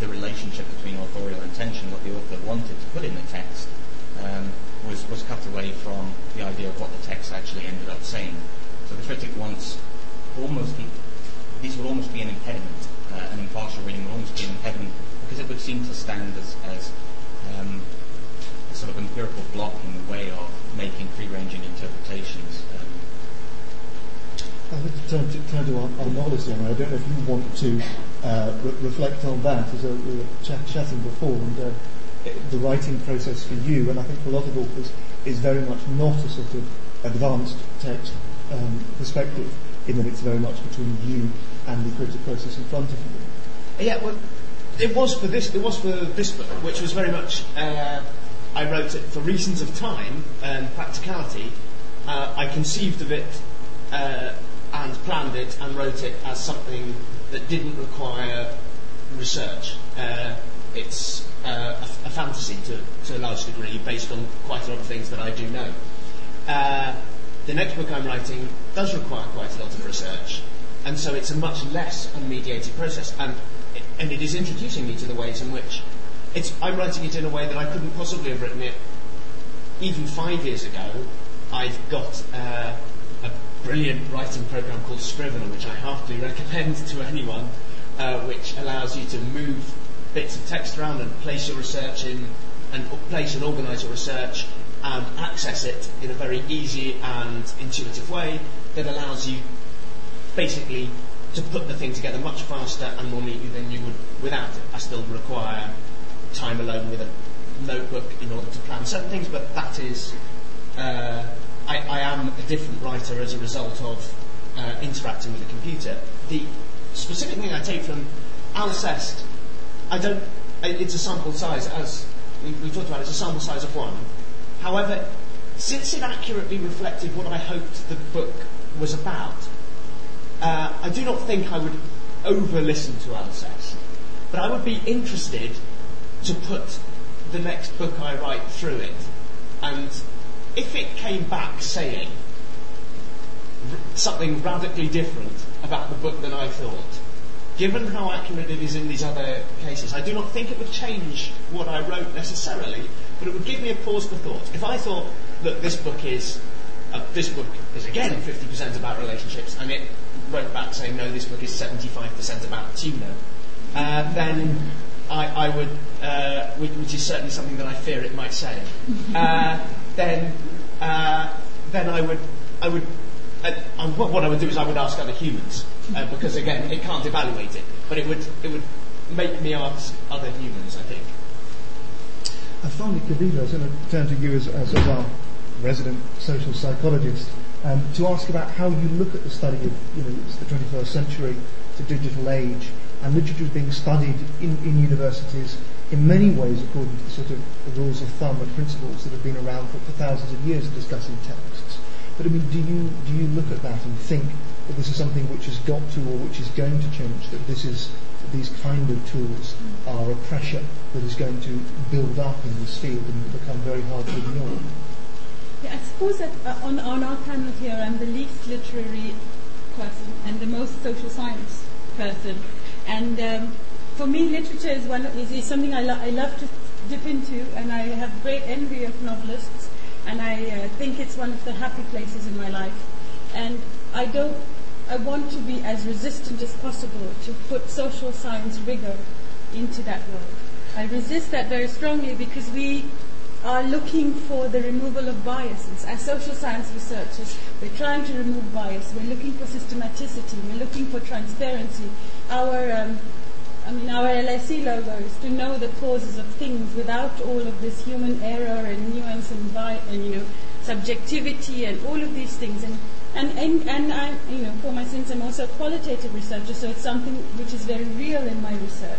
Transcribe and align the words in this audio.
the 0.00 0.08
relationship 0.08 0.66
between 0.76 0.96
authorial 0.96 1.40
intention, 1.42 1.90
what 1.90 2.02
the 2.04 2.14
author 2.14 2.36
wanted 2.46 2.68
to 2.68 2.86
put 2.92 3.04
in 3.04 3.14
the 3.14 3.22
text, 3.22 3.68
um, 4.22 4.50
was, 4.88 5.08
was 5.08 5.22
cut 5.24 5.44
away 5.46 5.70
from 5.70 6.12
the 6.36 6.42
idea 6.42 6.68
of 6.68 6.80
what 6.80 6.90
the 7.00 7.06
text 7.06 7.32
actually 7.32 7.66
ended 7.66 7.88
up 7.88 8.02
saying. 8.02 8.34
So 8.88 8.96
the 8.96 9.02
critic 9.02 9.30
wants 9.36 9.78
almost, 10.40 10.74
these 11.60 11.76
will 11.76 11.88
almost 11.88 12.12
be 12.12 12.20
an 12.20 12.28
impediment. 12.28 12.88
Uh, 13.12 13.28
an 13.32 13.38
impartial 13.40 13.82
reading 13.82 14.04
would 14.04 14.12
almost 14.12 14.36
be 14.36 14.44
an 14.44 14.50
impediment 14.50 14.90
because 15.22 15.38
it 15.38 15.48
would 15.48 15.60
seem 15.60 15.84
to 15.84 15.92
stand 15.92 16.34
as, 16.38 16.56
as 16.64 16.90
um, 17.58 17.82
a 18.70 18.74
sort 18.74 18.90
of 18.90 18.96
empirical 18.96 19.42
block 19.52 19.74
in 19.84 19.92
the 19.92 20.10
way 20.10 20.30
of 20.30 20.50
making 20.76 21.06
free-ranging 21.08 21.62
interpretations. 21.62 22.62
Um, 22.78 22.86
I 24.72 24.82
would 24.82 25.08
turn 25.08 25.28
to, 25.28 25.38
turn 25.50 25.66
to 25.66 25.76
our, 25.76 25.90
our 26.00 26.10
novelist. 26.10 26.48
I 26.48 26.54
don't 26.54 26.90
know 26.90 26.96
if 26.96 27.06
you 27.06 27.24
want 27.26 27.56
to 27.56 27.82
uh, 28.24 28.56
re- 28.62 28.72
reflect 28.80 29.24
on 29.26 29.42
that 29.42 29.68
as 29.74 29.84
a, 29.84 29.88
we 29.92 30.16
were 30.16 30.24
chat, 30.42 30.66
chatting 30.66 31.00
before, 31.00 31.34
and 31.34 31.60
uh, 31.60 31.70
the 32.50 32.58
writing 32.58 32.98
process 33.00 33.44
for 33.44 33.54
you, 33.54 33.90
and 33.90 34.00
I 34.00 34.04
think 34.04 34.20
for 34.20 34.30
a 34.30 34.32
lot 34.32 34.44
of 34.44 34.56
authors, 34.56 34.90
is 35.26 35.38
very 35.38 35.60
much 35.60 35.86
not 35.88 36.16
a 36.24 36.28
sort 36.30 36.54
of 36.54 36.64
advanced 37.04 37.58
text 37.80 38.14
um, 38.52 38.82
perspective, 38.96 39.52
in 39.86 39.98
that 39.98 40.06
it's 40.06 40.20
very 40.20 40.38
much 40.38 40.62
between 40.70 40.96
you 41.06 41.30
and 41.66 41.84
the 41.84 41.96
creative 41.96 42.22
process 42.24 42.56
in 42.56 42.64
front 42.64 42.90
of 42.90 42.98
you. 42.98 43.86
Yeah, 43.86 44.02
well, 44.02 44.16
it 44.78 44.94
was 44.94 45.18
for 45.18 45.26
this. 45.26 45.54
It 45.54 45.62
was 45.62 45.78
for 45.78 45.92
this 45.92 46.32
book, 46.32 46.46
which 46.62 46.80
was 46.80 46.92
very 46.92 47.10
much. 47.10 47.44
Uh, 47.56 48.02
I 48.54 48.70
wrote 48.70 48.94
it 48.94 49.02
for 49.02 49.20
reasons 49.20 49.62
of 49.62 49.74
time 49.76 50.24
and 50.42 50.72
practicality. 50.74 51.52
Uh, 52.06 52.34
I 52.36 52.48
conceived 52.48 53.00
of 53.00 53.12
it 53.12 53.40
uh, 53.92 54.32
and 54.72 54.92
planned 55.04 55.36
it 55.36 55.56
and 55.60 55.74
wrote 55.76 56.02
it 56.02 56.14
as 56.24 56.42
something 56.42 56.94
that 57.30 57.48
didn't 57.48 57.76
require 57.78 58.54
research. 59.16 59.76
Uh, 59.96 60.36
it's 60.74 61.26
uh, 61.44 61.48
a, 62.04 62.06
a, 62.06 62.10
fantasy 62.10 62.56
to, 62.64 62.80
to, 63.06 63.18
a 63.18 63.20
large 63.20 63.44
degree, 63.44 63.78
based 63.84 64.10
on 64.10 64.26
quite 64.46 64.66
a 64.66 64.70
lot 64.70 64.80
of 64.80 64.86
things 64.86 65.10
that 65.10 65.18
I 65.18 65.30
do 65.30 65.48
know. 65.48 65.72
Uh, 66.48 66.94
the 67.46 67.54
next 67.54 67.74
book 67.74 67.90
I'm 67.90 68.06
writing 68.06 68.48
does 68.74 68.94
require 68.94 69.24
quite 69.28 69.54
a 69.56 69.62
lot 69.62 69.72
of 69.72 69.84
research, 69.84 70.42
and 70.84 70.98
so 70.98 71.14
it's 71.14 71.30
a 71.30 71.36
much 71.36 71.64
less 71.66 72.06
unmediated 72.14 72.76
process, 72.76 73.14
and 73.18 73.34
it, 73.74 73.82
and 73.98 74.12
it 74.12 74.22
is 74.22 74.34
introducing 74.34 74.86
me 74.86 74.96
to 74.96 75.06
the 75.06 75.14
ways 75.14 75.40
in 75.40 75.52
which 75.52 75.82
it's. 76.34 76.52
I'm 76.62 76.76
writing 76.76 77.04
it 77.04 77.14
in 77.14 77.24
a 77.24 77.28
way 77.28 77.46
that 77.46 77.56
I 77.56 77.70
couldn't 77.72 77.92
possibly 77.92 78.30
have 78.30 78.42
written 78.42 78.62
it 78.62 78.74
even 79.80 80.06
five 80.06 80.44
years 80.44 80.64
ago. 80.64 80.90
I've 81.52 81.78
got 81.90 82.22
uh, 82.32 82.74
a 83.22 83.30
brilliant 83.64 84.10
writing 84.12 84.44
program 84.46 84.82
called 84.84 85.00
Scrivener, 85.00 85.46
which 85.50 85.66
I 85.66 85.74
heartily 85.74 86.18
recommend 86.18 86.76
to 86.88 87.02
anyone, 87.02 87.48
uh, 87.98 88.20
which 88.20 88.56
allows 88.58 88.96
you 88.96 89.04
to 89.06 89.18
move 89.18 89.74
bits 90.14 90.36
of 90.36 90.46
text 90.48 90.78
around 90.78 91.00
and 91.00 91.10
place 91.20 91.48
your 91.48 91.56
research 91.56 92.04
in, 92.04 92.26
and 92.72 92.84
place 93.08 93.34
and 93.34 93.44
organise 93.44 93.82
your 93.82 93.90
research 93.90 94.46
and 94.82 95.06
access 95.18 95.64
it 95.64 95.90
in 96.02 96.10
a 96.10 96.14
very 96.14 96.42
easy 96.48 96.96
and 97.02 97.52
intuitive 97.60 98.10
way 98.10 98.40
that 98.74 98.86
allows 98.86 99.28
you 99.28 99.38
basically 100.36 100.88
to 101.34 101.42
put 101.42 101.68
the 101.68 101.74
thing 101.74 101.92
together 101.92 102.18
much 102.18 102.42
faster 102.42 102.84
and 102.98 103.10
more 103.10 103.22
neatly 103.22 103.48
than 103.48 103.70
you 103.70 103.80
would 103.80 103.94
without 104.22 104.50
it. 104.50 104.62
I 104.72 104.78
still 104.78 105.02
require 105.04 105.70
time 106.34 106.60
alone 106.60 106.90
with 106.90 107.00
a 107.00 107.08
notebook 107.66 108.04
in 108.20 108.32
order 108.32 108.50
to 108.50 108.58
plan 108.60 108.84
certain 108.84 109.10
things, 109.10 109.28
but 109.28 109.54
that 109.54 109.78
is, 109.78 110.14
uh, 110.76 111.24
I, 111.66 111.78
I, 111.78 112.00
am 112.00 112.28
a 112.28 112.42
different 112.48 112.82
writer 112.82 113.20
as 113.20 113.34
a 113.34 113.38
result 113.38 113.80
of 113.82 114.14
uh, 114.56 114.74
interacting 114.82 115.32
with 115.32 115.42
a 115.42 115.48
computer. 115.50 115.98
The 116.28 116.42
specific 116.94 117.38
thing 117.38 117.52
I 117.52 117.62
take 117.62 117.82
from 117.82 118.06
Alceste, 118.54 119.22
I 119.90 119.98
don't, 119.98 120.22
it's 120.62 120.94
a 120.94 120.98
sample 120.98 121.32
size, 121.32 121.66
as 121.68 122.06
we, 122.44 122.52
we 122.52 122.70
talked 122.70 122.88
about, 122.88 123.00
it's 123.00 123.10
a 123.10 123.14
sample 123.14 123.40
size 123.40 123.64
of 123.64 123.74
one. 123.74 123.94
However, 124.60 125.06
since 125.56 125.94
it 125.94 126.02
accurately 126.02 126.58
reflected 126.58 127.16
what 127.16 127.26
I 127.26 127.38
hoped 127.38 127.88
the 127.88 127.94
book 128.12 128.32
was 128.80 128.94
about, 128.94 129.34
uh, 130.42 130.72
I 130.82 130.90
do 130.90 131.04
not 131.04 131.20
think 131.20 131.52
I 131.52 131.58
would 131.58 131.78
over 132.24 132.60
listen 132.60 132.98
to 133.00 133.14
Alceste, 133.14 133.76
but 134.30 134.40
I 134.40 134.50
would 134.50 134.64
be 134.64 134.80
interested 134.86 135.52
to 136.24 136.34
put 136.34 136.78
the 137.30 137.38
next 137.38 137.76
book 137.78 137.98
I 138.00 138.16
write 138.16 138.44
through 138.44 138.78
it. 138.78 138.94
And 139.62 139.88
if 140.56 140.74
it 140.74 140.96
came 140.96 141.24
back 141.24 141.62
saying 141.62 142.08
r- 143.70 143.78
something 143.94 144.42
radically 144.42 144.88
different 144.88 145.32
about 145.62 145.90
the 145.90 145.96
book 145.96 146.20
than 146.20 146.32
I 146.32 146.48
thought, 146.48 147.00
given 147.56 147.86
how 147.86 148.10
accurate 148.10 148.50
it 148.50 148.60
is 148.60 148.74
in 148.74 148.88
these 148.88 149.04
other 149.04 149.42
cases, 149.60 149.94
I 149.94 150.00
do 150.00 150.12
not 150.12 150.30
think 150.30 150.50
it 150.50 150.58
would 150.58 150.72
change 150.72 151.30
what 151.52 151.68
I 151.68 151.86
wrote 151.86 152.14
necessarily, 152.14 152.88
but 153.18 153.28
it 153.28 153.34
would 153.34 153.44
give 153.44 153.62
me 153.62 153.70
a 153.70 153.76
pause 153.76 154.06
for 154.06 154.16
thought. 154.16 154.42
If 154.54 154.64
I 154.64 154.76
thought 154.76 155.06
that 155.44 155.62
this 155.62 155.76
book 155.76 156.04
is 156.04 156.40
uh, 156.92 157.00
this 157.14 157.28
book 157.28 157.46
is 157.74 157.86
again 157.86 158.20
50% 158.20 158.76
about 158.76 158.98
relationships, 158.98 159.56
and 159.58 159.70
it 159.70 159.88
wrote 160.30 160.52
back 160.52 160.74
saying 160.74 160.96
no, 160.96 161.10
this 161.10 161.24
book 161.24 161.42
is 161.42 161.50
75% 161.50 162.46
about 162.46 162.76
tuna, 162.76 163.14
uh, 163.74 164.12
then 164.14 164.70
I, 165.10 165.46
I 165.46 165.56
would, 165.56 165.68
uh, 166.02 166.50
which, 166.52 166.70
which, 166.72 166.94
is 166.94 167.04
certainly 167.04 167.30
something 167.30 167.56
that 167.56 167.66
I 167.66 167.74
fear 167.74 168.02
it 168.02 168.14
might 168.14 168.32
say, 168.32 168.62
uh, 169.14 169.64
then 169.96 170.32
uh, 170.80 171.36
then 171.70 171.88
I 171.88 172.00
would 172.00 172.18
I 172.60 172.68
would 172.68 172.86
uh, 173.44 173.52
what 173.92 174.24
I 174.24 174.28
would 174.28 174.40
do 174.40 174.48
is 174.48 174.56
I 174.56 174.66
would 174.66 174.76
ask 174.76 174.98
other 174.98 175.12
humans 175.12 175.64
because 176.10 176.36
again 176.36 176.70
it 176.70 176.82
can't 176.82 177.04
evaluate 177.04 177.54
it, 177.56 177.64
but 177.88 177.98
it 177.98 178.06
would 178.06 178.24
it 178.42 178.50
would 178.50 178.62
make 179.10 179.40
me 179.42 179.54
ask 179.54 179.94
other 180.10 180.30
humans. 180.30 180.76
I 180.76 180.82
think. 180.82 181.02
And 182.62 182.72
finally, 182.72 183.00
Kavita, 183.00 183.38
I 183.38 183.42
was 183.42 183.52
going 183.52 183.68
to 183.68 183.90
turn 183.90 184.06
to 184.06 184.14
you 184.14 184.36
as, 184.36 184.46
as, 184.46 184.72
as 184.72 184.86
our 184.86 185.04
resident 185.62 185.98
social 186.20 186.52
psychologist 186.52 187.28
um, 187.64 187.82
to 187.94 188.08
ask 188.08 188.28
about 188.28 188.50
how 188.50 188.68
you 188.68 188.88
look 188.90 189.14
at 189.14 189.22
the 189.22 189.30
study 189.30 189.56
of 189.58 189.72
you 189.96 190.02
know, 190.02 190.10
the 190.10 190.44
21st 190.44 190.86
century, 190.86 191.36
the 191.76 191.82
digital 191.84 192.30
age, 192.30 192.68
and 193.02 193.14
literature 193.14 193.44
is 193.44 193.50
being 193.50 193.70
studied 193.72 194.16
in, 194.40 194.56
in 194.64 194.82
universities 194.82 195.56
in 195.90 196.06
many 196.06 196.30
ways 196.30 196.62
according 196.62 196.96
to 196.96 197.04
the 197.04 197.10
sort 197.10 197.30
of 197.30 197.78
rules 197.78 198.00
of 198.00 198.08
thumb 198.10 198.40
and 198.40 198.54
principles 198.54 199.04
that 199.04 199.10
have 199.10 199.22
been 199.22 199.36
around 199.46 199.68
for, 199.68 199.78
for 199.78 199.92
thousands 199.92 200.32
of 200.32 200.40
years 200.46 200.66
of 200.66 200.74
discussing 200.74 201.16
texts. 201.26 201.78
But 202.16 202.26
I 202.26 202.28
mean, 202.30 202.48
do 202.50 202.58
you 202.58 202.90
do 203.06 203.12
you 203.12 203.26
look 203.28 203.50
at 203.50 203.62
that 203.62 203.84
and 203.84 203.98
think 203.98 204.24
that 204.68 204.76
this 204.76 204.88
is 204.88 204.96
something 204.96 205.28
which 205.30 205.46
has 205.46 205.58
got 205.60 205.82
to 205.92 206.00
or 206.00 206.16
which 206.24 206.40
is 206.40 206.48
going 206.48 206.80
to 206.80 206.90
change? 206.92 207.28
That 207.30 207.46
this 207.46 207.64
is 207.64 207.90
these 208.32 208.50
kind 208.62 208.88
of 208.88 209.10
tools 209.10 209.54
are 209.86 210.10
a 210.10 210.16
pressure 210.30 210.62
that 210.94 211.02
is 211.02 211.14
going 211.14 211.40
to 211.42 211.60
build 211.90 212.18
up 212.18 212.36
in 212.44 212.54
this 212.60 212.78
field 212.78 213.02
and 213.04 213.32
become 213.32 213.58
very 213.58 213.82
hard 213.82 214.06
to 214.06 214.16
ignore. 214.16 214.58
Yeah, 215.62 215.74
I 215.74 215.78
suppose 215.78 216.18
that 216.18 216.30
uh, 216.44 216.58
on, 216.66 216.78
on 216.80 217.04
our 217.04 217.16
panel 217.18 217.52
here, 217.52 217.78
I'm 217.80 217.98
the 217.98 218.06
least 218.06 218.46
literary 218.48 219.14
person 219.76 220.12
and 220.26 220.40
the 220.40 220.46
most 220.46 220.82
social 220.82 221.08
science 221.08 221.64
person. 221.96 222.36
And 222.86 223.20
um, 223.20 223.52
for 223.96 224.06
me, 224.06 224.28
literature 224.28 224.70
is 224.70 224.84
one 224.86 225.06
is, 225.06 225.30
is 225.30 225.44
something 225.44 225.72
I, 225.72 225.82
lo- 225.82 225.98
I 226.00 226.10
love 226.10 226.36
to 226.38 226.48
dip 226.88 227.06
into, 227.06 227.46
and 227.54 227.70
I 227.70 227.82
have 227.82 228.22
great 228.22 228.42
envy 228.46 228.84
of 228.84 229.00
novelists, 229.02 229.68
and 230.06 230.20
I 230.20 230.44
uh, 230.46 230.68
think 230.78 230.98
it's 230.98 231.16
one 231.16 231.30
of 231.32 231.44
the 231.44 231.52
happy 231.52 231.82
places 231.90 232.26
in 232.26 232.36
my 232.36 232.48
life. 232.48 232.74
And 233.34 233.60
I 233.94 234.06
don't, 234.06 234.36
I 234.90 234.96
want 234.96 235.30
to 235.30 235.38
be 235.38 235.62
as 235.62 235.86
resistant 235.86 236.42
as 236.42 236.52
possible 236.54 237.14
to 237.24 237.32
put 237.48 237.70
social 237.70 238.12
science 238.12 238.58
rigor 238.60 238.96
into 239.54 239.82
that 239.82 240.00
world. 240.08 240.34
I 240.76 240.86
resist 240.86 241.30
that 241.30 241.48
very 241.48 241.68
strongly 241.68 242.14
because 242.14 242.50
we 242.50 242.84
are 243.44 243.62
looking 243.64 244.14
for 244.14 244.48
the 244.48 244.62
removal 244.62 245.08
of 245.08 245.24
biases. 245.24 245.84
As 245.84 246.00
social 246.00 246.34
science 246.34 246.70
researchers, 246.72 247.36
we're 247.60 247.76
trying 247.76 248.04
to 248.04 248.12
remove 248.14 248.52
bias. 248.54 248.92
We're 248.94 249.08
looking 249.08 249.32
for 249.32 249.44
systematicity. 249.44 250.36
We're 250.48 250.60
looking 250.60 250.86
for 250.86 251.00
transparency. 251.00 251.88
Our, 252.30 252.72
um, 252.72 252.98
I 253.66 253.72
mean, 253.72 253.90
our 253.90 254.06
LSE 254.06 254.64
logo 254.64 254.92
is 254.92 255.16
to 255.18 255.30
know 255.30 255.58
the 255.58 255.68
causes 255.80 256.18
of 256.18 256.26
things 256.26 256.74
without 256.76 257.20
all 257.22 257.40
of 257.40 257.60
this 257.60 257.84
human 257.84 258.22
error 258.22 258.66
and 258.66 258.94
nuance 258.94 259.30
and, 259.30 259.54
bi- 259.54 259.80
and 259.88 260.04
you 260.04 260.16
know, 260.16 260.24
subjectivity 260.62 261.64
and 261.64 261.84
all 261.86 262.00
of 262.00 262.14
these 262.14 262.36
things. 262.36 262.62
And 262.62 262.78
and, 263.14 263.38
and, 263.38 263.68
and 263.68 263.92
I, 263.92 264.16
you 264.30 264.38
know, 264.38 264.52
for 264.62 264.72
my 264.72 264.84
sins, 264.84 265.10
I'm 265.10 265.20
also 265.20 265.44
a 265.44 265.48
qualitative 265.48 266.14
researcher, 266.14 266.54
so 266.54 266.70
it's 266.70 266.80
something 266.80 267.14
which 267.36 267.52
is 267.52 267.64
very 267.66 267.84
real 267.84 268.22
in 268.22 268.40
my 268.40 268.54
research. 268.54 268.98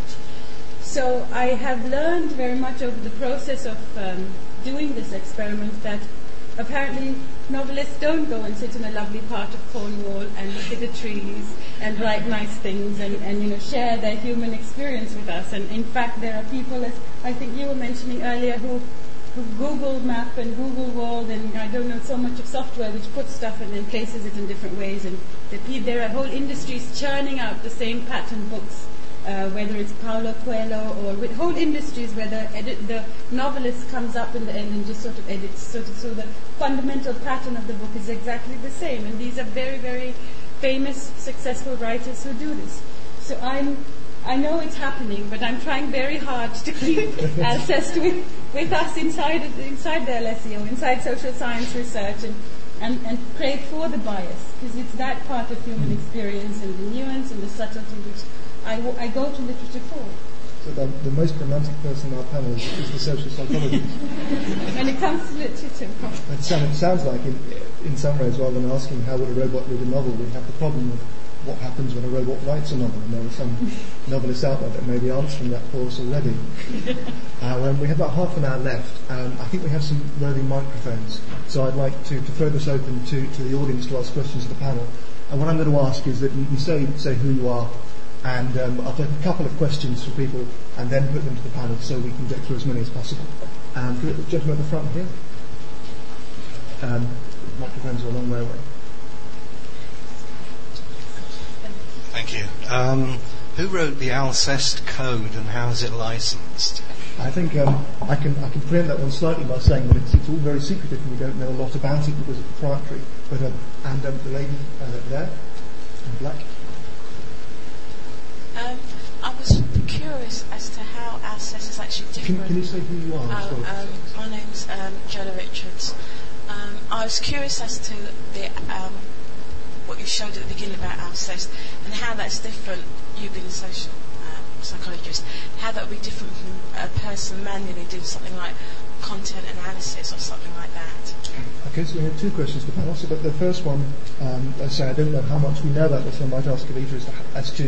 So 0.84 1.28
I 1.32 1.46
have 1.46 1.90
learned 1.90 2.34
very 2.34 2.56
much 2.56 2.82
over 2.84 3.00
the 3.00 3.10
process 3.12 3.66
of 3.66 3.78
um, 3.98 4.28
doing 4.64 4.94
this 4.94 5.12
experiment 5.12 5.82
that 5.82 6.00
apparently 6.60 7.16
novelists 7.50 8.00
don't 8.00 8.30
go 8.30 8.42
and 8.42 8.56
sit 8.56 8.76
in 8.76 8.84
a 8.86 8.92
lovely 8.92 9.22
part 9.22 9.52
of 9.54 9.74
Cornwall 9.74 10.28
and 10.38 10.54
look 10.54 10.72
at 10.72 10.80
the 10.82 10.88
trees 11.00 11.56
and 11.82 12.00
write 12.00 12.28
nice 12.28 12.54
things 12.58 13.00
and, 13.00 13.16
and 13.24 13.42
you 13.42 13.50
know 13.50 13.58
share 13.58 13.98
their 13.98 14.16
human 14.18 14.54
experience 14.54 15.16
with 15.16 15.30
us. 15.30 15.52
And 15.52 15.70
in 15.72 15.84
fact, 15.84 16.22
there 16.22 16.36
are 16.36 16.44
people, 16.52 16.86
as 16.86 16.94
I 17.24 17.34
think 17.34 17.58
you 17.58 17.66
were 17.68 17.76
mentioning 17.76 18.22
earlier, 18.22 18.58
who 18.58 18.80
who 19.36 19.42
Google 19.58 20.00
Map 20.02 20.38
and 20.38 20.56
Google 20.56 20.92
World 20.92 21.32
and 21.32 21.58
I 21.58 21.68
don't 21.68 21.88
know 21.88 22.00
so 22.02 22.16
much 22.16 22.40
of 22.40 22.46
software 22.46 22.92
which 22.92 23.12
puts 23.16 23.34
stuff 23.34 23.60
and 23.62 23.74
then 23.74 23.84
places 23.86 24.28
it 24.28 24.38
in 24.38 24.46
different 24.46 24.78
ways 24.78 25.06
and 25.06 25.18
the, 25.50 25.80
there 25.80 26.04
are 26.04 26.10
whole 26.10 26.30
industries 26.30 27.00
churning 27.00 27.40
out 27.40 27.64
the 27.64 27.70
same 27.72 28.06
pattern 28.06 28.48
books 28.50 28.86
uh, 29.26 29.50
whether 29.50 29.76
it's 29.76 29.94
Paulo 29.94 30.34
Coelho 30.44 30.96
or 31.04 31.14
with 31.16 31.34
whole 31.36 31.56
industries 31.56 32.14
where 32.14 32.28
the, 32.28 32.52
edit, 32.56 32.88
the 32.88 33.04
novelist 33.32 33.90
comes 33.90 34.16
up 34.16 34.36
in 34.36 34.46
the 34.46 34.52
end 34.52 34.74
and 34.74 34.86
just 34.86 35.02
sort 35.02 35.18
of 35.18 35.30
edits. 35.30 35.62
Sort 35.62 35.88
of, 35.88 35.96
so 35.96 36.14
the 36.14 36.24
fundamental 36.60 37.14
pattern 37.14 37.56
of 37.56 37.66
the 37.68 37.74
book 37.74 37.90
is 37.96 38.10
exactly 38.10 38.56
the 38.58 38.70
same. 38.70 39.06
And 39.06 39.18
these 39.20 39.40
are 39.40 39.44
very, 39.44 39.78
very 39.78 40.14
famous, 40.60 41.12
successful 41.18 41.76
writers 41.78 42.24
who 42.24 42.34
do 42.34 42.54
this. 42.54 42.82
So 43.22 43.40
I'm, 43.40 43.78
I 44.26 44.36
know 44.36 44.60
it's 44.60 44.76
happening, 44.76 45.28
but 45.30 45.42
I'm 45.42 45.60
trying 45.62 45.92
very 45.92 46.18
hard 46.18 46.54
to 46.56 46.72
keep 46.72 47.10
Alceste 47.40 48.02
with, 48.02 48.26
with 48.54 48.72
us 48.74 48.98
inside, 48.98 49.44
inside 49.60 50.06
the 50.06 50.12
LSE, 50.12 50.68
inside 50.68 51.02
social 51.02 51.34
science 51.34 51.74
research, 51.76 52.24
and, 52.24 52.36
and, 52.82 53.06
and 53.06 53.20
pray 53.36 53.58
for 53.70 53.88
the 53.88 53.98
bias, 54.00 54.54
because 54.60 54.76
it's 54.76 54.94
that 54.96 55.26
part 55.28 55.50
of 55.52 55.64
human 55.66 55.92
experience 55.94 56.62
and 56.62 56.78
the 56.78 56.96
nuance 56.96 57.32
and 57.32 57.42
the 57.42 57.50
subtlety 57.50 57.96
which 57.96 58.24
I, 58.66 58.76
w- 58.78 58.96
I 58.98 59.08
go 59.08 59.32
to 59.32 59.42
literature 59.42 59.80
for. 59.92 60.06
So 60.64 60.72
the, 60.72 60.86
the 61.04 61.12
most 61.12 61.36
romantic 61.36 61.76
person 61.82 62.14
in 62.14 62.18
our 62.18 62.24
panel 62.26 62.54
is, 62.54 62.64
is 62.80 62.92
the 62.92 63.00
social 63.00 63.30
psychologist. 63.30 63.84
when 64.76 64.88
it 64.88 64.98
comes 65.00 65.28
to 65.30 65.36
literature. 65.36 65.90
It, 66.32 66.44
sound, 66.44 66.72
it 66.72 66.76
sounds 66.76 67.04
like, 67.04 67.22
in, 67.26 67.38
in 67.84 67.98
some 67.98 68.18
ways, 68.18 68.40
rather 68.40 68.60
than 68.60 68.72
asking 68.72 69.02
how 69.04 69.18
would 69.18 69.28
a 69.28 69.34
robot 69.34 69.70
read 69.70 69.82
a 69.82 69.86
novel, 69.86 70.12
we 70.14 70.30
have 70.30 70.46
the 70.48 70.54
problem 70.54 70.92
of 70.94 71.00
what 71.46 71.58
happens 71.58 71.94
when 71.94 72.06
a 72.06 72.08
robot 72.08 72.38
writes 72.46 72.72
a 72.72 72.78
novel. 72.78 72.96
And 73.02 73.14
there 73.14 73.26
are 73.26 73.32
some 73.32 73.72
novelists 74.08 74.46
out 74.46 74.62
there 74.62 74.70
that 74.70 74.88
may 74.88 75.00
be 75.00 75.12
answering 75.12 75.50
that 75.52 75.62
for 75.64 75.86
us 75.86 76.00
already. 76.00 76.34
uh, 77.42 77.70
um, 77.70 77.80
we 77.82 77.88
have 77.88 78.00
about 78.00 78.14
half 78.14 78.38
an 78.38 78.46
hour 78.46 78.58
left. 78.60 79.12
Um, 79.12 79.34
I 79.42 79.46
think 79.46 79.64
we 79.64 79.70
have 79.70 79.84
some 79.84 80.02
roving 80.22 80.48
microphones. 80.48 81.20
So 81.50 81.66
I'd 81.66 81.76
like 81.76 82.02
to, 82.06 82.22
to 82.22 82.32
throw 82.34 82.48
this 82.48 82.70
open 82.70 83.04
to, 83.08 83.28
to 83.28 83.44
the 83.44 83.58
audience 83.58 83.86
to 83.88 83.98
ask 83.98 84.14
questions 84.14 84.46
of 84.46 84.50
the 84.50 84.56
panel. 84.56 84.88
And 85.30 85.40
what 85.40 85.50
I'm 85.50 85.58
going 85.58 85.70
to 85.70 85.80
ask 85.80 86.08
is 86.08 86.22
that 86.22 86.32
you 86.32 86.46
can 86.46 86.58
say, 86.58 86.88
say 86.96 87.16
who 87.16 87.32
you 87.32 87.50
are, 87.50 87.70
and 88.24 88.58
um, 88.58 88.82
I'll 88.82 88.96
take 88.96 89.10
a 89.10 89.24
couple 89.24 89.46
of 89.46 89.56
questions 89.58 90.04
from 90.04 90.14
people 90.14 90.46
and 90.78 90.90
then 90.90 91.12
put 91.12 91.26
them 91.26 91.36
to 91.36 91.42
the 91.42 91.50
panel 91.50 91.78
so 91.78 91.98
we 92.00 92.12
can 92.12 92.28
get 92.28 92.40
through 92.40 92.56
as 92.58 92.66
many 92.66 92.80
as 92.80 92.90
possible. 92.90 93.26
Um, 93.76 94.00
the 94.02 94.14
gentleman 94.24 94.58
at 94.58 94.64
the 94.64 94.70
front 94.70 94.90
here. 94.92 95.08
Um, 96.82 97.08
microphones 97.60 98.04
are 98.04 98.08
a 98.08 98.12
long 98.12 98.30
way 98.30 98.40
away. 98.40 98.60
Thank 102.12 102.34
you. 102.34 102.46
Um, 102.70 103.20
who 103.58 103.68
wrote 103.68 104.00
the 104.00 104.10
Alceste 104.10 104.86
code 104.88 105.36
and 105.36 105.48
how 105.48 105.70
is 105.70 105.84
it 105.84 105.92
licensed? 105.92 106.82
I 107.20 107.30
think 107.30 107.56
um, 107.56 107.86
I 108.02 108.16
can 108.16 108.36
I 108.44 108.50
can 108.50 108.62
preempt 108.62 108.88
that 108.88 109.00
one 109.00 109.12
slightly 109.12 109.44
by 109.46 109.60
saying 109.60 109.88
that 109.88 109.98
it's, 109.98 110.14
it's, 110.16 110.28
all 110.28 110.36
very 110.38 110.60
secretive 110.60 111.00
and 111.00 111.12
we 111.12 111.18
don't 111.18 111.40
know 111.40 111.50
a 111.50 111.58
lot 111.62 111.76
about 111.76 112.08
it 112.08 112.14
because 112.20 112.40
it's 112.40 112.60
proprietary. 112.60 113.02
But 113.30 113.42
um, 113.44 113.54
and 113.86 114.06
um, 114.06 114.18
the 114.24 114.30
lady 114.32 114.56
uh, 114.82 114.92
there, 115.10 115.30
in 115.30 116.18
black. 116.20 116.36
Um, 118.56 118.78
I 119.24 119.34
was 119.36 119.64
curious 119.88 120.46
as 120.52 120.70
to 120.70 120.82
how 120.82 121.18
Alceste 121.24 121.70
is 121.70 121.80
actually 121.80 122.08
different. 122.14 122.40
Can, 122.42 122.48
can 122.48 122.56
you 122.58 122.64
say 122.64 122.80
who 122.80 122.96
you 122.98 123.16
are? 123.16 123.28
Oh, 123.32 123.66
um, 123.68 123.88
my 124.18 124.30
name's 124.30 124.68
um, 124.70 124.94
Jenna 125.08 125.34
Richards. 125.34 125.96
Um, 126.50 126.78
I 126.92 127.04
was 127.04 127.20
curious 127.20 127.62
as 127.62 127.80
to 127.80 127.96
the 128.34 128.48
um, 128.72 128.94
what 129.88 130.00
you 130.00 130.06
showed 130.06 130.38
at 130.38 130.44
the 130.44 130.54
beginning 130.54 130.76
about 130.76 130.98
Alceste 131.00 131.50
and 131.86 131.94
how 131.96 132.14
that's 132.14 132.40
different. 132.40 132.84
You 133.18 133.30
being 133.30 133.46
a 133.46 133.50
social 133.50 133.92
uh, 134.22 134.62
psychologist, 134.62 135.26
how 135.60 135.72
that 135.72 135.90
would 135.90 135.98
be 135.98 136.04
different 136.04 136.34
from 136.34 136.54
a 136.78 136.88
person 137.00 137.44
manually 137.44 137.86
doing 137.86 138.04
something 138.04 138.36
like 138.38 138.54
content 139.02 139.46
analysis 139.52 140.14
or 140.14 140.20
something 140.20 140.54
like 140.56 140.74
that. 140.74 141.16
Okay, 141.74 141.86
so 141.86 141.98
we 141.98 142.04
have 142.04 142.20
two 142.20 142.30
questions 142.30 142.64
to 142.66 142.70
the 142.70 142.78
panel. 142.78 142.94
So, 142.94 143.08
but 143.08 143.24
the 143.24 143.32
first 143.32 143.66
one, 143.66 143.84
um, 144.22 144.54
I 144.62 144.68
say 144.68 144.88
I 144.88 144.94
don't 144.94 145.12
know 145.12 145.24
how 145.24 145.40
much 145.40 145.64
we 145.64 145.72
know 145.72 145.88
about 145.88 146.04
this. 146.04 146.22
I 146.22 146.26
might 146.26 146.46
ask 146.46 146.68
Kavita 146.68 146.94
as 146.94 147.06
to, 147.06 147.12
as 147.34 147.52
to 147.54 147.64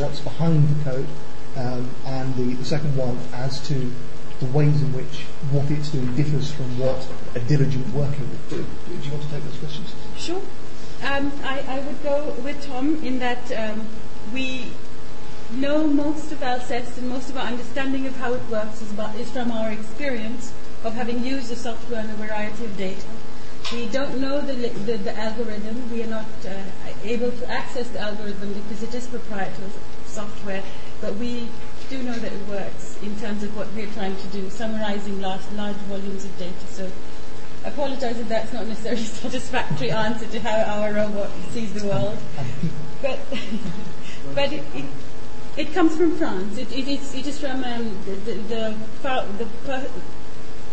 what's 0.00 0.20
behind 0.20 0.68
the 0.68 0.84
code, 0.84 1.08
um, 1.56 1.90
and 2.06 2.32
the, 2.36 2.54
the 2.54 2.64
second 2.64 2.96
one 2.96 3.18
as 3.32 3.58
to 3.66 3.92
the 4.38 4.46
ways 4.46 4.80
in 4.80 4.92
which 4.92 5.24
what 5.50 5.68
it's 5.72 5.88
doing 5.88 6.14
differs 6.14 6.52
from 6.52 6.78
what 6.78 7.04
a 7.34 7.40
diligent 7.40 7.92
worker 7.92 8.22
would 8.22 8.48
do. 8.48 8.64
Do 8.86 8.94
you 8.94 9.10
want 9.10 9.24
to 9.24 9.30
take 9.30 9.42
those 9.42 9.58
questions? 9.58 9.92
Sure. 10.16 10.40
Um, 11.02 11.32
I, 11.42 11.64
I, 11.66 11.80
would 11.80 12.00
go 12.04 12.36
with 12.44 12.64
Tom 12.64 13.02
in 13.02 13.18
that 13.18 13.50
um, 13.58 13.88
we 14.32 14.70
know 15.50 15.88
most 15.88 16.30
of 16.30 16.38
Alceste 16.44 16.98
and 16.98 17.08
most 17.08 17.28
of 17.28 17.36
our 17.36 17.46
understanding 17.46 18.06
of 18.06 18.14
how 18.18 18.34
it 18.34 18.48
works 18.48 18.80
is, 18.82 18.92
about, 18.92 19.16
is 19.16 19.28
from 19.32 19.50
our 19.50 19.72
experience 19.72 20.52
of 20.84 20.94
having 20.94 21.24
used 21.24 21.48
the 21.48 21.56
software 21.56 22.02
and 22.02 22.10
a 22.10 22.14
variety 22.14 22.66
of 22.66 22.76
data. 22.76 23.06
We 23.72 23.88
don't 23.88 24.20
know 24.20 24.40
the, 24.42 24.68
the, 24.68 24.98
the 24.98 25.18
algorithm. 25.18 25.90
We 25.90 26.02
are 26.02 26.06
not 26.06 26.26
uh, 26.44 26.62
able 27.04 27.30
to 27.30 27.50
access 27.50 27.88
the 27.88 28.00
algorithm 28.00 28.52
because 28.52 28.82
it 28.82 28.94
is 28.94 29.06
proprietary 29.06 29.70
software, 30.06 30.62
but 31.00 31.14
we 31.16 31.48
do 31.88 32.02
know 32.02 32.12
that 32.12 32.32
it 32.32 32.48
works 32.48 32.98
in 33.02 33.18
terms 33.18 33.42
of 33.42 33.56
what 33.56 33.72
we're 33.74 33.90
trying 33.94 34.16
to 34.16 34.26
do, 34.28 34.50
summarizing 34.50 35.22
large, 35.22 35.40
large 35.54 35.76
volumes 35.88 36.24
of 36.24 36.38
data. 36.38 36.66
So 36.68 36.90
I 37.64 37.68
apologize 37.68 38.18
if 38.18 38.28
that's 38.28 38.52
not 38.52 38.66
necessarily 38.66 39.02
a 39.04 39.06
satisfactory 39.06 39.90
answer 39.90 40.26
to 40.26 40.40
how 40.40 40.80
our 40.80 40.92
robot 40.92 41.30
sees 41.50 41.72
the 41.72 41.86
world. 41.86 42.18
But, 43.00 43.18
but 44.34 44.52
it, 44.52 44.64
it, 44.74 44.84
it, 45.56 45.72
comes 45.72 45.96
from 45.96 46.16
France. 46.18 46.58
It, 46.58 46.70
it, 46.72 46.88
is, 46.88 47.14
it 47.14 47.26
is 47.26 47.38
from 47.38 47.64
um, 47.64 47.98
the, 48.04 48.12
the, 48.16 48.34
the, 48.34 49.26
the 49.38 49.46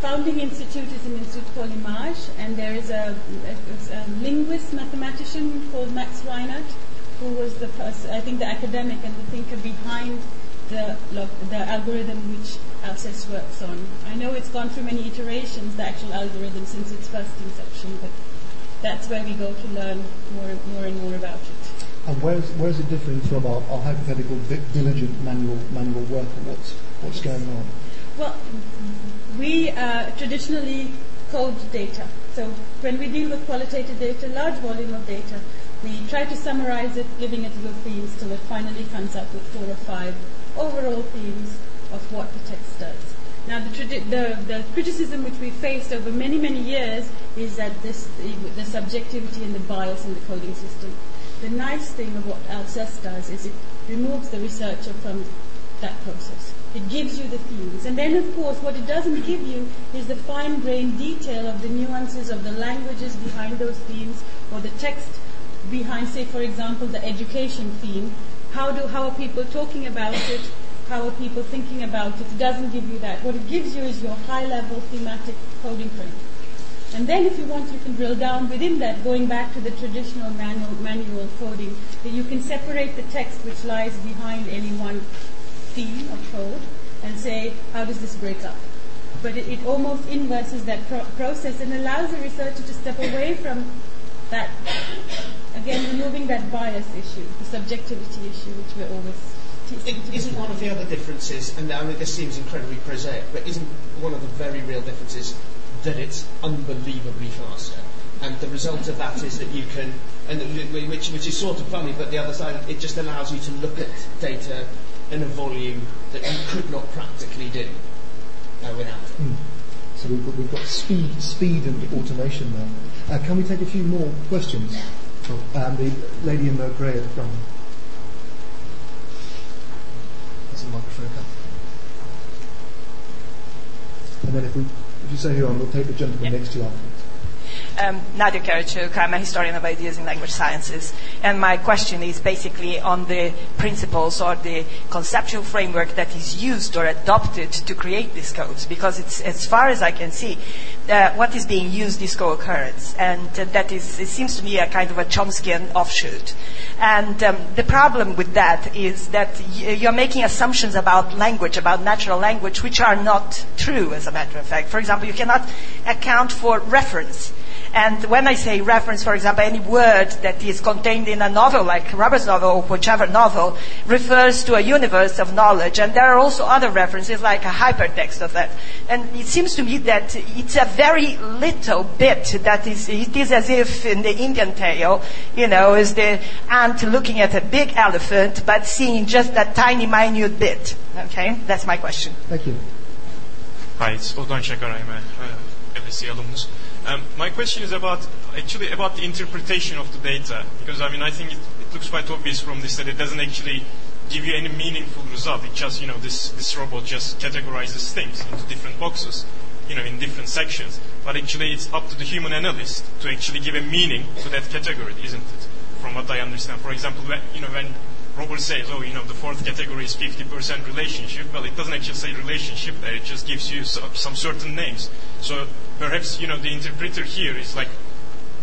founding 0.02 0.39
institute 0.39 0.88
is 0.91 1.06
an 1.06 1.18
institute 1.18 1.47
called 1.56 1.72
Image, 1.72 2.30
and 2.38 2.56
there 2.56 2.74
is 2.74 2.89
a, 2.89 3.16
a, 3.47 3.95
a 3.95 4.02
linguist, 4.22 4.74
mathematician 4.74 5.70
called 5.72 5.93
Max 5.93 6.22
Reinert, 6.22 6.72
who 7.20 7.28
was 7.34 7.56
the 7.56 7.68
person, 7.70 8.12
I 8.12 8.22
think 8.22 8.39
the 8.39 8.45
academic 8.45 9.00
and 9.04 9.14
the 9.16 9.24
thinker 9.24 9.58
behind 9.58 10.22
the, 10.70 10.95
the 11.50 11.58
algorithm 11.58 12.18
which 12.38 12.58
Alceste 12.84 13.30
works 13.30 13.62
on. 13.62 13.86
I 14.08 14.16
know 14.16 14.32
it's 14.34 14.50
gone 14.50 14.70
through 14.70 14.84
many 14.84 15.08
iterations, 15.08 15.76
the 15.76 15.84
actual 15.84 16.14
algorithm, 16.14 16.66
since 16.66 16.91
its 16.91 17.08
first 17.10 17.32
inception, 17.43 17.97
but 18.02 18.12
that's 18.82 19.10
where 19.10 19.24
we 19.24 19.34
go 19.34 19.54
to 19.54 19.68
learn 19.70 20.04
more, 20.36 20.50
and 20.50 20.74
more 20.74 20.86
and 20.86 21.02
more 21.02 21.16
about 21.16 21.39
it. 21.39 21.86
And 22.08 22.22
where 22.22 22.36
is, 22.36 22.50
where 22.52 22.70
is 22.70 22.80
it 22.80 22.89
differing 22.89 23.20
from 23.22 23.45
our, 23.45 23.62
our 23.70 23.82
hypothetical 23.82 24.38
diligent 24.74 25.22
manual 25.24 25.58
manual 25.74 26.04
work? 26.04 26.28
What's 26.47 26.72
what's 27.02 27.22
going 27.22 27.43
on? 27.50 27.66
Well, 28.18 28.36
we 29.40 29.72
uh, 29.72 30.12
traditionally 30.18 30.92
code 31.32 31.56
data. 31.72 32.08
So 32.34 32.50
when 32.82 33.00
we 33.00 33.08
deal 33.08 33.30
with 33.30 33.46
qualitative 33.46 33.98
data, 34.00 34.28
large 34.28 34.56
volume 34.56 34.94
of 34.94 35.08
data, 35.08 35.40
we 35.84 36.06
try 36.08 36.26
to 36.26 36.36
summarize 36.36 36.98
it, 36.98 37.06
giving 37.20 37.46
it 37.46 37.56
little 37.58 37.72
themes 37.82 38.16
till 38.20 38.32
it 38.32 38.40
finally 38.42 38.84
comes 38.86 39.16
up 39.16 39.34
with 39.34 39.44
four 39.54 39.64
or 39.64 39.76
five 39.76 40.14
overall 40.58 41.02
themes 41.02 41.58
of 41.94 42.14
what 42.14 42.32
the 42.34 42.40
text 42.50 42.80
does. 42.80 43.16
Now, 43.48 43.64
the, 43.64 43.70
tradi- 43.70 44.10
the, 44.10 44.38
the 44.46 44.64
criticism 44.74 45.24
which 45.24 45.40
we 45.40 45.50
faced 45.50 45.94
over 45.94 46.12
many, 46.12 46.38
many 46.38 46.60
years 46.60 47.10
is 47.38 47.56
that 47.56 47.82
this, 47.82 48.10
the 48.56 48.66
subjectivity 48.66 49.44
and 49.44 49.56
the 49.56 49.60
bias 49.62 50.06
in 50.06 50.14
the 50.14 50.20
coding 50.22 50.54
system. 50.54 50.94
The 51.42 51.50
nice 51.50 51.90
thing 51.92 52.16
of 52.18 52.28
what 52.28 52.46
Alceste 52.50 53.02
does 53.02 53.30
is 53.30 53.46
it 53.46 53.54
removes 53.88 54.30
the 54.30 54.40
researcher 54.40 54.94
from 54.94 55.24
that 55.80 56.00
process. 56.04 56.54
It 56.76 56.88
gives 56.90 57.18
you 57.18 57.28
the 57.28 57.40
themes. 57.40 57.86
And 57.86 57.98
then, 57.98 58.16
of 58.16 58.36
course, 58.36 58.58
what 58.58 58.76
it 58.76 58.86
doesn't 58.86 59.26
give 59.26 59.42
you 59.42 59.68
is 59.94 60.08
the 60.08 60.16
fine 60.16 60.60
grained 60.60 61.00
detail 61.00 61.48
of 61.48 61.62
the 61.62 61.70
nuances 61.70 62.30
of 62.30 62.44
the 62.44 62.52
languages 62.52 63.16
behind 63.16 63.58
those 63.58 63.78
themes 63.80 64.24
or 64.52 64.60
the 64.62 64.70
text 64.78 65.20
behind, 65.72 66.08
say, 66.08 66.26
for 66.26 66.42
example, 66.42 66.86
the 66.86 67.04
education 67.04 67.72
theme. 67.82 68.14
How, 68.52 68.72
do, 68.72 68.86
how 68.88 69.10
are 69.10 69.16
people 69.16 69.46
talking 69.46 69.88
about 69.88 70.14
it? 70.14 70.42
How 70.90 71.08
are 71.08 71.12
people 71.12 71.44
thinking 71.44 71.84
about 71.84 72.20
it? 72.20 72.28
It 72.28 72.38
doesn't 72.38 72.72
give 72.72 72.88
you 72.90 73.00
that. 73.00 73.24
What 73.24 73.36
it 73.36 73.48
gives 73.48 73.76
you 73.76 73.84
is 73.84 74.02
your 74.04 74.16
high 74.28 74.46
level 74.46 74.80
thematic 74.92 75.36
coding 75.64 75.90
frame. 75.90 76.12
And 76.94 77.08
then, 77.08 77.26
if 77.26 77.38
you 77.38 77.46
want, 77.46 77.72
you 77.72 77.80
can 77.80 77.96
drill 77.96 78.16
down 78.16 78.50
within 78.50 78.80
that, 78.80 79.04
going 79.04 79.28
back 79.28 79.54
to 79.54 79.62
the 79.62 79.72
traditional 79.72 80.32
manual, 80.32 80.74
manual 80.82 81.28
coding, 81.40 81.76
that 82.04 82.10
you 82.10 82.24
can 82.24 82.42
separate 82.42 82.96
the 82.96 83.04
text 83.04 83.46
which 83.46 83.64
lies 83.64 83.96
behind 84.00 84.48
any 84.50 84.72
one 84.78 85.02
theme 85.86 86.10
code 86.32 86.62
and 87.04 87.18
say, 87.18 87.54
how 87.74 87.86
does 87.86 88.00
this 88.02 88.16
break 88.16 88.44
up? 88.44 88.56
But 89.22 89.38
it, 89.38 89.48
it 89.48 89.66
almost 89.66 90.08
inverses 90.10 90.66
that 90.66 90.88
pro- 90.88 91.04
process 91.18 91.60
and 91.62 91.74
allows 91.74 92.12
the 92.12 92.18
researcher 92.18 92.64
to 92.64 92.74
step 92.74 92.98
away 93.00 93.36
from 93.36 93.66
that, 94.30 94.50
again, 95.56 95.98
removing 95.98 96.28
that 96.28 96.52
bias 96.52 96.88
issue, 96.96 97.26
the 97.40 97.46
subjectivity 97.46 98.28
issue, 98.30 98.52
which 98.52 98.76
we're 98.78 98.94
always. 98.94 99.16
It 99.86 100.14
isn't 100.14 100.38
one 100.38 100.50
of 100.50 100.60
the 100.60 100.70
other 100.70 100.86
differences, 100.86 101.56
and 101.58 101.72
I 101.72 101.84
mean 101.84 101.98
this 102.00 102.14
seems 102.14 102.38
incredibly 102.38 102.78
prosaic, 102.78 103.24
but 103.32 103.48
isn't 103.48 103.68
one 104.02 104.14
of 104.14 104.22
the 104.22 104.28
very 104.28 104.62
real 104.62 104.82
differences 104.82 105.38
that 105.84 105.98
it's 105.98 106.28
unbelievably 106.44 107.28
faster? 107.28 107.80
And 108.22 108.38
the 108.40 108.48
result 108.48 108.88
of 108.88 108.98
that 108.98 109.22
is 109.24 109.38
that 109.40 109.50
you 109.50 109.64
can, 109.76 109.94
and 110.28 110.42
which 110.74 111.12
which 111.12 111.28
is 111.28 111.38
sort 111.38 111.60
of 111.60 111.68
funny, 111.68 111.94
but 111.94 112.10
the 112.12 112.18
other 112.18 112.34
side, 112.34 112.68
it 112.68 112.80
just 112.80 112.98
allows 112.98 113.32
you 113.32 113.40
to 113.40 113.52
look 113.62 113.80
at 113.80 113.90
data 114.20 114.66
in 115.12 115.24
a 115.24 115.26
volume 115.26 115.82
that 116.12 116.22
you 116.24 116.38
could 116.47 116.70
not 116.72 116.91
practically 116.91 117.49
do 117.49 117.68
uh, 118.64 118.74
without 118.78 118.99
it. 118.99 119.22
Mm. 119.22 119.36
So 119.95 120.07
we've 120.10 120.26
got, 120.26 120.36
we've 120.36 120.51
got 120.51 120.62
speed, 120.62 121.22
speed 121.22 121.64
and 121.66 121.93
automation 121.93 122.53
there. 122.53 122.70
Uh, 123.18 123.24
can 123.26 123.38
we 123.38 123.43
take 123.43 123.62
a 123.62 123.66
few 123.66 123.84
more 123.84 124.12
questions? 124.30 124.78
Um, 125.53 125.76
the 125.78 125.91
lady 126.24 126.49
in 126.49 126.57
the 126.57 126.70
grey 126.70 126.97
at 126.97 127.03
the 127.03 127.10
front. 127.10 127.32
That's 130.49 130.64
a 130.64 130.68
microphone 130.68 131.05
up. 131.05 131.26
And 134.24 134.34
then 134.34 134.45
if 134.45 134.55
we, 134.55 134.62
if 134.62 135.12
you 135.12 135.18
say 135.18 135.36
who 135.36 135.47
on, 135.47 135.60
we'll 135.60 135.72
take 135.72 135.88
the 135.88 135.93
gentleman 135.93 136.34
next 136.34 136.53
to 136.53 136.60
you 136.60 136.66
afterwards. 136.66 137.09
Um, 137.80 138.01
Nadia 138.18 138.41
Karachuk, 138.41 138.97
I'm 138.97 139.14
a 139.14 139.20
historian 139.20 139.55
of 139.55 139.64
ideas 139.64 139.97
in 139.97 140.05
language 140.05 140.32
sciences. 140.32 140.93
And 141.24 141.39
my 141.39 141.57
question 141.57 142.03
is 142.03 142.20
basically 142.20 142.80
on 142.80 143.05
the 143.05 143.34
principles 143.57 144.22
or 144.22 144.36
the 144.36 144.66
conceptual 144.89 145.43
framework 145.43 145.95
that 145.95 146.16
is 146.16 146.43
used 146.43 146.76
or 146.76 146.86
adopted 146.86 147.51
to 147.51 147.76
create 147.76 148.14
these 148.14 148.34
codes. 148.34 148.66
Because 148.66 148.99
it's, 148.99 149.22
as 149.22 149.45
far 149.45 149.70
as 149.70 149.82
I 149.82 149.91
can 149.91 150.12
see, 150.12 150.38
uh, 150.89 151.14
what 151.14 151.36
is 151.36 151.45
being 151.45 151.72
used 151.72 152.01
is 152.01 152.16
co-occurrence. 152.16 152.95
And 152.95 153.28
uh, 153.39 153.45
that 153.45 153.72
is, 153.72 153.99
it 153.99 154.07
seems 154.07 154.38
to 154.38 154.43
me 154.43 154.60
a 154.60 154.68
kind 154.68 154.91
of 154.91 154.97
a 154.97 155.05
Chomskyan 155.05 155.74
offshoot. 155.74 156.36
And 156.80 157.22
um, 157.24 157.38
the 157.55 157.64
problem 157.64 158.16
with 158.16 158.34
that 158.34 158.76
is 158.76 159.10
that 159.10 159.39
y- 159.55 159.72
you're 159.72 159.91
making 159.91 160.24
assumptions 160.24 160.76
about 160.76 161.18
language, 161.18 161.57
about 161.57 161.82
natural 161.82 162.20
language, 162.20 162.64
which 162.64 162.82
are 162.82 162.95
not 162.95 163.45
true, 163.57 163.93
as 163.93 164.07
a 164.07 164.12
matter 164.12 164.39
of 164.39 164.45
fact. 164.45 164.70
For 164.70 164.80
example, 164.80 165.07
you 165.07 165.14
cannot 165.14 165.47
account 165.86 166.32
for 166.32 166.60
reference. 166.60 167.32
And 167.74 168.04
when 168.06 168.28
I 168.28 168.34
say 168.34 168.62
reference, 168.62 169.04
for 169.04 169.14
example, 169.14 169.44
any 169.44 169.60
word 169.60 170.12
that 170.24 170.44
is 170.44 170.60
contained 170.60 171.08
in 171.08 171.22
a 171.22 171.30
novel, 171.30 171.64
like 171.64 171.94
Robert's 171.94 172.26
novel 172.26 172.50
or 172.50 172.62
whichever 172.64 173.06
novel, 173.06 173.58
refers 173.86 174.44
to 174.46 174.56
a 174.56 174.60
universe 174.62 175.20
of 175.20 175.34
knowledge. 175.34 175.80
And 175.80 175.94
there 175.94 176.06
are 176.06 176.18
also 176.18 176.46
other 176.46 176.72
references, 176.72 177.22
like 177.22 177.46
a 177.46 177.50
hypertext 177.50 178.22
of 178.22 178.34
that. 178.34 178.50
And 178.90 179.16
it 179.16 179.28
seems 179.28 179.56
to 179.56 179.64
me 179.64 179.78
that 179.80 180.16
it's 180.16 180.56
a 180.56 180.66
very 180.66 181.18
little 181.18 181.84
bit 181.84 182.38
that 182.44 182.66
is, 182.66 182.90
it 182.90 183.16
is 183.16 183.32
as 183.32 183.50
if 183.50 183.86
in 183.86 184.02
the 184.02 184.16
Indian 184.16 184.56
tale, 184.56 185.04
you 185.36 185.48
know, 185.48 185.76
is 185.76 185.94
the 185.94 186.20
ant 186.50 186.82
looking 186.84 187.20
at 187.20 187.36
a 187.36 187.42
big 187.42 187.74
elephant, 187.76 188.44
but 188.46 188.66
seeing 188.66 189.06
just 189.06 189.36
that 189.36 189.56
tiny, 189.56 189.86
minute 189.86 190.40
bit. 190.40 190.76
Okay? 190.98 191.40
That's 191.46 191.66
my 191.68 191.78
question. 191.78 192.14
Thank 192.28 192.48
you. 192.48 192.56
Hi, 193.78 193.92
it's 193.92 194.14
Odan 194.14 194.42
Shakar. 194.42 194.72
I'm 194.72 194.90
a 194.90 194.96
uh, 194.96 195.80
LSE 195.86 196.10
alumnus. 196.12 196.48
Um, 196.90 197.04
my 197.20 197.30
question 197.30 197.62
is 197.62 197.72
about 197.72 198.08
actually 198.36 198.72
about 198.72 198.96
the 198.96 199.04
interpretation 199.04 199.78
of 199.78 199.94
the 199.94 200.00
data 200.00 200.44
because 200.60 200.82
I 200.82 200.90
mean 200.90 201.04
I 201.04 201.12
think 201.12 201.34
it, 201.34 201.38
it, 201.62 201.72
looks 201.72 201.88
quite 201.88 202.10
obvious 202.10 202.42
from 202.42 202.62
this 202.62 202.78
that 202.78 202.88
it 202.88 202.98
doesn't 202.98 203.20
actually 203.20 203.64
give 204.10 204.26
you 204.26 204.34
any 204.34 204.50
meaningful 204.50 205.04
result. 205.04 205.46
It 205.46 205.54
just 205.54 205.82
you 205.82 205.88
know 205.88 205.98
this 205.98 206.30
this 206.32 206.58
robot 206.58 206.86
just 206.86 207.20
categorizes 207.20 207.94
things 207.94 208.26
into 208.32 208.44
different 208.48 208.80
boxes, 208.80 209.24
you 209.70 209.76
know, 209.76 209.84
in 209.84 210.00
different 210.00 210.30
sections. 210.30 210.80
But 211.06 211.16
actually, 211.16 211.54
it's 211.54 211.72
up 211.72 211.90
to 211.90 211.96
the 211.96 212.06
human 212.06 212.34
analyst 212.34 212.84
to 213.02 213.12
actually 213.12 213.42
give 213.42 213.54
a 213.54 213.62
meaning 213.62 214.06
to 214.24 214.30
that 214.30 214.50
category, 214.50 214.96
isn't 215.04 215.22
it? 215.22 215.48
From 215.82 215.94
what 215.94 216.10
I 216.10 216.22
understand, 216.22 216.60
for 216.60 216.72
example, 216.72 217.04
when, 217.04 217.22
you 217.36 217.42
know 217.42 217.50
when 217.50 217.76
Robert 218.20 218.42
says, 218.42 218.68
oh, 218.70 218.82
you 218.82 218.94
know, 218.94 219.04
the 219.04 219.14
fourth 219.14 219.46
category 219.46 219.86
is 219.86 219.96
50% 219.96 220.68
relationship. 220.68 221.34
Well, 221.34 221.46
it 221.46 221.56
doesn't 221.56 221.74
actually 221.74 221.96
say 221.96 222.14
relationship 222.14 222.76
there. 222.82 222.96
It 222.96 223.06
just 223.06 223.26
gives 223.26 223.50
you 223.50 223.64
some, 223.64 223.96
some 223.96 224.14
certain 224.14 224.56
names. 224.56 224.90
So 225.22 225.48
perhaps, 225.80 226.20
you 226.20 226.28
know, 226.28 226.36
the 226.36 226.52
interpreter 226.54 227.06
here 227.06 227.38
is 227.38 227.56
like 227.56 227.70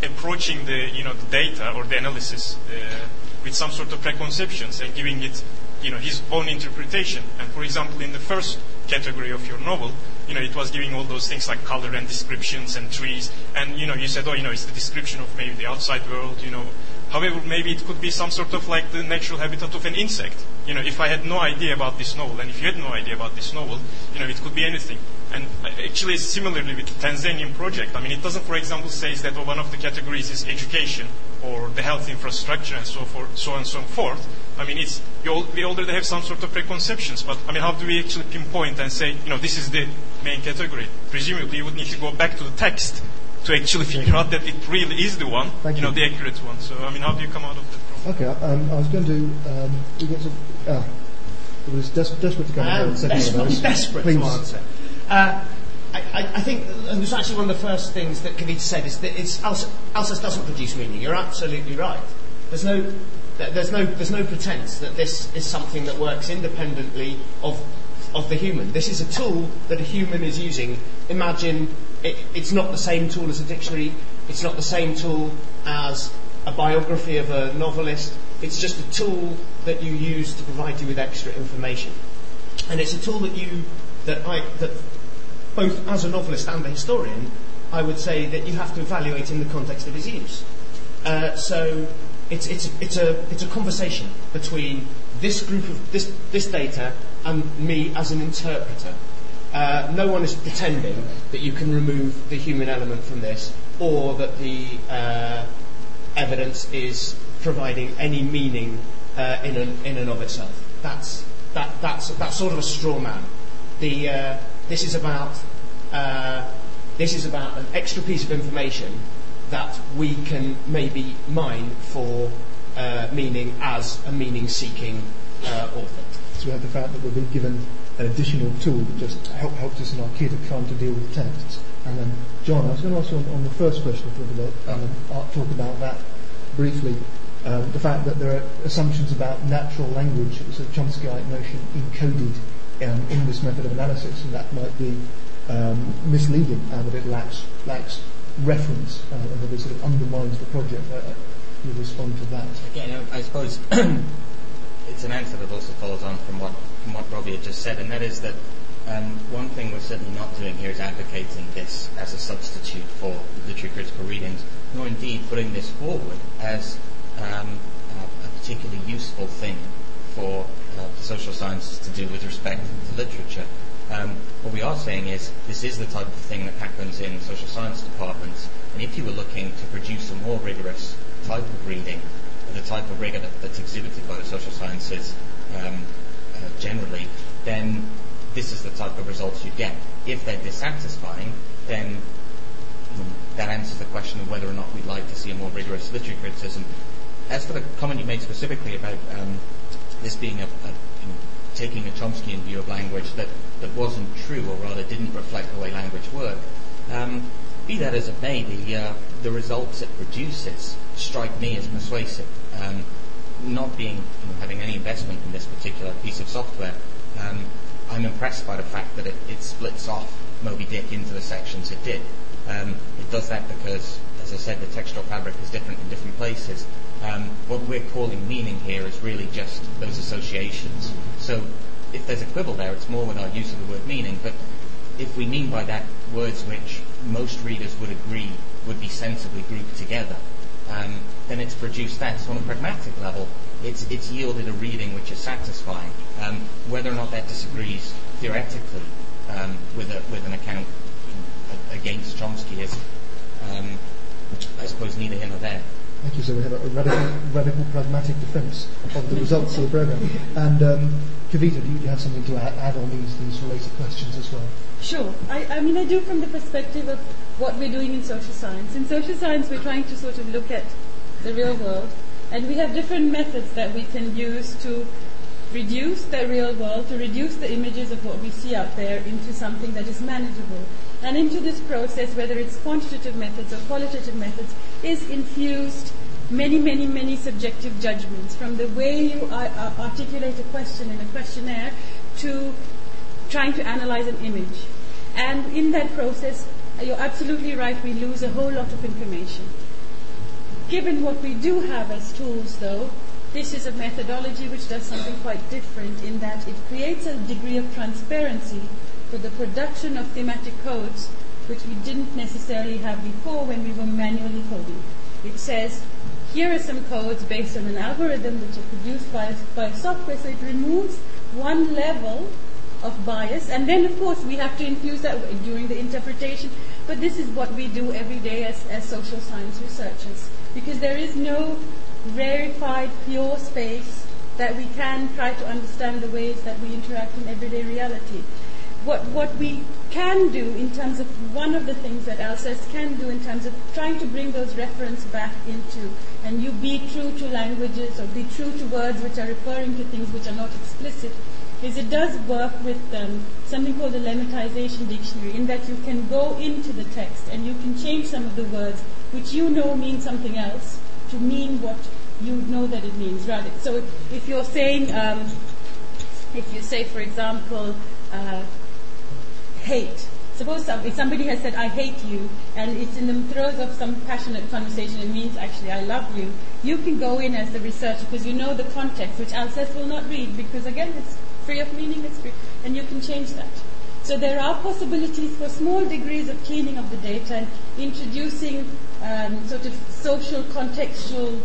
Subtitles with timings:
[0.03, 3.07] approaching the, you know, the data or the analysis uh,
[3.45, 5.45] with some sort of preconceptions and giving it,
[5.83, 7.23] you know, his own interpretation.
[7.39, 8.59] And for example, in the first
[8.89, 9.93] category of your novel,
[10.27, 13.31] you know, it was giving all those things like color and descriptions and trees.
[13.55, 16.09] And, you know, you said, oh, you know, it's the description of maybe the outside
[16.09, 16.65] world, you know,
[17.11, 20.45] However, maybe it could be some sort of like the natural habitat of an insect.
[20.67, 22.89] You know, if I had no idea about this novel, and if you had no
[22.89, 23.79] idea about this novel,
[24.13, 24.99] you know, it could be anything.
[25.33, 29.15] And uh, actually, similarly with the Tanzanian project, I mean, it doesn't, for example, say
[29.15, 31.07] that oh, one of the categories is education
[31.43, 34.27] or the health infrastructure and so forth, so on and so forth.
[34.59, 37.87] I mean, it's we already have some sort of preconceptions, but I mean, how do
[37.87, 39.87] we actually pinpoint and say, you know, this is the
[40.25, 40.89] main category?
[41.11, 43.03] Presumably, you would need to go back to the text
[43.47, 45.95] to actually figure out that it really is the one, Thank you know, you.
[45.95, 46.59] the accurate one.
[46.61, 48.15] So, I mean, how do you come out of that problem?
[48.15, 49.15] Okay, um, I was going to.
[49.51, 49.71] Um,
[50.01, 50.33] we got some.
[50.67, 50.83] Uh,
[51.67, 54.03] it was des- desperate to come I up am with a second desperate, one desperate
[54.03, 54.17] Please.
[54.19, 54.63] to answer.
[55.09, 55.45] Uh,
[55.95, 58.87] I, I, I think, and it's actually one of the first things that Kavita said
[58.87, 61.01] is that it's, Alceste, Alceste doesn't produce meaning.
[61.01, 62.01] You're absolutely right.
[62.51, 62.93] There's no,
[63.39, 67.61] there's no, there's no pretense that this is something that works independently of,
[68.15, 68.73] of the human.
[68.73, 70.79] This is a tool that a human is using.
[71.09, 71.69] Imagine
[72.03, 73.93] it, it's not the same tool as a dictionary.
[74.29, 75.31] It's not the same tool
[75.65, 76.13] as
[76.47, 78.17] a biography of a novelist.
[78.43, 81.93] It's just a tool that you use to provide you with extra information.
[82.71, 83.63] And it's a tool that you,
[84.05, 84.71] that I, that
[85.55, 87.31] both as a novelist and a historian,
[87.73, 90.45] I would say that you have to evaluate in the context of its use.
[91.05, 91.89] Uh, so
[92.31, 94.87] it's, it's, it's, a, it's a conversation between
[95.21, 96.93] this group of this, this data
[97.25, 98.95] and me as an interpreter.
[99.57, 104.13] Uh, no one is pretending that you can remove the human element from this or
[104.13, 105.47] that the uh,
[106.15, 108.79] evidence is providing any meaning
[109.17, 110.53] uh, in, and, in and of itself.
[110.83, 113.25] That's, that, that's, that's sort of a straw man.
[113.81, 114.37] The, uh,
[114.69, 115.33] this, is about,
[115.91, 116.53] uh,
[116.99, 119.01] this is about an extra piece of information
[119.49, 122.31] that we can maybe mine for
[123.11, 125.03] meaning as a meaning seeking
[125.45, 126.05] author.
[126.35, 127.67] So we have the fact that we've been given
[127.99, 131.15] an additional tool that just help, helps us in our of trying to deal with
[131.15, 131.61] texts.
[131.85, 132.13] And then,
[132.45, 135.31] Jon, I was going to ask you on, on the first question, talk about, um,
[135.33, 135.97] talk about that
[136.57, 136.95] briefly.
[137.45, 142.35] Um, the fact that there are assumptions about natural language, it's a Chomskyite notion, encoded
[142.83, 144.99] um, in this method of analysis, and that might be
[145.49, 148.03] um, misleading and that it lacks, lacks
[148.43, 150.83] reference uh, and that it sort of undermines the project.
[150.93, 151.15] Uh,
[151.65, 152.47] you respond to that?
[152.73, 153.59] Again, I suppose
[154.89, 156.53] it's an answer that also follows on from what
[156.87, 158.35] from what Robbie had just said, and that is that
[158.87, 163.21] um, one thing we're certainly not doing here is advocating this as a substitute for
[163.49, 166.79] literary critical readings, nor indeed putting this forward as
[167.19, 167.59] um,
[167.99, 169.57] a, a, particularly useful thing
[170.15, 170.47] for
[170.79, 172.61] uh, social sciences to do with respect
[172.91, 173.47] to literature.
[173.91, 174.11] Um,
[174.43, 177.49] what we are saying is this is the type of thing that happens in social
[177.49, 182.01] science departments, and if you were looking to produce a more rigorous type of reading,
[182.55, 185.13] the type of rigor that, that's exhibited by the social sciences
[185.57, 185.85] um,
[186.59, 187.07] generally,
[187.45, 187.89] then
[188.35, 189.75] this is the type of results you get.
[190.07, 191.33] If they're dissatisfying,
[191.67, 192.01] then
[193.37, 195.93] that answers the question of whether or not we'd like to see a more rigorous
[195.93, 196.65] literary criticism.
[197.29, 199.39] As for the comment you made specifically about um,
[200.03, 201.15] this being a, a you know,
[201.55, 203.29] taking a Chomskyan view of language that,
[203.61, 206.43] that wasn't true, or rather didn't reflect the way language worked,
[206.93, 207.31] um,
[207.67, 212.27] be that as it may, the, uh, the results it produces strike me as persuasive.
[212.63, 212.85] Um,
[213.45, 216.75] not being, you know, having any investment in this particular piece of software,
[217.21, 217.45] um,
[217.91, 220.13] I'm impressed by the fact that it, it, splits off
[220.43, 222.01] Moby Dick into the sections it did.
[222.49, 226.17] Um, it does that because, as I said, the textual fabric is different in different
[226.17, 226.67] places.
[227.03, 230.93] Um, what we're calling meaning here is really just those associations.
[231.19, 231.45] So
[231.93, 234.19] if there's a quibble there, it's more with our use of the word meaning.
[234.23, 234.33] But
[234.99, 238.31] if we mean by that words which most readers would agree
[238.67, 240.17] would be sensibly grouped together,
[240.71, 240.99] um,
[241.29, 242.21] then it's produced that.
[242.21, 243.29] So on a pragmatic level,
[243.63, 245.91] it's, it's yielded a reading which is satisfying.
[246.23, 248.83] Um, whether or not that disagrees theoretically
[249.31, 250.67] um, with, a, with an account
[251.73, 252.75] against Chomsky is,
[253.51, 253.79] um,
[254.61, 255.63] I suppose, neither here nor there.
[256.03, 256.23] Thank you.
[256.23, 256.99] So we have a radical,
[257.33, 260.11] radical pragmatic defence of the results of the programme.
[260.37, 261.01] And um,
[261.31, 264.43] Kavita, do you have something to add, add on these, these related questions as well?
[264.81, 265.15] Sure.
[265.29, 266.99] I, I mean, I do from the perspective of
[267.41, 268.75] what we're doing in social science.
[268.75, 270.65] In social science, we're trying to sort of look at
[271.23, 271.89] the real world,
[272.31, 274.87] and we have different methods that we can use to
[275.53, 279.33] reduce the real world, to reduce the images of what we see out there into
[279.33, 280.65] something that is manageable.
[281.03, 285.93] And into this process, whether it's quantitative methods or qualitative methods, is infused
[286.31, 291.73] many, many, many subjective judgments from the way you articulate a question in a questionnaire
[292.19, 292.53] to
[293.31, 294.67] trying to analyze an image.
[295.15, 296.47] And in that process,
[296.83, 299.47] you're absolutely right, we lose a whole lot of information.
[300.69, 302.91] Given what we do have as tools, though,
[303.33, 307.57] this is a methodology which does something quite different in that it creates a degree
[307.57, 308.63] of transparency
[309.11, 311.09] for the production of thematic codes
[311.47, 314.83] which we didn't necessarily have before when we were manually coding.
[315.25, 315.85] It says,
[316.33, 320.29] here are some codes based on an algorithm which are produced by, by software, so
[320.29, 320.97] it removes
[321.35, 322.29] one level
[322.87, 323.51] of bias.
[323.51, 326.51] And then, of course, we have to infuse that during the interpretation.
[326.87, 330.31] But this is what we do every day as, as social science researchers.
[330.55, 331.59] Because there is no
[332.15, 334.07] rarefied, pure space
[334.37, 338.23] that we can try to understand the ways that we interact in everyday reality.
[338.85, 342.95] What, what we can do in terms of one of the things that Alceste can
[342.95, 345.91] do in terms of trying to bring those reference back into,
[346.23, 349.85] and you be true to languages or be true to words which are referring to
[349.85, 351.11] things which are not explicit,
[351.67, 356.07] is it does work with um, something called the lemmatization dictionary, in that you can
[356.09, 359.75] go into the text and you can change some of the words which you know
[359.75, 360.79] mean something else
[361.11, 361.77] to mean what
[362.21, 363.27] you know that it means.
[363.27, 363.51] rather.
[363.61, 365.21] So if you're saying, um,
[366.35, 367.75] if you say, for example,
[368.13, 368.43] uh,
[369.63, 370.07] hate.
[370.37, 373.99] Suppose if somebody has said, I hate you, and it's in the throes of some
[374.03, 376.31] passionate conversation, it means actually, I love you.
[376.63, 379.87] You can go in as the researcher because you know the context, which Alceste will
[379.87, 381.17] not read because, again, it's
[381.47, 382.33] free of meaning, it's free,
[382.65, 383.49] and you can change that.
[384.03, 388.71] So there are possibilities for small degrees of cleaning of the data and introducing
[389.03, 391.41] um, sort of social contextual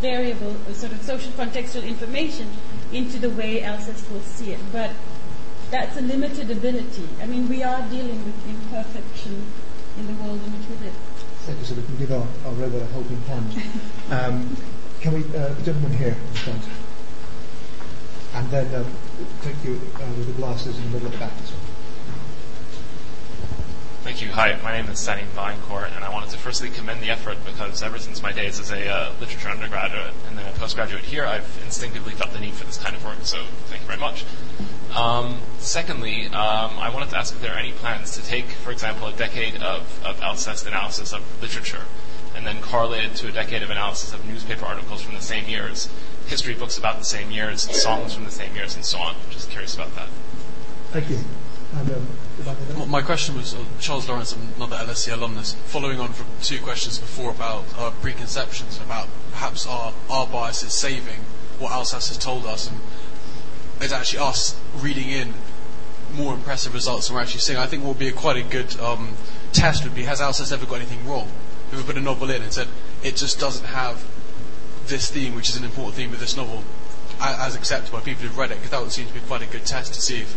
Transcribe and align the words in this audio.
variable, 0.00 0.54
sort 0.74 0.92
of 0.92 1.02
social 1.02 1.32
contextual 1.32 1.86
information 1.86 2.48
into 2.92 3.18
the 3.18 3.30
way 3.30 3.62
Alceste 3.62 4.08
will 4.12 4.20
see 4.20 4.52
it. 4.52 4.60
But 4.70 4.90
that's 5.70 5.96
a 5.96 6.02
limited 6.02 6.50
ability. 6.50 7.08
I 7.20 7.26
mean, 7.26 7.48
we 7.48 7.62
are 7.62 7.82
dealing 7.88 8.24
with 8.24 8.48
imperfection 8.48 9.44
in 9.98 10.06
the 10.06 10.12
world 10.22 10.40
in 10.44 10.52
which 10.52 10.68
we 10.68 10.86
live. 10.86 10.94
Thank 11.46 11.58
you, 11.58 11.64
so 11.64 11.74
we 11.74 11.82
can 11.82 11.96
give 11.96 12.12
our, 12.12 12.26
our 12.46 12.52
robot 12.52 12.82
a 12.82 12.86
helping 12.86 13.20
hand. 13.22 13.62
Um, 14.10 14.56
can 15.00 15.14
we, 15.14 15.20
uh, 15.36 15.52
the 15.54 15.62
gentleman 15.62 15.92
here 15.98 16.16
in 16.16 16.34
front, 16.34 16.62
and 18.34 18.50
then 18.50 18.74
um, 18.74 18.86
take 19.42 19.64
you 19.64 19.80
uh, 19.96 20.06
with 20.16 20.26
the 20.26 20.32
glasses 20.32 20.76
in 20.76 20.84
the 20.84 20.90
middle 20.90 21.06
of 21.06 21.12
the 21.12 21.18
back 21.18 21.32
well. 21.32 21.60
Thank 24.02 24.20
you. 24.20 24.28
Hi, 24.32 24.58
my 24.62 24.72
name 24.72 24.90
is 24.90 24.98
Sanim 24.98 25.26
Vaincourt, 25.28 25.94
and 25.94 26.04
I 26.04 26.12
wanted 26.12 26.30
to 26.30 26.38
firstly 26.38 26.68
commend 26.68 27.00
the 27.00 27.08
effort 27.08 27.38
because 27.46 27.82
ever 27.82 27.98
since 27.98 28.22
my 28.22 28.32
days 28.32 28.60
as 28.60 28.70
a 28.70 28.86
uh, 28.86 29.12
literature 29.18 29.48
undergraduate 29.48 30.12
and 30.28 30.36
then 30.36 30.46
a 30.46 30.52
postgraduate 30.58 31.04
here, 31.04 31.24
I've 31.24 31.62
instinctively 31.64 32.12
felt 32.12 32.32
the 32.32 32.40
need 32.40 32.52
for 32.52 32.66
this 32.66 32.76
kind 32.76 32.94
of 32.94 33.04
work, 33.04 33.16
so 33.22 33.42
thank 33.68 33.80
you 33.80 33.86
very 33.86 33.98
much. 34.00 34.26
Um, 34.94 35.38
secondly, 35.58 36.26
um, 36.26 36.78
I 36.78 36.90
wanted 36.92 37.10
to 37.10 37.18
ask 37.18 37.34
if 37.34 37.40
there 37.40 37.54
are 37.54 37.58
any 37.58 37.72
plans 37.72 38.14
to 38.16 38.22
take, 38.22 38.46
for 38.46 38.72
example, 38.72 39.08
a 39.08 39.12
decade 39.12 39.56
of, 39.56 40.04
of 40.04 40.20
Alceste 40.20 40.66
analysis 40.66 41.14
of 41.14 41.22
literature 41.40 41.84
and 42.36 42.46
then 42.46 42.60
correlate 42.60 43.04
it 43.04 43.14
to 43.16 43.28
a 43.28 43.32
decade 43.32 43.62
of 43.62 43.70
analysis 43.70 44.12
of 44.12 44.24
newspaper 44.26 44.66
articles 44.66 45.00
from 45.00 45.14
the 45.14 45.20
same 45.20 45.48
years, 45.48 45.88
history 46.26 46.54
books 46.54 46.78
about 46.78 46.98
the 46.98 47.04
same 47.04 47.30
years, 47.30 47.62
songs 47.82 48.14
from 48.14 48.24
the 48.24 48.30
same 48.30 48.54
years, 48.54 48.74
and 48.74 48.84
so 48.84 48.98
on. 48.98 49.14
Just 49.30 49.50
curious 49.50 49.74
about 49.74 49.94
that. 49.94 50.08
Thank 50.90 51.10
you. 51.10 51.18
And, 51.76 51.90
um, 51.90 52.06
well, 52.76 52.86
my 52.86 53.02
question 53.02 53.36
was 53.36 53.54
uh, 53.54 53.64
Charles 53.80 54.08
Lawrence, 54.08 54.36
another 54.56 54.76
LSE 54.76 55.12
alumnus, 55.12 55.54
following 55.66 55.98
on 55.98 56.12
from 56.12 56.26
two 56.42 56.60
questions 56.60 56.98
before 56.98 57.30
about 57.30 57.64
our 57.78 57.90
preconceptions, 57.90 58.80
about 58.80 59.08
perhaps 59.32 59.66
our, 59.66 59.92
our 60.08 60.26
biases 60.26 60.72
saving 60.72 61.20
what 61.58 61.72
Alceste 61.72 62.08
has 62.08 62.18
told 62.18 62.46
us, 62.46 62.68
and 62.68 62.78
it's 63.80 63.92
actually 63.92 64.20
us 64.20 64.58
reading 64.76 65.08
in 65.08 65.34
more 66.12 66.34
impressive 66.34 66.74
results 66.74 67.08
than 67.08 67.16
we're 67.16 67.22
actually 67.22 67.40
seeing. 67.40 67.58
I 67.58 67.66
think 67.66 67.82
what 67.82 67.90
would 67.90 67.98
be 67.98 68.08
a 68.08 68.12
quite 68.12 68.36
a 68.36 68.42
good 68.42 68.78
um, 68.80 69.16
test 69.52 69.84
would 69.84 69.94
be 69.94 70.04
has 70.04 70.20
Alceste 70.20 70.52
ever 70.52 70.66
got 70.66 70.76
anything 70.76 71.06
wrong? 71.08 71.28
If 71.72 71.78
we 71.78 71.84
put 71.84 71.96
a 71.96 72.00
novel 72.00 72.30
in 72.30 72.42
and 72.42 72.52
said 72.52 72.68
it 73.02 73.16
just 73.16 73.40
doesn't 73.40 73.66
have 73.66 74.04
this 74.88 75.10
theme, 75.10 75.34
which 75.34 75.48
is 75.48 75.56
an 75.56 75.64
important 75.64 75.94
theme 75.96 76.12
of 76.12 76.20
this 76.20 76.36
novel, 76.36 76.62
as 77.20 77.54
accepted 77.56 77.92
by 77.92 78.00
people 78.00 78.22
who've 78.22 78.36
read 78.36 78.50
it, 78.50 78.56
because 78.56 78.70
that 78.70 78.80
would 78.80 78.92
seem 78.92 79.06
to 79.06 79.14
be 79.14 79.20
quite 79.20 79.42
a 79.42 79.46
good 79.46 79.64
test 79.64 79.94
to 79.94 80.00
see 80.00 80.20
if 80.20 80.36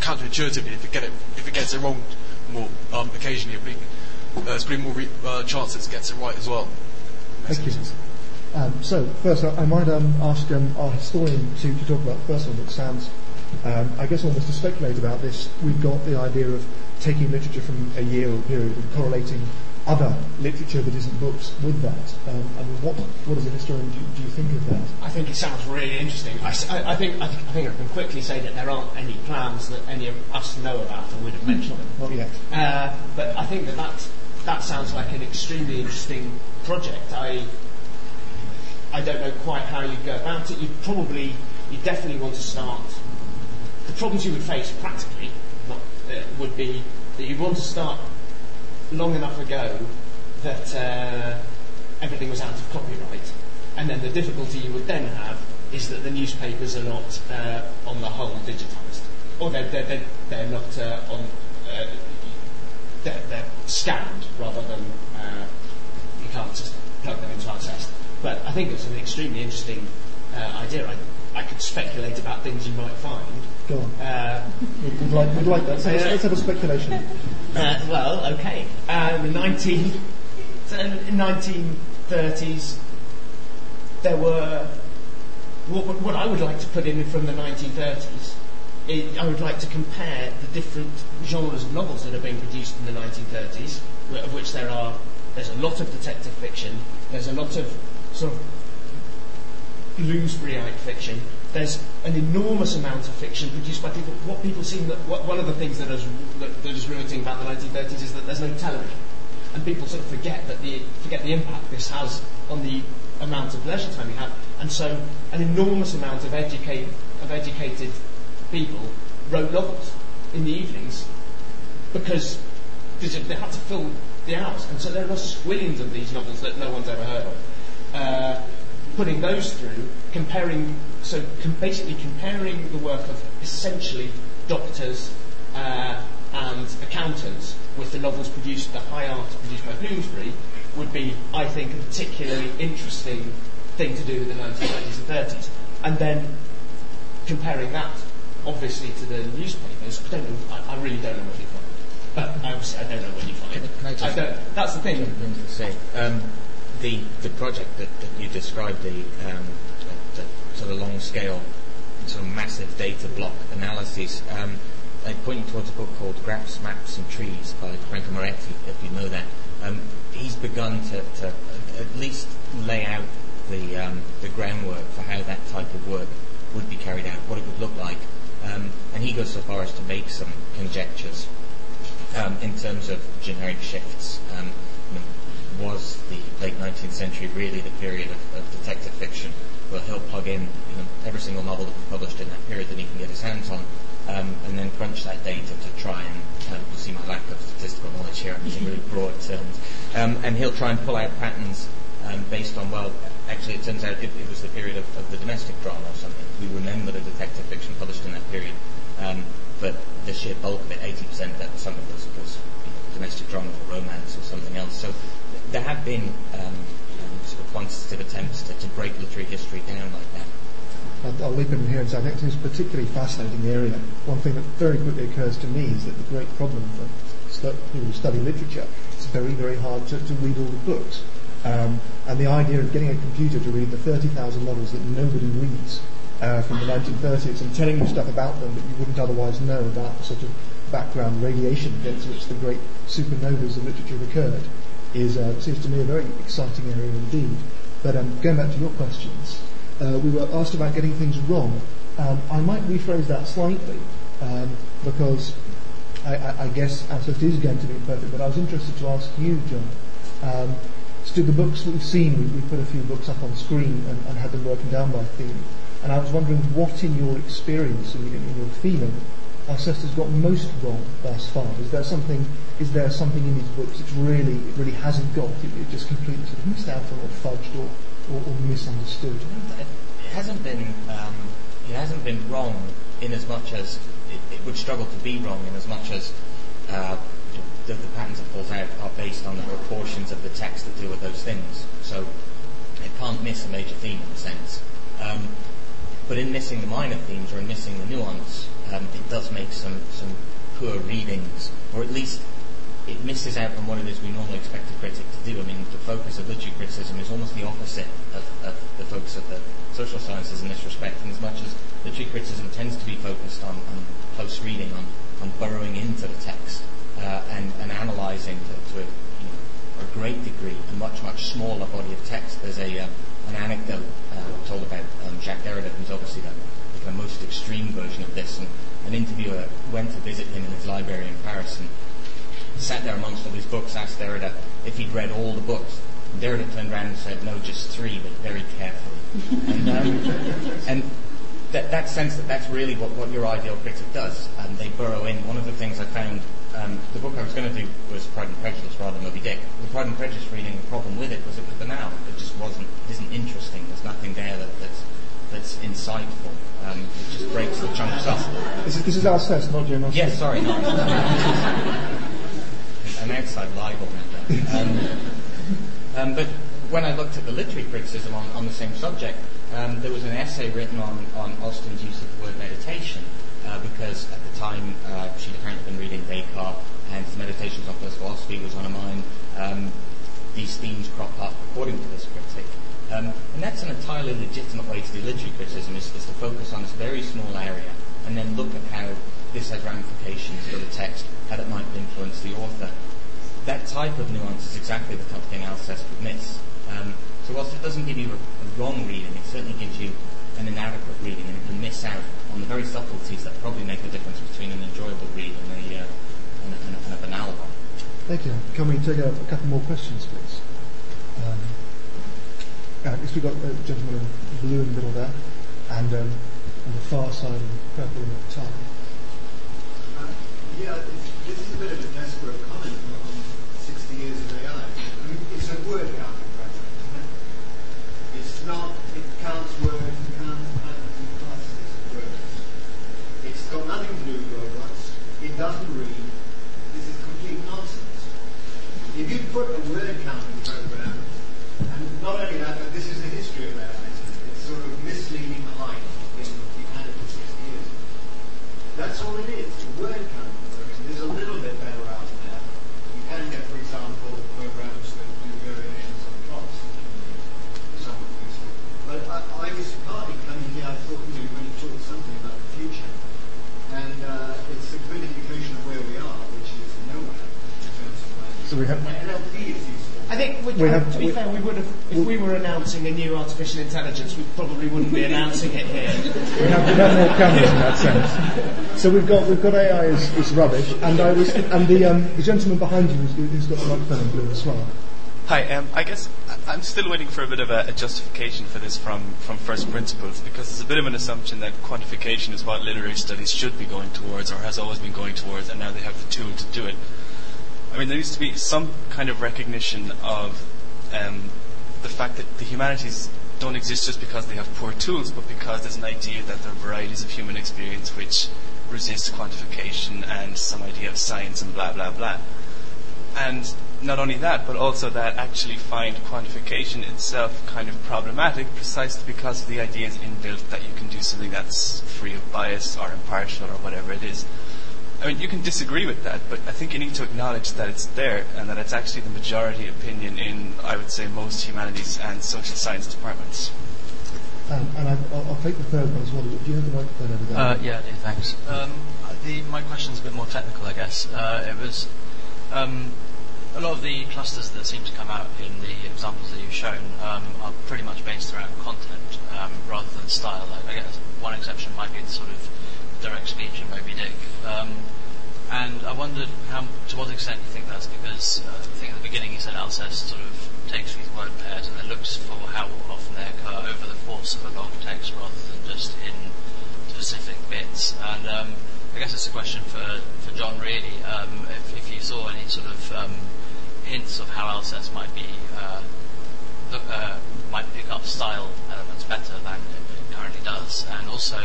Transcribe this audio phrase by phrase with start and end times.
[0.00, 2.02] counterintuitively, if it get it if it gets it wrong
[2.50, 6.48] more um, occasionally, uh, there's pretty more re- uh, chance it gets it right as
[6.48, 6.68] well.
[7.44, 7.72] Thank you.
[8.54, 12.18] Um, so first, I, I might um, ask um, our historian to, to talk about
[12.18, 13.10] the first one that sounds,
[13.64, 15.48] um, I guess, almost to speculate about this.
[15.62, 16.64] We've got the idea of
[17.00, 19.42] taking literature from a year or period and correlating
[19.86, 22.32] other literature that isn't books with that.
[22.32, 22.94] Um, I mean, what,
[23.26, 25.04] what as a historian do, do, you think of that?
[25.04, 26.38] I think it sounds really interesting.
[26.40, 29.68] I, I, I, think, I, think, I can quickly say that there aren't any plans
[29.68, 31.86] that any of us know about or would have mentioned them.
[32.00, 32.30] Not yet.
[32.50, 34.08] Uh, but I think that, that
[34.44, 37.12] that sounds like an extremely interesting project.
[37.12, 37.46] I
[38.92, 40.58] I don't know quite how you'd go about it.
[40.58, 41.34] You'd probably
[41.70, 42.82] you definitely want to start.
[43.86, 45.30] The problems you would face practically
[45.68, 45.78] not,
[46.10, 46.82] uh, would be
[47.16, 47.98] that you'd want to start
[48.96, 49.78] long enough ago
[50.42, 51.38] that uh,
[52.00, 53.32] everything was out of copyright.
[53.76, 55.38] And then the difficulty you would then have
[55.72, 59.02] is that the newspapers are not, uh, on the whole, digitised.
[59.40, 61.20] Or they're, they're, they're, not uh, on,
[61.68, 61.86] uh,
[63.02, 64.80] they're, they're, scanned rather than
[65.16, 65.46] uh,
[66.22, 67.90] you can't just plug them into Alceste.
[68.22, 69.86] But I think it's an extremely interesting
[70.34, 70.88] uh, idea.
[70.88, 70.94] I,
[71.34, 73.26] I could speculate about things you might find.
[73.68, 73.90] Go on.
[74.00, 74.50] Uh,
[74.82, 75.80] we'd, we'd, like, we'd like that.
[75.80, 76.92] So let's, let's have a speculation.
[77.54, 78.66] Uh, well, okay.
[78.88, 80.00] Um, 19,
[80.66, 82.78] so in 1930s,
[84.02, 84.68] there were
[85.68, 88.34] what, what, I would like to put in from the 1930s.
[88.86, 90.92] It, I would like to compare the different
[91.24, 93.80] genres of novels that are being produced in the 1930s,
[94.22, 94.94] of which there are.
[95.34, 96.78] There's a lot of detective fiction.
[97.10, 97.76] There's a lot of
[98.12, 98.40] sort of
[99.96, 101.20] Bloomsburyite fiction.
[101.52, 104.12] There's an enormous amount of fiction produced by people.
[104.26, 106.04] What people seem that what, one of the things that is
[106.40, 108.98] that, that is riveting about the 1930s is that there's no television,
[109.54, 112.82] and people sort of forget that the forget the impact this has on the
[113.20, 114.32] amount of leisure time you have.
[114.58, 115.00] And so,
[115.32, 116.88] an enormous amount of educate
[117.22, 117.92] of educated
[118.50, 118.90] people
[119.30, 119.92] wrote novels
[120.34, 121.06] in the evenings
[121.92, 122.40] because
[123.00, 123.90] they had to fill
[124.26, 127.26] the hours, and so there are squillions of these novels that no one's ever heard
[127.26, 127.36] of.
[127.94, 128.40] Uh,
[128.96, 134.10] putting those through, comparing, so com- basically comparing the work of essentially
[134.48, 135.12] doctors
[135.54, 140.32] uh, and accountants with the novels produced, the high art produced by Bloomsbury,
[140.76, 143.32] would be, I think, a particularly interesting
[143.76, 145.48] thing to do in the 1920s and 30s.
[145.84, 146.36] And then
[147.26, 147.92] comparing that,
[148.46, 151.64] obviously, to the newspapers, I don't know, I, I really don't know what you find.
[152.14, 153.52] But obviously, I don't know what you find.
[153.52, 155.02] Can, can I, just I don't, that's the thing.
[155.94, 156.22] Um,
[156.84, 159.46] the, the project that, that you described, the, um,
[160.16, 160.24] the,
[160.54, 161.40] sort of long scale,
[162.06, 164.56] sort of massive data block analyses, um,
[165.06, 168.90] I point towards a book called Graphs, Maps and Trees by Franco Moretti, if you
[168.90, 169.24] know that.
[169.62, 169.80] Um,
[170.12, 171.32] he's begun to, to,
[171.78, 172.28] at least
[172.66, 173.04] lay out
[173.48, 176.08] the, um, the groundwork for how that type of work
[176.54, 177.98] would be carried out, what it would look like.
[178.44, 181.28] Um, and he goes so far as to make some conjectures
[182.14, 184.20] um, in terms of generic shifts.
[184.38, 184.50] Um,
[185.60, 189.32] was the late 19th century really the period of, of detective fiction?
[189.70, 192.68] Well, he'll plug in you know, every single novel that was published in that period
[192.68, 193.64] that he can get his hands on,
[194.08, 197.40] um, and then crunch that data to try and um, you see my lack of
[197.40, 198.34] statistical knowledge here.
[198.34, 199.60] I'm using really broad terms,
[199.94, 201.68] um, and he'll try and pull out patterns
[202.06, 202.92] um, based on well,
[203.28, 205.94] actually it turns out it, it was the period of, of, the domestic drama or
[205.94, 206.26] something.
[206.40, 208.52] We remember the detective fiction published in that period,
[209.00, 209.24] um,
[209.60, 209.74] but
[210.04, 213.48] the sheer bulk of it, 80% of that was something was, was you domestic drama
[213.48, 214.74] or romance or something else.
[214.74, 214.92] So
[215.54, 216.54] there have been um,
[217.22, 221.22] sort of quantitative attempts to, to break literary history down like that.
[221.22, 223.78] I'll, leap in here and say I think it's a particularly fascinating area.
[224.06, 227.86] One thing that very quickly occurs to me is that the great problem for people
[227.86, 231.04] who study literature it's very, very hard to, to read all the books.
[231.44, 231.78] Um,
[232.08, 235.82] and the idea of getting a computer to read the 30,000 novels that nobody reads
[236.20, 239.60] uh, from the 1930s and telling you stuff about them that you wouldn't otherwise know
[239.60, 240.30] about the sort of
[240.72, 244.42] background radiation against which the great supernovas of literature occurred
[244.94, 247.36] is, uh, seems to me a very exciting area indeed.
[247.82, 249.42] But um, going back to your questions,
[249.80, 251.60] uh, we were asked about getting things wrong.
[251.98, 253.78] Um, I might rephrase that slightly
[254.20, 254.50] um,
[254.84, 255.34] because
[256.04, 258.88] I, I, I guess Alceste is going to be perfect, but I was interested to
[258.88, 259.68] ask you, Jon.
[260.22, 260.54] Um,
[261.04, 263.84] so the books that we've seen, we, we put a few books up on screen
[263.88, 265.44] and, and had them broken down by theme.
[265.82, 269.00] And I was wondering what in your experience in, in your feeling
[269.48, 271.46] Alceste has got most wrong thus far.
[271.60, 272.24] Is there something?
[272.58, 275.28] Is there something in these books that really, it really hasn't got?
[275.44, 277.68] It, it just completely sort of missed out or fudged, or,
[278.14, 279.20] or, or misunderstood.
[279.58, 279.66] It,
[280.14, 281.14] hasn't been um,
[281.68, 282.68] it hasn't been wrong
[283.00, 283.80] in as much as
[284.10, 286.12] it, it would struggle to be wrong in as much as
[286.70, 286.96] uh,
[287.66, 290.90] the, the patterns pulls out are based on the proportions of the text that deal
[290.90, 291.66] with those things.
[291.82, 292.06] So
[292.84, 294.62] it can't miss a major theme in a sense.
[295.00, 295.28] Um,
[296.08, 299.52] but in missing the minor themes or in missing the nuance, um, it does make
[299.52, 300.12] some, some
[300.58, 302.20] poor readings, or at least
[302.86, 305.40] it misses out on what it is we normally expect a critic to do.
[305.40, 309.16] I mean, the focus of literary criticism is almost the opposite of, of the focus
[309.16, 309.40] of the
[309.72, 311.54] social sciences in this respect, in as much as
[311.84, 314.84] literary criticism tends to be focused on, on close reading, on,
[315.22, 316.62] on burrowing into the text
[316.98, 321.32] uh, and, and analysing to, to a, you know, a great degree a much, much
[321.32, 322.42] smaller body of text.
[322.42, 322.86] There's a, uh,
[323.28, 326.30] an anecdote uh, told about um, Jacques Derrida, who's obviously the,
[326.84, 328.48] the most extreme version of this, and
[328.86, 331.68] an interviewer went to visit him in his library in Paris and
[332.56, 334.32] sat there amongst all these books, asked Derrida
[334.64, 335.80] if he'd read all the books.
[336.12, 338.94] And Derrida turned around and said, no, just three, but very carefully.
[339.54, 340.90] and, um, and
[341.52, 344.28] that, that sense that that's really what, what your ideal critic does.
[344.38, 345.16] Um, they burrow in.
[345.26, 346.20] One of the things I found,
[346.54, 349.20] um, the book I was going to do was Pride and Prejudice rather than Moby
[349.20, 349.38] Dick.
[349.62, 351.92] The Pride and Prejudice reading, the problem with it was it was banal.
[352.08, 353.64] It just wasn't, it isn't interesting.
[353.68, 354.82] There's nothing there that, that's,
[355.30, 356.34] that's insightful.
[356.64, 358.18] Um, it just breaks the chunks up.
[358.64, 359.92] This is, this is Alceste, not Austen.
[359.92, 360.56] Yes, sorry, no.
[363.00, 364.58] An outside libel now.
[364.58, 364.78] Um,
[365.96, 366.26] um, but
[366.70, 369.18] when I looked at the literary criticism on, on the same subject,
[369.54, 373.04] um, there was an essay written on, on Austen's use of the word meditation,
[373.46, 376.58] uh, because at the time uh, she'd apparently been reading Descartes,
[376.90, 379.02] and his Meditations on First Philosophy was on her mind.
[379.36, 379.72] Um,
[380.34, 382.43] these themes crop up, according to this critic.
[382.92, 386.52] Um, and that's an entirely legitimate way to do literary criticism, is, is to focus
[386.52, 387.72] on this very small area,
[388.06, 388.94] and then look at how
[389.32, 392.70] this has ramifications for the text, how that might influence the author.
[393.46, 396.38] That type of nuance is exactly the type of thing Alceste would miss.
[396.70, 396.94] Um,
[397.26, 399.92] so whilst it doesn't give you a, a, wrong reading, it certainly gives you
[400.38, 403.82] an inadequate reading, and it can miss out on the very subtleties that probably make
[403.82, 405.86] the difference between an enjoyable read and a, uh,
[406.44, 407.48] and a, and a, and a banal one.
[408.06, 408.34] Thank you.
[408.54, 410.40] Can we take a, couple more questions, please?
[411.24, 411.38] Um,
[412.86, 415.10] uh, we've got a gentleman in blue in the middle there,
[415.70, 416.10] and um,
[416.66, 418.52] on the far side in purple in the top.
[419.98, 420.06] Uh,
[420.60, 420.76] yeah,
[421.26, 423.08] this is a bit of a desperate comment on
[423.56, 424.64] 60 years of AI.
[425.32, 427.08] It's a word counting isn't it?
[428.20, 432.20] It's not, it counts words, it counts and classes words.
[433.24, 434.92] It's got nothing to do with robots.
[435.22, 436.04] It doesn't read.
[436.74, 438.08] This is complete nonsense.
[438.96, 441.00] If you put a word counting program,
[441.60, 442.43] and not only
[470.64, 473.16] We have- to be we- fair, we would have, if we were announcing a new
[473.16, 475.92] artificial intelligence, we probably wouldn't be announcing it here.
[476.40, 478.80] We have, we have more cameras in that sense.
[478.80, 482.16] So we've got we've got AI is, is rubbish, and I was and the um,
[482.16, 484.66] the gentleman behind you who's, who's got the microphone in blue as well.
[485.26, 488.46] Hi, um, I guess I- I'm still waiting for a bit of a, a justification
[488.46, 492.32] for this from, from first principles because there's a bit of an assumption that quantification
[492.34, 495.60] is what literary studies should be going towards or has always been going towards, and
[495.60, 496.74] now they have the tool to do it.
[497.72, 500.44] I mean, there needs to be some kind of recognition of
[500.94, 501.30] um,
[501.82, 503.10] the fact that the humanities
[503.40, 506.52] don't exist just because they have poor tools, but because there's an idea that there
[506.52, 508.28] are varieties of human experience which
[508.70, 512.18] resist quantification and some idea of science and blah blah blah.
[513.16, 513.52] And
[513.82, 519.42] not only that, but also that actually find quantification itself kind of problematic precisely because
[519.42, 523.46] of the ideas inbuilt that you can do something that's free of bias or impartial
[523.46, 524.24] or whatever it is.
[525.04, 527.68] I mean, you can disagree with that, but I think you need to acknowledge that
[527.68, 531.98] it's there and that it's actually the majority opinion in, I would say, most humanities
[531.98, 533.50] and social science departments.
[534.50, 536.22] Um, and I, I'll, I'll take the third one as well.
[536.22, 537.38] Do you have the microphone over there?
[537.38, 538.34] Uh, yeah, I do, thanks.
[538.48, 538.72] Um,
[539.26, 541.06] the, my question's a bit more technical, I guess.
[541.12, 541.86] Uh, it was
[542.50, 542.90] um,
[543.54, 546.52] a lot of the clusters that seem to come out in the examples that you've
[546.54, 550.48] shown um, are pretty much based around content um, rather than style.
[550.50, 552.48] I, I guess one exception might be the sort of
[553.04, 554.16] direct speech in Moby Dick.
[554.48, 554.72] Um,
[555.50, 558.96] and I wondered how, to what extent you think that's because uh, I think at
[558.96, 560.32] the beginning you said Alceste sort of
[560.68, 564.34] takes these word pairs and then looks for how often they occur over the course
[564.34, 566.16] of a long text rather than just in
[566.88, 567.94] specific bits.
[568.02, 568.54] And um,
[568.96, 570.96] I guess it's a question for, for Jon really.
[571.04, 573.14] Um, if, if you saw any sort of um,
[573.84, 575.28] hints of how Alceste might be
[575.58, 575.82] uh,
[576.72, 577.18] look, uh,
[577.52, 581.38] might pick up style elements better than it currently does, and also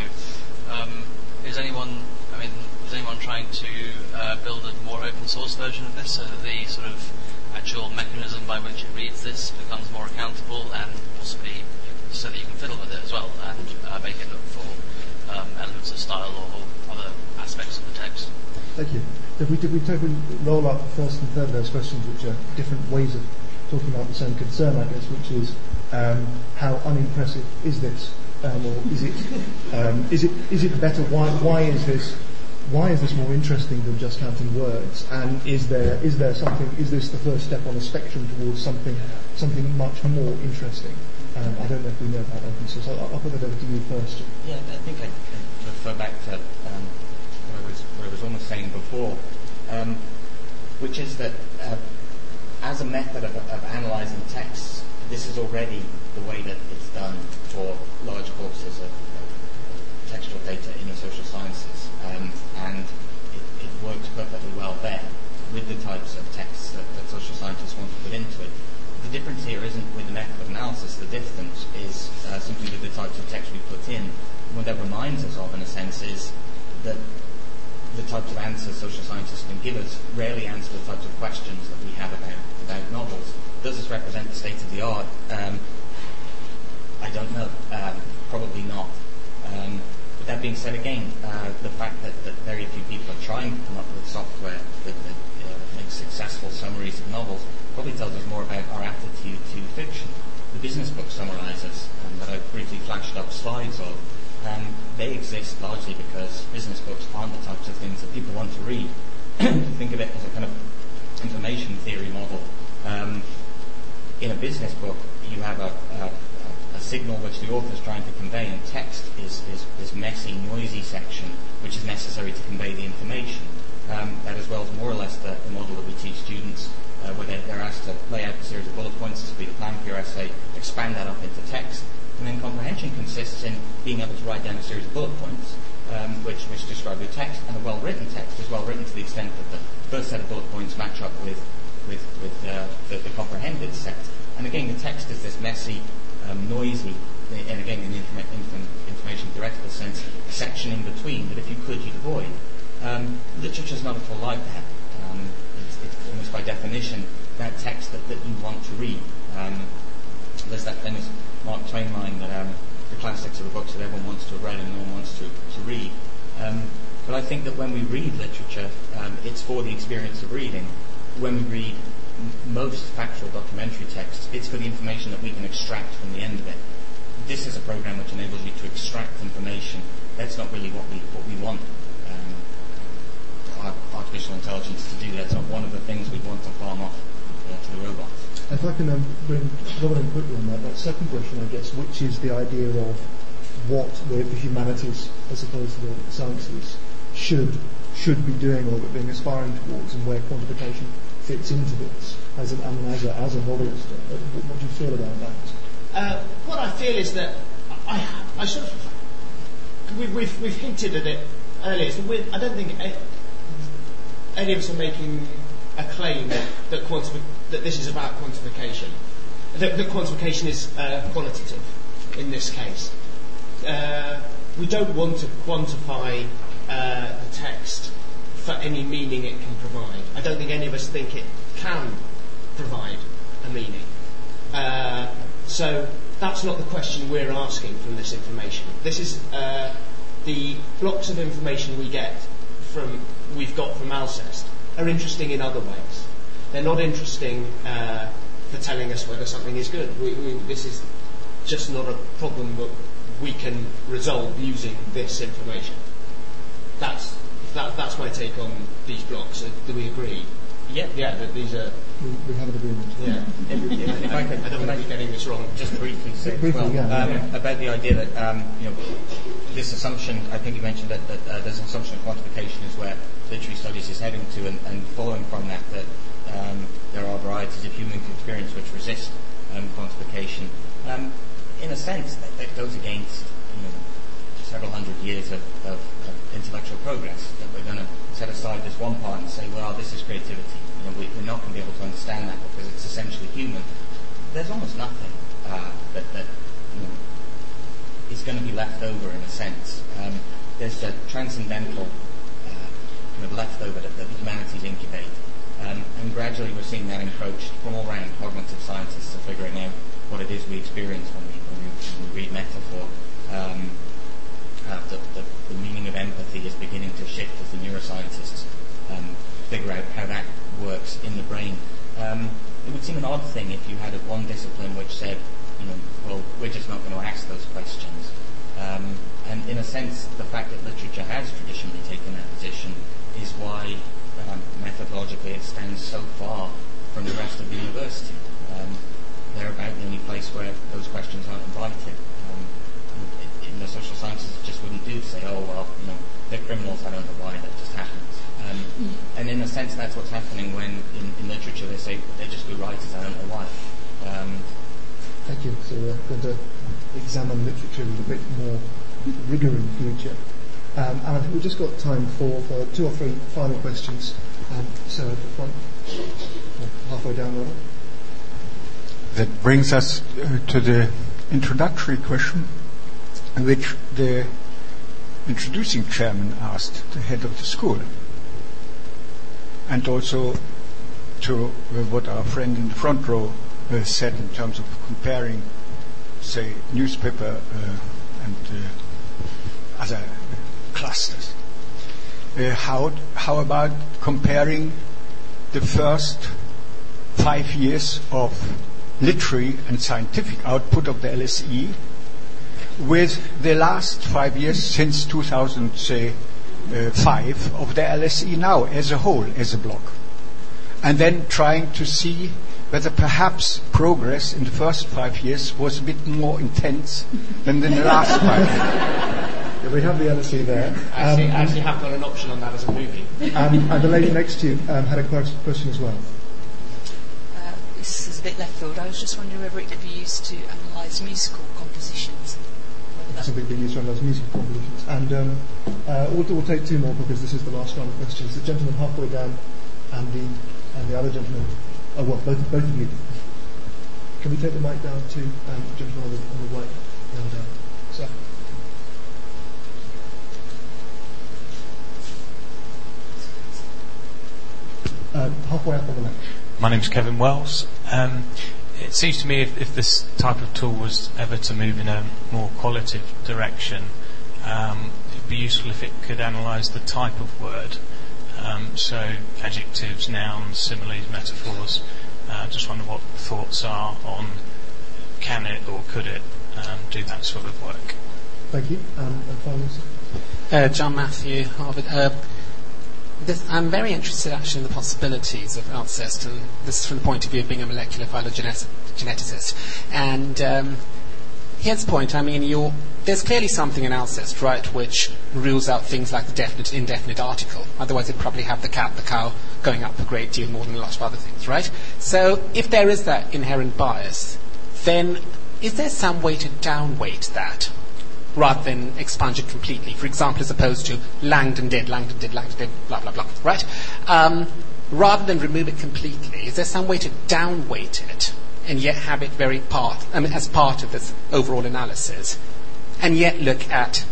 [0.72, 1.04] um,
[1.50, 2.52] is anyone I mean
[2.86, 3.68] is anyone trying to
[4.14, 7.12] uh, build a more open source version of this so that the sort of
[7.56, 11.66] actual mechanism by which it reads this becomes more accountable and possibly
[12.12, 14.66] so that you can fiddle with it as well and uh, make it look for
[15.34, 16.62] um, elements of style or,
[16.92, 18.32] other aspects of the text.
[18.76, 19.02] Thank you.
[19.40, 22.26] If we, did we, we roll up the first and third of those questions, which
[22.26, 23.22] are different ways of
[23.70, 25.54] talking about the same concern, I guess, which is
[25.92, 28.12] um, how unimpressive is this,
[28.44, 29.16] um, or is it,
[29.74, 31.04] um, is it is it better?
[31.04, 32.16] Why why is this
[32.72, 35.06] why is this more interesting than just counting words?
[35.12, 36.70] And is there is there something?
[36.78, 38.96] Is this the first step on a spectrum towards something
[39.36, 40.96] something much more interesting?
[41.36, 42.88] Um, I don't know if we know about open source.
[42.88, 44.24] I'll, I'll put that over to you first.
[44.48, 45.06] Yeah, I think I
[45.66, 46.84] refer back to um,
[47.52, 49.18] what, I was, what I was almost saying before,
[49.70, 49.96] um,
[50.80, 51.78] which is that uh,
[52.64, 55.82] as a method of, of analyzing texts, this is already
[56.14, 57.18] the way that it's done
[57.50, 57.76] for
[58.06, 59.28] large corpuses of, of
[60.08, 62.86] textual data in the social sciences um, and
[63.34, 65.02] it, it, works perfectly well there
[65.54, 68.50] with the types of texts that, that, social scientists want to put into it.
[69.04, 72.82] The difference here isn't with the method of analysis, the difference is uh, simply with
[72.82, 74.12] the types of text we put in.
[74.54, 76.32] What that reminds us of, in a sense, is
[76.84, 76.98] that
[77.96, 81.68] the types of answers social scientists can give us rarely answer the types of questions
[81.70, 82.38] that we have about,
[82.68, 83.34] about novels.
[83.64, 85.06] Does this represent the state of the art?
[85.30, 85.60] Um,
[87.02, 87.50] I don't know.
[87.72, 88.88] Um, probably not.
[89.46, 89.82] Um,
[90.26, 93.66] that being said, again, uh, the fact that, that, very few people are trying to
[93.66, 95.18] come up with software that, that
[95.50, 100.08] uh, makes successful summaries of novels probably tells us more about our attitude to fiction.
[100.54, 103.98] The business book summarizers um, that I briefly flashed up slides of,
[104.46, 108.54] um, they exist largely because business books aren't the types of things that people want
[108.54, 108.90] to read.
[109.40, 110.52] Think of it as a kind of
[111.24, 112.40] information theory model.
[114.22, 114.98] In a business book,
[115.30, 115.72] you have a,
[116.04, 116.12] a
[116.80, 120.34] a signal which the author is trying to convey, and text is, is this messy,
[120.34, 121.30] noisy section
[121.62, 123.44] which is necessary to convey the information.
[123.90, 126.70] Um, that as well as more or less the, the model that we teach students,
[127.04, 129.40] uh, where they're, they're, asked to lay out a series of bullet points, this will
[129.40, 131.84] be the plan for your essay, expand that up into text.
[132.20, 135.56] And then comprehension consists in being able to write down a series of bullet points
[135.92, 139.02] um, which, which describe your text, and a well-written text is well written to the
[139.02, 141.42] extent that the first set of bullet points match up with,
[141.90, 143.98] with, with uh, the, the comprehended set.
[144.38, 145.82] And again, the text is this messy,
[146.30, 146.96] um, noisy,
[147.32, 147.98] and again in the
[148.88, 152.28] information directed sense, section in between that if you could, you'd avoid.
[152.82, 154.64] Um, Literature is not at all like that.
[155.10, 155.20] Um,
[155.68, 157.04] it's, it's, almost by definition
[157.38, 159.00] that text that, that you want to read.
[159.38, 159.62] Um,
[160.48, 161.10] there's that famous
[161.46, 162.54] Mark Twain line that um,
[162.90, 165.18] the classics are the books that everyone wants to have read and no one wants
[165.20, 165.92] to, to read.
[166.42, 166.64] Um,
[167.06, 168.70] but I think that when we read literature,
[169.24, 170.68] it's for the experience of reading.
[171.20, 171.76] When we read
[172.48, 176.40] most factual documentary texts, it's for the information that we can extract from the end
[176.40, 176.56] of it.
[177.28, 179.82] This is a program which enables you to extract information.
[180.16, 181.60] That's not really what we what we want
[182.08, 185.12] um, artificial intelligence to do.
[185.12, 186.98] That's not one of the things we want to farm off
[187.52, 188.42] uh, to the robots.
[188.52, 192.02] If I can um, bring in quickly on that, that second question, I guess, which
[192.02, 192.96] is the idea of
[193.68, 196.78] what the, the humanities, as opposed to the sciences,
[197.14, 197.58] should
[197.94, 200.88] should be doing or being aspiring towards, and where quantification
[201.30, 203.86] fits into this as, an, I mean, as, a, as a novelist?
[203.86, 205.32] What do you feel about that?
[205.94, 207.36] Uh, what I feel is that
[207.88, 208.04] I,
[208.40, 211.20] I sort of we, we've, we've hinted at it
[211.64, 211.92] earlier.
[211.92, 212.02] So
[212.34, 212.74] I don't think
[214.36, 215.28] any of us are making
[215.78, 218.90] a claim that, that this is about quantification.
[219.58, 221.62] That, that quantification is uh, qualitative
[222.18, 222.92] in this case.
[223.68, 224.20] Uh,
[224.60, 226.26] we don't want to quantify
[226.68, 227.92] uh, the text
[228.50, 230.02] for any meaning it can provide.
[230.16, 231.26] I don't think any of us think it
[231.58, 231.94] can
[232.56, 232.98] provide
[233.46, 233.84] a meaning.
[234.52, 235.08] Uh,
[235.46, 235.88] so
[236.20, 238.66] that's not the question we're asking from this information.
[238.82, 239.76] This is uh,
[240.26, 242.16] the blocks of information we get
[242.74, 243.00] from
[243.38, 244.48] we've got from Alceste
[244.80, 246.08] are interesting in other ways.
[246.52, 248.10] They're not interesting uh,
[248.50, 249.90] for telling us whether something is good.
[250.02, 250.82] We, we, this is
[251.46, 252.70] just not a problem that
[253.22, 255.76] we can resolve using this information.
[256.80, 257.16] That's
[257.54, 258.52] that, that's my take on
[258.88, 259.44] these blocks.
[259.44, 260.26] Uh, do we agree?
[260.72, 260.88] Yeah.
[260.96, 261.72] Yeah, that these are.
[262.04, 262.88] We, we have an agreement.
[263.02, 263.26] Yeah.
[263.50, 265.46] If, if I, could, I don't want to be getting this wrong.
[265.56, 267.36] Just briefly say Briefly, well, yeah, um, yeah.
[267.36, 268.76] about the idea that um, you know
[269.54, 270.18] this assumption.
[270.32, 272.96] I think you mentioned that, that uh, there's an assumption of quantification is where
[273.32, 275.86] literary studies is heading to, and, and following from that, that
[276.38, 279.12] um, there are varieties of human experience which resist
[279.56, 280.48] um, quantification.
[280.88, 281.12] Um,
[281.62, 283.70] in a sense, that, that goes against you know,
[284.44, 285.99] several hundred years of, of, of
[286.36, 287.32] intellectual progress.
[287.40, 290.60] That we're going to set aside this one part and say, well, this is creativity.
[290.80, 293.28] You know, we, we're not going to be able to understand that because it's essentially
[293.28, 293.64] human.
[294.34, 295.12] There's almost nothing
[295.48, 296.26] uh, that, that
[296.76, 296.94] you know,
[298.12, 299.84] is going to be left over in a sense.
[300.02, 300.14] Um,
[300.60, 301.88] there's a transcendental
[302.48, 302.68] uh,
[303.16, 305.08] kind of leftover that, that the humanities incubate.
[305.62, 308.12] Um, and gradually we're seeing that encroached from all around.
[308.20, 309.72] Cognitive scientists are figuring out
[310.10, 312.88] what it is we experience when we, when we, when we read metaphor.
[313.32, 313.70] Um,
[314.90, 318.46] the, the, the meaning of empathy is beginning to shift as the neuroscientists
[318.92, 319.16] um,
[319.50, 320.26] figure out how that
[320.62, 321.58] works in the brain.
[321.98, 322.30] Um,
[322.68, 325.18] it would seem an odd thing if you had one discipline which said,
[325.60, 325.74] you know,
[326.08, 328.12] well, we're just not going to ask those questions.
[328.60, 328.96] Um,
[329.28, 332.74] and in a sense, the fact that literature has traditionally taken that position
[333.22, 333.76] is why
[334.30, 336.50] um, methodologically it stands so far
[336.94, 338.16] from the rest of the university.
[338.56, 338.78] Um,
[339.36, 341.94] they're about the only place where those questions aren't invited.
[343.60, 345.98] In the social sciences, just wouldn't do to say, oh, well, you know,
[346.30, 348.22] they're criminals, I don't know why, that just happens.
[348.48, 352.32] Um, and in a sense, that's what's happening when in, in literature they say they're
[352.32, 353.44] just good writers, I don't know why.
[354.08, 354.40] Um,
[355.28, 355.52] Thank you.
[355.68, 356.38] So we're going to
[356.96, 358.60] examine literature with a bit more
[359.28, 360.16] rigour in future.
[360.78, 364.16] Um, and I think we've just got time for, for two or three final questions.
[364.56, 365.52] Um, so at the front,
[366.88, 367.56] halfway down the road.
[369.16, 370.90] That brings us uh, to the
[371.30, 372.48] introductory question,
[373.46, 374.26] which the
[375.28, 377.80] introducing chairman asked the head of the school,
[379.70, 380.36] and also
[381.22, 383.32] to uh, what our friend in the front row
[383.72, 385.42] uh, said in terms of comparing,
[386.22, 387.78] say, newspaper uh,
[388.24, 388.36] and
[389.78, 390.02] other
[390.74, 391.34] clusters.
[392.38, 393.72] How, how about
[394.02, 394.72] comparing
[395.52, 396.30] the first
[397.16, 398.58] five years of
[399.02, 401.74] literary and scientific output of the LSE
[402.80, 409.54] with the last five years since 2005 of the LSE now as a whole, as
[409.54, 409.82] a block.
[410.82, 412.32] And then trying to see
[412.70, 417.04] whether perhaps progress in the first five years was a bit more intense
[417.44, 419.26] than in the last five.
[419.62, 420.74] Yeah, we have the LSE there.
[420.94, 423.06] Actually, Um, actually have got an option on that as a movie.
[423.36, 425.98] um, and the lady next to you um, had a question as well.
[427.36, 428.80] Uh, this is a bit left field.
[428.80, 432.38] I was just wondering whether it could be used to analyse musical compositions.
[433.20, 434.86] Being used to analyse music compositions.
[434.88, 435.38] And um,
[435.88, 438.34] uh, we'll, we'll take two more because this is the last round of questions.
[438.40, 439.38] The gentleman halfway down
[439.92, 440.20] and the,
[440.80, 441.46] and the other gentleman.
[441.98, 442.88] Oh, well, both, both of you.
[444.22, 446.70] Can we take the mic down to um, the gentleman on the, on the right?
[447.18, 448.08] And, uh, sir.
[455.14, 456.16] Uh, halfway up on the left.
[456.60, 457.68] My name's Kevin Wells.
[457.92, 458.24] Um,
[458.80, 461.88] it seems to me if, if this type of tool was ever to move in
[461.88, 463.86] a more qualitative direction,
[464.46, 467.78] um, it'd be useful if it could analyse the type of word.
[468.42, 471.84] Um, so adjectives, nouns, similes, metaphors.
[472.30, 474.28] Uh, just wonder what thoughts are on
[475.20, 476.22] can it or could it
[476.56, 477.96] um, do that sort of work.
[478.52, 478.80] Thank you.
[478.98, 479.82] Um, and finally, sir.
[480.52, 481.86] Uh, John Matthew, Harvard.
[481.88, 482.10] Uh,
[483.26, 487.04] this, I'm very interested actually in the possibilities of Alceste, and this is from the
[487.04, 489.56] point of view of being a molecular phylogeneticist.
[489.92, 490.78] And um,
[491.60, 492.16] here's the point.
[492.16, 492.74] I mean, you're,
[493.06, 497.66] there's clearly something in Alceste, right, which rules out things like the definite, indefinite article.
[497.80, 499.34] Otherwise, it'd probably have the cat, the cow
[499.64, 501.70] going up a great deal more than a lot of other things, right?
[502.00, 504.38] So, if there is that inherent bias,
[504.86, 505.20] then
[505.62, 507.72] is there some way to downweight that?
[508.36, 509.94] Rather than expunge it completely.
[509.94, 513.66] For example, as opposed to Langdon did, Langdon did, Langdon did, blah, blah, blah, right?
[514.08, 514.48] Um,
[514.92, 518.34] rather than remove it completely, is there some way to downweight it
[518.68, 522.38] and yet have it very part, I mean, as part of this overall analysis,
[523.02, 524.06] and yet look at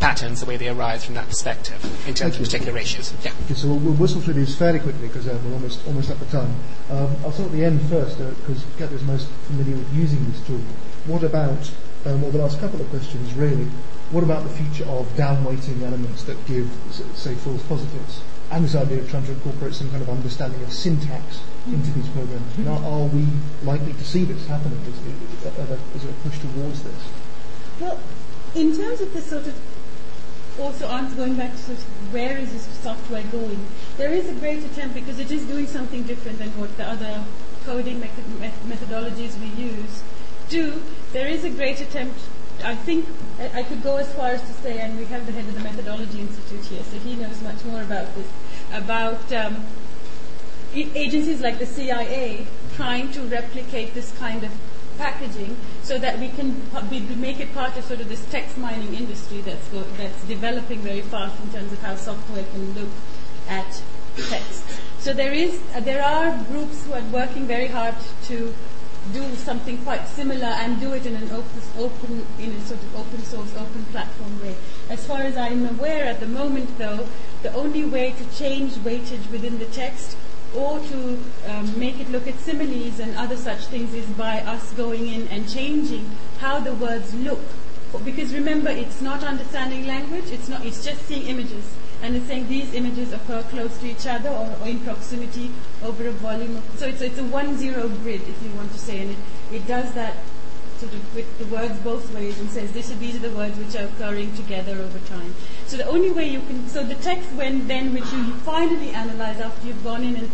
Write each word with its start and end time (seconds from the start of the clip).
patterns, 0.00 0.40
the 0.40 0.46
way 0.46 0.56
they 0.56 0.68
arise 0.68 1.04
from 1.04 1.14
that 1.14 1.28
perspective 1.28 1.82
in 2.08 2.14
terms 2.14 2.34
Thank 2.34 2.34
of 2.34 2.42
particular 2.42 2.72
ratios. 2.72 3.14
Yeah. 3.22 3.30
Okay, 3.44 3.54
so 3.54 3.68
we'll, 3.68 3.78
we'll 3.78 3.94
whistle 3.94 4.20
through 4.20 4.34
these 4.34 4.56
fairly 4.56 4.80
quickly 4.80 5.06
because 5.06 5.28
uh, 5.28 5.38
we're 5.44 5.52
almost 5.52 5.86
almost 5.86 6.10
at 6.10 6.18
the 6.18 6.26
time. 6.26 6.52
Um, 6.90 7.16
I'll 7.24 7.30
start 7.30 7.50
at 7.50 7.52
the 7.52 7.64
end 7.64 7.80
first 7.88 8.18
because 8.18 8.64
Kat 8.78 8.90
is 8.90 9.02
most 9.04 9.28
familiar 9.46 9.76
with 9.76 9.94
using 9.94 10.28
this 10.30 10.44
tool. 10.44 10.60
What 11.06 11.22
about, 11.22 11.70
um, 12.06 12.22
well, 12.22 12.30
the 12.30 12.38
last 12.38 12.58
couple 12.60 12.80
of 12.80 12.88
questions 12.90 13.32
really, 13.34 13.66
what 14.10 14.24
about 14.24 14.42
the 14.42 14.50
future 14.50 14.84
of 14.90 15.06
downweighting 15.16 15.82
elements 15.82 16.24
that 16.24 16.36
give, 16.46 16.70
say, 17.14 17.34
false 17.34 17.62
positives? 17.64 18.22
And 18.50 18.64
this 18.64 18.74
idea 18.74 18.98
of 18.98 19.08
trying 19.08 19.24
to 19.24 19.32
incorporate 19.32 19.74
some 19.74 19.90
kind 19.90 20.02
of 20.02 20.10
understanding 20.10 20.62
of 20.62 20.72
syntax 20.72 21.40
into 21.66 21.90
these 21.92 22.08
programs. 22.08 22.58
Mean, 22.58 22.68
are, 22.68 23.06
we 23.06 23.26
likely 23.62 23.94
to 23.94 24.04
see 24.04 24.24
this 24.24 24.46
happening? 24.46 24.78
Is, 24.80 24.98
is, 24.98 25.44
is 25.96 26.02
there 26.02 26.10
a 26.10 26.28
push 26.28 26.38
towards 26.40 26.82
this? 26.82 27.08
Well, 27.80 27.98
in 28.54 28.76
terms 28.76 29.00
of 29.00 29.12
the 29.14 29.22
sort 29.22 29.46
of 29.46 29.54
also 30.60 30.86
answer 30.88 31.16
going 31.16 31.34
back 31.34 31.52
to 31.52 31.58
sort 31.58 31.78
of 31.78 32.12
where 32.12 32.36
is 32.36 32.52
this 32.52 32.66
software 32.82 33.22
going, 33.32 33.64
there 33.96 34.12
is 34.12 34.28
a 34.28 34.34
great 34.34 34.62
attempt 34.64 34.94
because 34.94 35.18
it 35.18 35.30
is 35.30 35.44
doing 35.46 35.66
something 35.66 36.02
different 36.02 36.38
than 36.38 36.50
what 36.58 36.76
the 36.76 36.84
other 36.84 37.24
coding 37.64 38.00
method, 38.00 38.24
methodologies 38.66 39.38
we 39.40 39.46
use 39.62 40.02
do. 40.50 40.82
There 41.12 41.28
is 41.28 41.44
a 41.44 41.50
great 41.50 41.80
attempt. 41.80 42.18
I 42.64 42.74
think 42.74 43.06
I, 43.38 43.60
I 43.60 43.62
could 43.64 43.82
go 43.82 43.96
as 43.96 44.10
far 44.14 44.28
as 44.28 44.40
to 44.40 44.52
say, 44.62 44.78
and 44.78 44.98
we 44.98 45.04
have 45.06 45.26
the 45.26 45.32
head 45.32 45.46
of 45.46 45.54
the 45.54 45.60
Methodology 45.60 46.20
Institute 46.20 46.64
here, 46.64 46.82
so 46.84 46.98
he 46.98 47.16
knows 47.16 47.40
much 47.42 47.62
more 47.64 47.82
about 47.82 48.14
this, 48.14 48.26
about 48.72 49.32
um, 49.32 49.64
agencies 50.74 51.42
like 51.42 51.58
the 51.58 51.66
CIA 51.66 52.46
trying 52.76 53.12
to 53.12 53.20
replicate 53.22 53.92
this 53.92 54.12
kind 54.18 54.42
of 54.42 54.50
packaging 54.96 55.56
so 55.82 55.98
that 55.98 56.18
we 56.18 56.28
can 56.28 56.62
be- 56.88 57.00
make 57.16 57.40
it 57.40 57.52
part 57.52 57.76
of 57.76 57.84
sort 57.84 58.00
of 58.00 58.08
this 58.08 58.24
text 58.30 58.56
mining 58.56 58.94
industry 58.94 59.40
that's 59.42 59.68
go, 59.68 59.82
that's 59.98 60.24
developing 60.24 60.80
very 60.80 61.02
fast 61.02 61.42
in 61.42 61.50
terms 61.52 61.72
of 61.72 61.82
how 61.82 61.94
software 61.94 62.44
can 62.44 62.72
look 62.74 62.88
at 63.48 63.82
text. 64.28 64.64
So 64.98 65.12
there 65.12 65.32
is 65.32 65.60
there 65.80 66.02
are 66.02 66.36
groups 66.44 66.84
who 66.84 66.92
are 66.92 67.02
working 67.10 67.46
very 67.46 67.66
hard 67.66 67.96
to 68.28 68.54
do 69.12 69.34
something 69.36 69.78
quite 69.84 70.06
similar 70.08 70.46
and 70.46 70.80
do 70.80 70.92
it 70.92 71.04
in 71.06 71.16
an 71.16 71.30
open, 71.30 71.62
open 71.76 72.26
in 72.38 72.52
a 72.52 72.60
sort 72.66 72.80
of 72.80 72.96
open 72.96 73.22
source, 73.24 73.54
open 73.56 73.84
platform 73.86 74.40
way. 74.40 74.56
As 74.88 75.04
far 75.04 75.22
as 75.22 75.36
I'm 75.36 75.66
aware 75.66 76.04
at 76.04 76.20
the 76.20 76.26
moment, 76.26 76.78
though, 76.78 77.08
the 77.42 77.52
only 77.54 77.84
way 77.84 78.12
to 78.12 78.38
change 78.38 78.72
weightage 78.74 79.30
within 79.30 79.58
the 79.58 79.66
text 79.66 80.16
or 80.54 80.78
to 80.78 81.18
um, 81.48 81.78
make 81.78 81.98
it 81.98 82.10
look 82.10 82.26
at 82.28 82.38
similes 82.40 83.00
and 83.00 83.16
other 83.16 83.36
such 83.36 83.60
things 83.66 83.92
is 83.94 84.06
by 84.10 84.40
us 84.40 84.72
going 84.74 85.08
in 85.08 85.26
and 85.28 85.48
changing 85.48 86.10
how 86.38 86.60
the 86.60 86.74
words 86.74 87.14
look. 87.14 87.40
Because 88.04 88.32
remember, 88.32 88.70
it's 88.70 89.00
not 89.00 89.22
understanding 89.22 89.86
language, 89.86 90.24
it's, 90.30 90.48
not, 90.48 90.64
it's 90.64 90.84
just 90.84 91.02
seeing 91.06 91.26
images. 91.26 91.64
And 92.02 92.16
it's 92.16 92.26
saying 92.26 92.48
these 92.48 92.74
images 92.74 93.12
occur 93.12 93.42
close 93.44 93.78
to 93.78 93.86
each 93.86 94.06
other 94.06 94.28
or, 94.28 94.56
or 94.60 94.68
in 94.68 94.80
proximity 94.80 95.50
over 95.82 96.06
a 96.08 96.10
volume. 96.10 96.56
Of, 96.56 96.78
so 96.78 96.86
it's, 96.86 97.00
it's 97.00 97.18
a 97.18 97.24
one-zero 97.24 97.88
grid, 97.88 98.22
if 98.22 98.42
you 98.42 98.50
want 98.56 98.72
to 98.72 98.78
say, 98.78 99.00
and 99.00 99.10
it, 99.12 99.16
it 99.52 99.66
does 99.68 99.92
that 99.94 100.16
sort 100.82 100.94
of 100.94 101.14
with 101.14 101.38
the 101.38 101.46
words 101.46 101.78
both 101.80 102.12
ways 102.12 102.40
and 102.40 102.50
says 102.50 102.72
this, 102.72 102.88
these 102.88 103.14
are 103.14 103.28
the 103.28 103.30
words 103.30 103.56
which 103.56 103.76
are 103.76 103.84
occurring 103.84 104.34
together 104.34 104.72
over 104.72 104.98
time. 105.06 105.32
So 105.66 105.76
the 105.76 105.86
only 105.86 106.10
way 106.10 106.28
you 106.28 106.40
can, 106.40 106.66
so 106.68 106.82
the 106.82 106.96
text 106.96 107.30
when 107.32 107.68
then 107.68 107.94
which 107.94 108.10
you 108.12 108.34
finally 108.38 108.90
analyze 108.90 109.40
after 109.40 109.68
you've 109.68 109.84
gone 109.84 110.02
in 110.02 110.16
and 110.16 110.30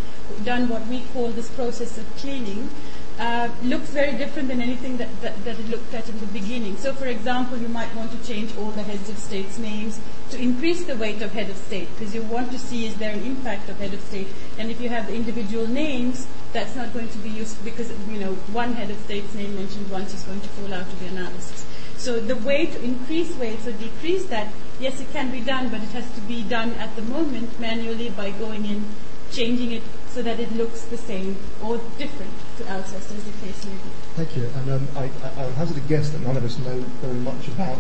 done 0.47 0.71
what 0.71 0.87
we 0.87 1.03
call 1.13 1.29
this 1.29 1.51
process 1.51 1.99
of 1.99 2.17
cleaning, 2.17 2.71
uh, 3.19 3.49
looks 3.65 3.91
very 3.91 4.17
different 4.17 4.49
than 4.49 4.61
anything 4.61 4.97
that, 4.97 5.09
that, 5.23 5.45
that 5.45 5.59
it 5.59 5.69
looked 5.69 5.93
at 5.93 6.09
in 6.09 6.19
the 6.21 6.27
beginning. 6.27 6.77
So, 6.77 6.93
for 6.95 7.07
example, 7.07 7.59
you 7.59 7.69
might 7.69 7.93
want 7.97 8.13
to 8.13 8.27
change 8.27 8.57
all 8.57 8.71
the 8.71 8.83
heads 8.85 9.09
of 9.11 9.19
states' 9.19 9.59
names 9.59 9.99
to 10.31 10.41
increase 10.41 10.85
the 10.85 10.97
weight 10.97 11.21
of 11.21 11.33
head 11.33 11.51
of 11.51 11.57
state 11.57 11.89
because 11.97 12.15
you 12.15 12.23
want 12.23 12.53
to 12.53 12.59
see 12.59 12.87
is 12.87 12.95
there 12.97 13.13
an 13.13 13.25
impact 13.25 13.69
of 13.69 13.79
head 13.79 13.93
of 13.93 14.01
state. 14.03 14.29
And 14.59 14.71
if 14.71 14.81
you 14.81 14.89
have 14.89 15.09
the 15.09 15.15
individual 15.15 15.67
names, 15.67 16.29
that's 16.53 16.77
not 16.77 16.93
going 16.93 17.09
to 17.09 17.19
be 17.19 17.31
used 17.31 17.63
because 17.65 17.91
you 18.09 18.21
know 18.21 18.35
one 18.53 18.75
head 18.75 18.91
of 18.91 18.99
state's 19.01 19.35
name 19.35 19.57
mentioned 19.57 19.91
once 19.91 20.15
is 20.15 20.23
going 20.23 20.41
to 20.41 20.49
fall 20.51 20.73
out 20.73 20.87
of 20.87 21.01
the 21.01 21.07
analysis. 21.07 21.67
So 21.97 22.21
the 22.21 22.37
way 22.37 22.67
to 22.67 22.83
increase 22.85 23.35
weights 23.35 23.67
or 23.67 23.73
decrease 23.73 24.27
that, 24.27 24.53
yes, 24.79 25.01
it 25.01 25.11
can 25.13 25.33
be 25.33 25.41
done, 25.41 25.71
but 25.71 25.83
it 25.83 25.91
has 25.91 26.09
to 26.13 26.21
be 26.21 26.45
done 26.45 26.71
at 26.75 26.95
the 26.95 27.03
moment 27.03 27.59
manually 27.59 28.11
by 28.11 28.31
going 28.31 28.65
in, 28.65 28.85
changing 29.33 29.73
it 29.73 29.83
so 30.11 30.23
that 30.23 30.39
it 30.39 30.53
looks 30.53 30.83
the 30.83 30.97
same 30.97 31.37
or 31.61 31.79
different 31.99 32.33
to 32.59 32.65
Alceste, 32.65 33.15
as 33.17 33.25
the 33.25 33.47
case 33.47 33.65
may 33.65 33.73
be. 33.73 33.91
Thank 34.15 34.37
you. 34.37 34.51
And 34.57 34.71
um, 34.71 34.89
I, 34.97 35.05
I, 35.05 35.43
I'll 35.43 35.53
hazard 35.53 35.77
a 35.77 35.87
guess 35.89 36.11
that 36.11 36.21
none 36.23 36.37
of 36.37 36.45
us 36.45 36.59
know 36.59 36.81
very 37.01 37.21
much 37.21 37.47
about 37.49 37.79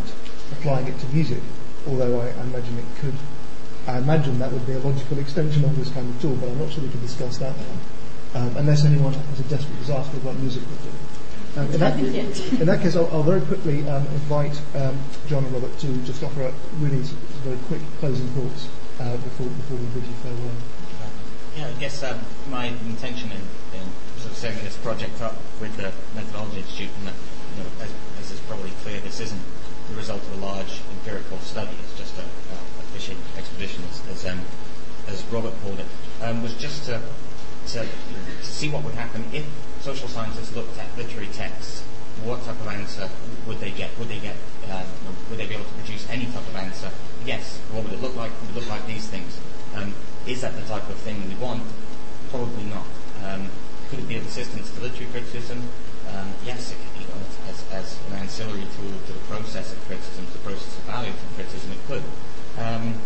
applying 0.52 0.86
it 0.86 0.98
to 1.00 1.06
music, 1.08 1.42
although 1.86 2.20
I, 2.20 2.26
I 2.28 2.42
imagine 2.42 2.78
it 2.78 2.84
could. 3.00 3.14
I 3.86 3.98
imagine 3.98 4.38
that 4.38 4.52
would 4.52 4.66
be 4.66 4.74
a 4.74 4.78
logical 4.78 5.18
extension 5.18 5.64
of 5.64 5.76
this 5.76 5.90
kind 5.90 6.08
of 6.08 6.20
tool, 6.22 6.36
but 6.36 6.48
I'm 6.48 6.58
not 6.58 6.70
sure 6.70 6.84
we 6.84 6.90
can 6.90 7.00
discuss 7.00 7.38
that 7.38 7.56
now, 7.56 8.40
um, 8.40 8.56
unless 8.56 8.84
anyone 8.84 9.14
has 9.14 9.40
a 9.40 9.44
desperate 9.44 9.78
disaster 9.78 10.16
of 10.16 10.24
what 10.24 10.36
music 10.36 10.62
would 10.62 10.82
do. 10.82 10.92
Um, 11.56 11.72
in, 11.72 11.80
that, 11.80 11.98
in 11.98 12.66
that 12.66 12.82
case, 12.82 12.94
I'll, 12.94 13.08
I'll 13.10 13.22
very 13.22 13.40
quickly 13.40 13.88
um, 13.88 14.06
invite 14.06 14.60
um, 14.76 14.96
Jon 15.26 15.44
and 15.44 15.52
Robert 15.52 15.76
to 15.80 15.96
just 16.04 16.22
offer 16.22 16.42
a 16.42 16.52
really 16.78 17.02
very 17.42 17.56
quick 17.66 17.80
closing 17.98 18.28
thoughts 18.28 18.68
uh, 19.00 19.16
before, 19.16 19.46
before 19.46 19.76
we 19.78 19.86
bid 19.86 20.06
you 20.06 20.14
farewell. 20.22 20.52
Yeah, 21.56 21.66
I 21.66 21.80
guess 21.80 22.02
um, 22.04 22.20
my 22.50 22.66
intention 22.66 23.32
in, 23.32 23.40
in 23.80 23.88
sort 24.18 24.32
of 24.32 24.38
setting 24.38 24.64
this 24.64 24.76
project 24.78 25.20
up 25.22 25.36
with 25.60 25.76
the 25.76 25.92
Methodology 26.14 26.58
Institute, 26.58 26.90
and 26.98 27.14
you 27.56 27.62
know, 27.62 27.70
as, 27.80 27.90
as 28.20 28.30
is 28.32 28.40
probably 28.40 28.70
clear, 28.82 29.00
this 29.00 29.20
isn't 29.20 29.42
the 29.90 29.96
result 29.96 30.22
of 30.22 30.42
a 30.42 30.44
large 30.44 30.80
empirical 30.90 31.38
study. 31.38 31.76
It's 31.84 31.98
just 31.98 32.16
a, 32.18 32.22
a 32.22 32.82
fishing 32.92 33.16
expedition, 33.36 33.84
as, 33.90 34.02
as, 34.08 34.26
um, 34.26 34.40
as 35.06 35.24
Robert 35.32 35.54
called 35.62 35.80
it, 35.80 35.86
um, 36.22 36.42
was 36.42 36.54
just 36.54 36.84
to, 36.86 37.00
to, 37.68 37.80
to 37.80 38.44
see 38.44 38.70
what 38.70 38.84
would 38.84 38.94
happen 38.94 39.24
if 39.32 39.46
social 39.80 40.08
scientists 40.08 40.54
looked 40.54 40.76
at 40.78 40.86
literary 40.96 41.28
texts. 41.28 41.82
What 42.24 42.42
type 42.44 42.58
of 42.60 42.66
answer 42.66 43.08
would 43.46 43.60
they 43.60 43.70
get? 43.70 43.96
Would 43.98 44.08
they 44.08 44.18
get? 44.18 44.34
Um, 44.68 44.84
would 45.30 45.38
they 45.38 45.46
be 45.46 45.54
able 45.54 45.64
to 45.64 45.74
produce 45.74 46.08
any 46.10 46.26
type 46.26 46.46
of 46.48 46.56
answer? 46.56 46.90
Yes. 47.24 47.58
What 47.70 47.84
would 47.84 47.92
it 47.92 48.02
look 48.02 48.16
like? 48.16 48.32
Would 48.40 48.50
it 48.50 48.56
look 48.56 48.68
like 48.68 48.84
these 48.86 49.06
things? 49.06 49.38
Um, 49.74 49.94
is 50.26 50.40
that 50.40 50.56
the 50.56 50.62
type 50.62 50.88
of 50.88 50.96
thing 50.96 51.28
we 51.28 51.36
want? 51.36 51.62
Probably 52.30 52.64
not. 52.64 52.84
Um, 53.24 53.48
could 53.90 54.00
it 54.00 54.08
be 54.08 54.16
of 54.16 54.26
assistance 54.26 54.70
to 54.72 54.80
literary 54.80 55.10
criticism? 55.12 55.62
Um, 56.12 56.32
yes, 56.44 56.72
it 56.72 56.76
could 56.76 56.94
be. 56.94 57.04
You 57.04 57.08
know, 57.08 57.20
as, 57.48 57.64
as 57.72 57.98
an 58.08 58.20
ancillary 58.20 58.66
tool 58.76 58.92
to 59.06 59.12
the 59.12 59.24
process 59.30 59.72
of 59.72 59.78
criticism, 59.86 60.26
to 60.26 60.32
the 60.32 60.44
process 60.44 60.76
of 60.78 60.84
value 60.84 61.12
from 61.12 61.34
criticism, 61.34 61.72
it 61.72 61.82
could. 61.86 62.04
Um, 62.58 63.00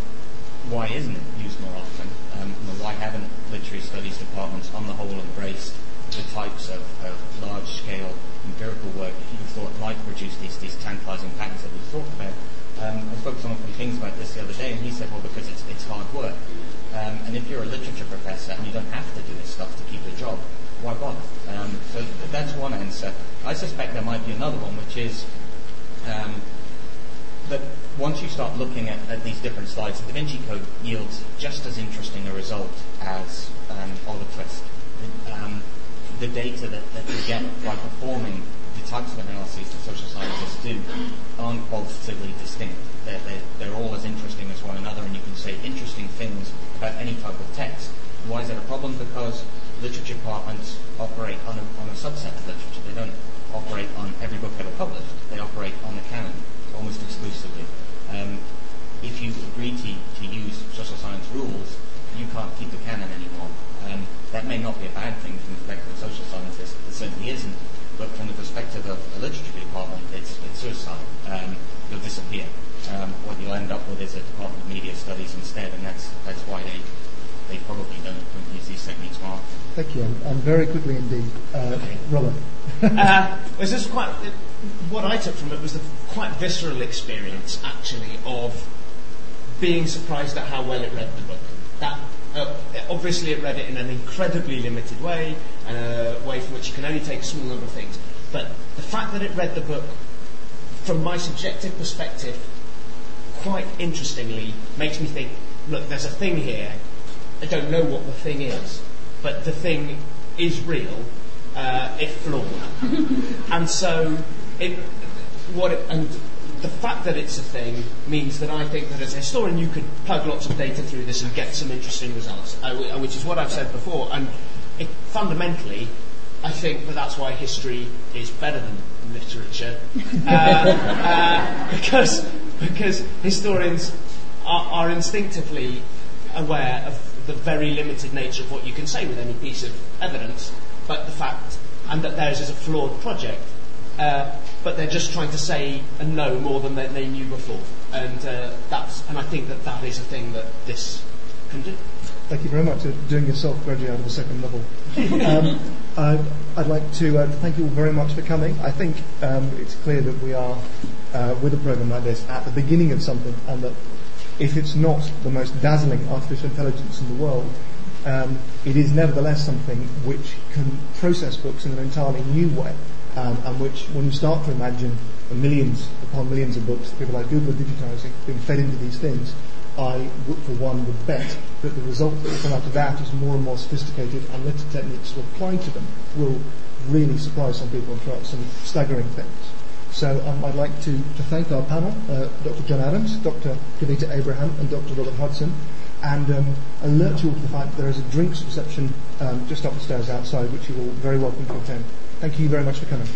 why 0.70 0.86
isn't 0.88 1.14
it 1.14 1.22
used 1.42 1.60
more 1.60 1.74
often? 1.74 2.08
Um, 2.38 2.54
you 2.54 2.66
know, 2.66 2.82
why 2.82 2.94
haven't 2.94 3.26
literary 3.50 3.80
studies 3.82 4.18
departments 4.18 4.72
on 4.74 4.86
the 4.86 4.92
whole 4.94 5.10
embraced 5.10 5.74
the 6.10 6.22
types 6.34 6.68
of, 6.68 6.82
of 7.04 7.14
large-scale 7.42 8.14
empirical 8.44 8.90
work 8.90 9.14
that 9.14 9.28
you 9.32 9.46
thought 9.54 9.72
might 9.80 9.98
produce 10.06 10.36
these, 10.38 10.58
these 10.58 10.76
tantalizing 10.76 11.30
patterns 11.38 11.62
that 11.62 11.72
we've 11.72 11.90
talked 11.90 12.12
about? 12.14 12.34
Um, 12.82 13.08
I 13.10 13.14
spoke 13.16 13.36
to 13.36 13.42
someone 13.42 13.60
from 13.60 13.72
King's 13.74 13.98
about 13.98 14.16
this 14.18 14.34
the 14.34 14.42
other 14.42 14.54
day, 14.54 14.72
and 14.72 14.80
he 14.80 14.90
said, 14.90 15.10
well, 15.10 15.20
because 15.20 15.48
it's, 15.48 15.64
it's 15.70 15.84
hard 15.86 16.06
work. 16.14 16.34
Um, 16.94 17.18
and 17.26 17.36
if 17.36 17.48
you're 17.48 17.62
a 17.62 17.66
literature 17.66 18.04
professor 18.04 18.52
and 18.52 18.66
you 18.66 18.72
don't 18.72 18.90
have 18.92 19.06
to 19.14 19.22
do 19.22 19.34
this 19.34 19.50
stuff 19.50 19.74
to 19.76 19.82
keep 19.90 20.00
a 20.06 20.16
job, 20.16 20.38
why 20.82 20.94
bother? 20.94 21.22
Um, 21.48 21.78
so 21.92 22.00
th- 22.00 22.10
that's 22.30 22.52
one 22.54 22.74
answer. 22.74 23.12
I 23.46 23.54
suspect 23.54 23.94
there 23.94 24.02
might 24.02 24.24
be 24.26 24.32
another 24.32 24.58
one, 24.58 24.76
which 24.76 24.96
is 24.96 25.24
um, 26.06 26.42
that 27.48 27.60
once 27.98 28.22
you 28.22 28.28
start 28.28 28.56
looking 28.58 28.88
at, 28.88 28.98
at 29.08 29.22
these 29.24 29.38
different 29.40 29.68
slides, 29.68 30.00
the 30.00 30.06
Da 30.06 30.14
Vinci 30.14 30.40
Code 30.48 30.62
yields 30.82 31.24
just 31.38 31.66
as 31.66 31.78
interesting 31.78 32.26
a 32.26 32.32
result 32.32 32.72
as 33.00 33.50
um, 33.70 33.92
Oliver 34.06 34.26
Twist. 34.34 34.64
Um, 35.32 35.62
the 36.20 36.28
data 36.28 36.68
that, 36.68 36.82
that 36.94 37.08
you 37.08 37.20
get 37.26 37.42
by 37.64 37.74
performing 37.74 38.42
the 38.80 38.88
types 38.88 39.12
of 39.12 39.18
analyses 39.28 39.70
that 39.70 39.80
social 39.80 40.06
scientists 40.06 40.62
do 40.62 40.80
aren't 41.38 41.62
qualitatively 41.68 42.32
distinct. 42.38 42.76
They're, 43.04 43.18
they're, 43.20 43.42
they're 43.58 43.74
all 43.74 43.94
as 43.94 44.04
interesting 44.04 44.50
as 44.50 44.62
one 44.62 44.76
another, 44.76 45.02
and 45.02 45.14
you 45.14 45.22
can 45.22 45.34
say 45.34 45.56
interesting 45.64 46.08
things 46.08 46.52
about 46.76 46.94
any 46.96 47.14
type 47.16 47.38
of 47.38 47.52
text. 47.54 47.90
Why 48.28 48.42
is 48.42 48.48
that 48.48 48.58
a 48.58 48.62
problem? 48.62 48.96
Because 48.96 49.44
literature 49.82 50.14
departments 50.14 50.78
operate 50.98 51.38
on 51.46 51.58
a, 51.58 51.62
on 51.82 51.88
a 51.88 51.96
subset 51.98 52.32
of 52.38 52.46
literature. 52.46 52.80
They 52.86 52.94
don't 52.94 53.12
very 80.64 80.80
quickly 80.80 80.96
indeed, 80.96 81.30
uh, 81.54 81.78
Robert. 82.10 82.34
uh, 82.82 83.38
was 83.58 83.70
this 83.72 83.86
quite 83.86 84.10
what 84.90 85.04
I 85.04 85.16
took 85.16 85.34
from 85.34 85.52
it 85.52 85.60
was 85.60 85.74
the 85.74 85.80
quite 86.10 86.32
visceral 86.36 86.82
experience, 86.82 87.60
actually, 87.64 88.18
of 88.24 88.68
being 89.60 89.86
surprised 89.86 90.36
at 90.36 90.46
how 90.46 90.62
well 90.62 90.82
it 90.82 90.92
read 90.92 91.08
the 91.16 91.22
book. 91.22 91.40
That 91.80 91.98
uh, 92.36 92.54
obviously 92.88 93.32
it 93.32 93.42
read 93.42 93.58
it 93.58 93.68
in 93.68 93.76
an 93.76 93.90
incredibly 93.90 94.60
limited 94.60 95.02
way, 95.02 95.34
and 95.66 95.76
a 95.76 96.20
way 96.26 96.40
from 96.40 96.54
which 96.54 96.68
you 96.68 96.74
can 96.74 96.84
only 96.84 97.00
take 97.00 97.20
a 97.20 97.24
small 97.24 97.44
number 97.44 97.64
of 97.64 97.72
things. 97.72 97.98
But 98.30 98.48
the 98.76 98.82
fact 98.82 99.12
that 99.14 99.22
it 99.22 99.34
read 99.34 99.54
the 99.54 99.60
book, 99.62 99.84
from 100.84 101.02
my 101.02 101.16
subjective 101.16 101.76
perspective, 101.76 102.38
quite 103.38 103.66
interestingly, 103.78 104.54
makes 104.78 105.00
me 105.00 105.06
think, 105.06 105.32
look, 105.68 105.88
there's 105.88 106.04
a 106.04 106.10
thing 106.10 106.36
here. 106.36 106.72
I 107.40 107.46
don't 107.46 107.70
know 107.70 107.82
what 107.82 108.06
the 108.06 108.12
thing 108.12 108.42
is, 108.42 108.80
but 109.22 109.44
the 109.44 109.52
thing 109.52 109.98
is 110.42 110.60
real, 110.62 111.04
uh, 111.54 111.96
if 112.00 112.16
flawed. 112.22 112.46
and 113.52 113.68
so, 113.70 114.18
it, 114.58 114.78
what 115.54 115.72
it, 115.72 115.86
and 115.88 116.08
the 116.60 116.68
fact 116.68 117.04
that 117.04 117.16
it's 117.16 117.38
a 117.38 117.42
thing 117.42 117.82
means 118.06 118.40
that 118.40 118.50
I 118.50 118.66
think 118.66 118.88
that 118.90 119.00
as 119.00 119.14
a 119.14 119.16
historian 119.16 119.58
you 119.58 119.68
could 119.68 119.84
plug 120.04 120.26
lots 120.26 120.46
of 120.46 120.56
data 120.56 120.82
through 120.82 121.04
this 121.04 121.22
and 121.22 121.34
get 121.34 121.54
some 121.54 121.70
interesting 121.70 122.14
results, 122.14 122.60
uh, 122.62 122.66
uh 122.66 122.98
which 122.98 123.16
is 123.16 123.24
what 123.24 123.38
I've 123.38 123.52
said 123.52 123.70
before. 123.72 124.08
And 124.12 124.28
it, 124.78 124.88
fundamentally, 125.10 125.88
I 126.44 126.50
think 126.50 126.86
that 126.86 126.94
that's 126.94 127.16
why 127.16 127.32
history 127.32 127.86
is 128.14 128.30
better 128.30 128.60
than 128.60 128.76
literature, 129.12 129.78
uh, 130.26 130.30
uh, 130.30 131.76
because 131.76 132.24
because 132.60 133.00
historians 133.22 133.94
are, 134.44 134.72
are 134.72 134.90
instinctively 134.90 135.82
aware 136.34 136.84
of 136.86 137.11
the 137.26 137.32
very 137.32 137.70
limited 137.70 138.12
nature 138.12 138.42
of 138.42 138.50
what 138.50 138.66
you 138.66 138.72
can 138.72 138.86
say 138.86 139.06
with 139.06 139.18
any 139.18 139.34
piece 139.34 139.62
of 139.62 139.72
evidence, 140.00 140.52
but 140.88 141.06
the 141.06 141.12
fact, 141.12 141.58
and 141.88 142.02
that 142.02 142.16
theirs 142.16 142.40
is 142.40 142.50
a 142.50 142.54
flawed 142.54 143.00
project, 143.00 143.42
uh, 143.98 144.34
but 144.64 144.76
they're 144.76 144.86
just 144.86 145.12
trying 145.12 145.30
to 145.30 145.38
say 145.38 145.82
and 145.98 146.16
know 146.16 146.38
more 146.40 146.60
than 146.60 146.74
they, 146.74 146.86
they 146.88 147.06
knew 147.06 147.26
before. 147.26 147.60
And 147.92 148.24
uh, 148.24 148.52
that's, 148.70 149.08
and 149.08 149.18
I 149.18 149.22
think 149.22 149.48
that 149.48 149.64
that 149.64 149.84
is 149.84 149.98
a 149.98 150.02
thing 150.02 150.32
that 150.32 150.46
this 150.66 151.04
can 151.50 151.62
do. 151.62 151.74
Thank 152.28 152.44
you 152.44 152.50
very 152.50 152.64
much 152.64 152.82
for 152.82 152.92
doing 153.08 153.26
yourself 153.26 153.62
graduate 153.64 153.90
out 153.90 153.98
of 153.98 154.04
the 154.04 154.10
second 154.10 154.40
level. 154.40 154.60
um, 155.26 155.60
I'd, 155.98 156.24
I'd, 156.56 156.66
like 156.66 156.92
to 156.94 157.18
uh, 157.18 157.26
thank 157.26 157.58
you 157.58 157.64
all 157.64 157.70
very 157.70 157.92
much 157.92 158.12
for 158.14 158.22
coming. 158.22 158.58
I 158.60 158.70
think 158.70 158.96
um, 159.22 159.50
it's 159.58 159.74
clear 159.76 160.00
that 160.00 160.22
we 160.22 160.32
are, 160.32 160.56
uh, 161.12 161.34
with 161.42 161.52
a 161.52 161.58
program 161.58 161.90
like 161.90 162.04
this, 162.04 162.26
at 162.28 162.44
the 162.46 162.50
beginning 162.52 162.92
of 162.92 163.02
something, 163.02 163.34
and 163.48 163.62
that 163.62 163.72
if 164.38 164.56
it's 164.56 164.74
not 164.74 165.10
the 165.22 165.30
most 165.30 165.60
dazzling 165.60 166.06
artificial 166.08 166.46
intelligence 166.46 167.00
in 167.00 167.08
the 167.08 167.22
world, 167.22 167.48
um, 168.04 168.38
it 168.64 168.76
is 168.76 168.92
nevertheless 168.92 169.44
something 169.44 169.78
which 170.04 170.34
can 170.52 170.78
process 170.98 171.36
books 171.36 171.64
in 171.64 171.72
an 171.72 171.78
entirely 171.78 172.22
new 172.24 172.48
way, 172.48 172.74
um, 173.16 173.38
and 173.44 173.60
which, 173.60 173.84
when 173.92 174.06
you 174.06 174.10
start 174.10 174.44
to 174.46 174.50
imagine 174.50 174.96
the 175.28 175.34
millions 175.34 175.88
upon 176.02 176.28
millions 176.28 176.56
of 176.56 176.66
books 176.66 176.90
that 176.90 176.98
people 176.98 177.14
like 177.14 177.28
Google 177.30 177.50
are 177.50 177.56
digitizing 177.56 178.10
being 178.26 178.38
fed 178.38 178.58
into 178.58 178.76
these 178.76 178.98
things, 178.98 179.34
I, 179.78 180.06
for 180.26 180.52
one, 180.52 180.84
would 180.84 181.06
bet 181.06 181.36
that 181.62 181.70
the 181.70 181.82
result 181.82 182.14
that 182.22 182.30
will 182.30 182.38
come 182.40 182.52
out 182.52 182.66
of 182.66 182.72
that 182.74 183.00
is 183.00 183.12
more 183.14 183.36
and 183.36 183.44
more 183.44 183.56
sophisticated 183.56 184.22
and 184.24 184.34
analytic 184.34 184.70
techniques 184.70 185.16
applied 185.16 185.62
to 185.62 185.70
them 185.70 185.86
will 186.16 186.38
really 186.88 187.16
surprise 187.16 187.58
some 187.58 187.70
people 187.70 187.94
and 187.94 188.02
throw 188.02 188.14
out 188.14 188.26
some 188.26 188.44
staggering 188.64 189.08
things. 189.10 189.50
So 189.92 190.20
um, 190.26 190.44
I'd 190.44 190.54
like 190.54 190.74
to, 190.82 190.92
to 190.92 191.22
thank 191.24 191.52
our 191.52 191.62
panel, 191.62 191.94
uh, 192.10 192.28
Dr. 192.44 192.62
Jon 192.66 192.80
Adams, 192.80 193.16
Dr. 193.18 193.56
Kavita 193.78 194.10
Abraham, 194.10 194.50
and 194.58 194.70
Dr. 194.70 194.94
Robert 194.94 195.14
Hudson, 195.14 195.52
and 196.02 196.30
um, 196.30 196.54
alert 196.82 197.22
you 197.22 197.28
all 197.28 197.34
to 197.34 197.40
the 197.40 197.48
fact 197.48 197.70
that 197.70 197.76
there 197.76 197.90
is 197.90 197.98
a 197.98 198.02
drinks 198.04 198.42
reception 198.42 198.92
um, 199.20 199.46
just 199.48 199.66
up 199.66 199.74
the 199.74 199.80
stairs 199.80 200.08
outside, 200.08 200.50
which 200.50 200.68
you're 200.68 200.78
all 200.78 200.86
very 201.04 201.18
welcome 201.18 201.44
to 201.46 201.56
attend. 201.58 201.84
Thank 202.20 202.38
you 202.38 202.48
very 202.48 202.64
much 202.64 202.78
for 202.78 202.86
coming. 202.86 203.08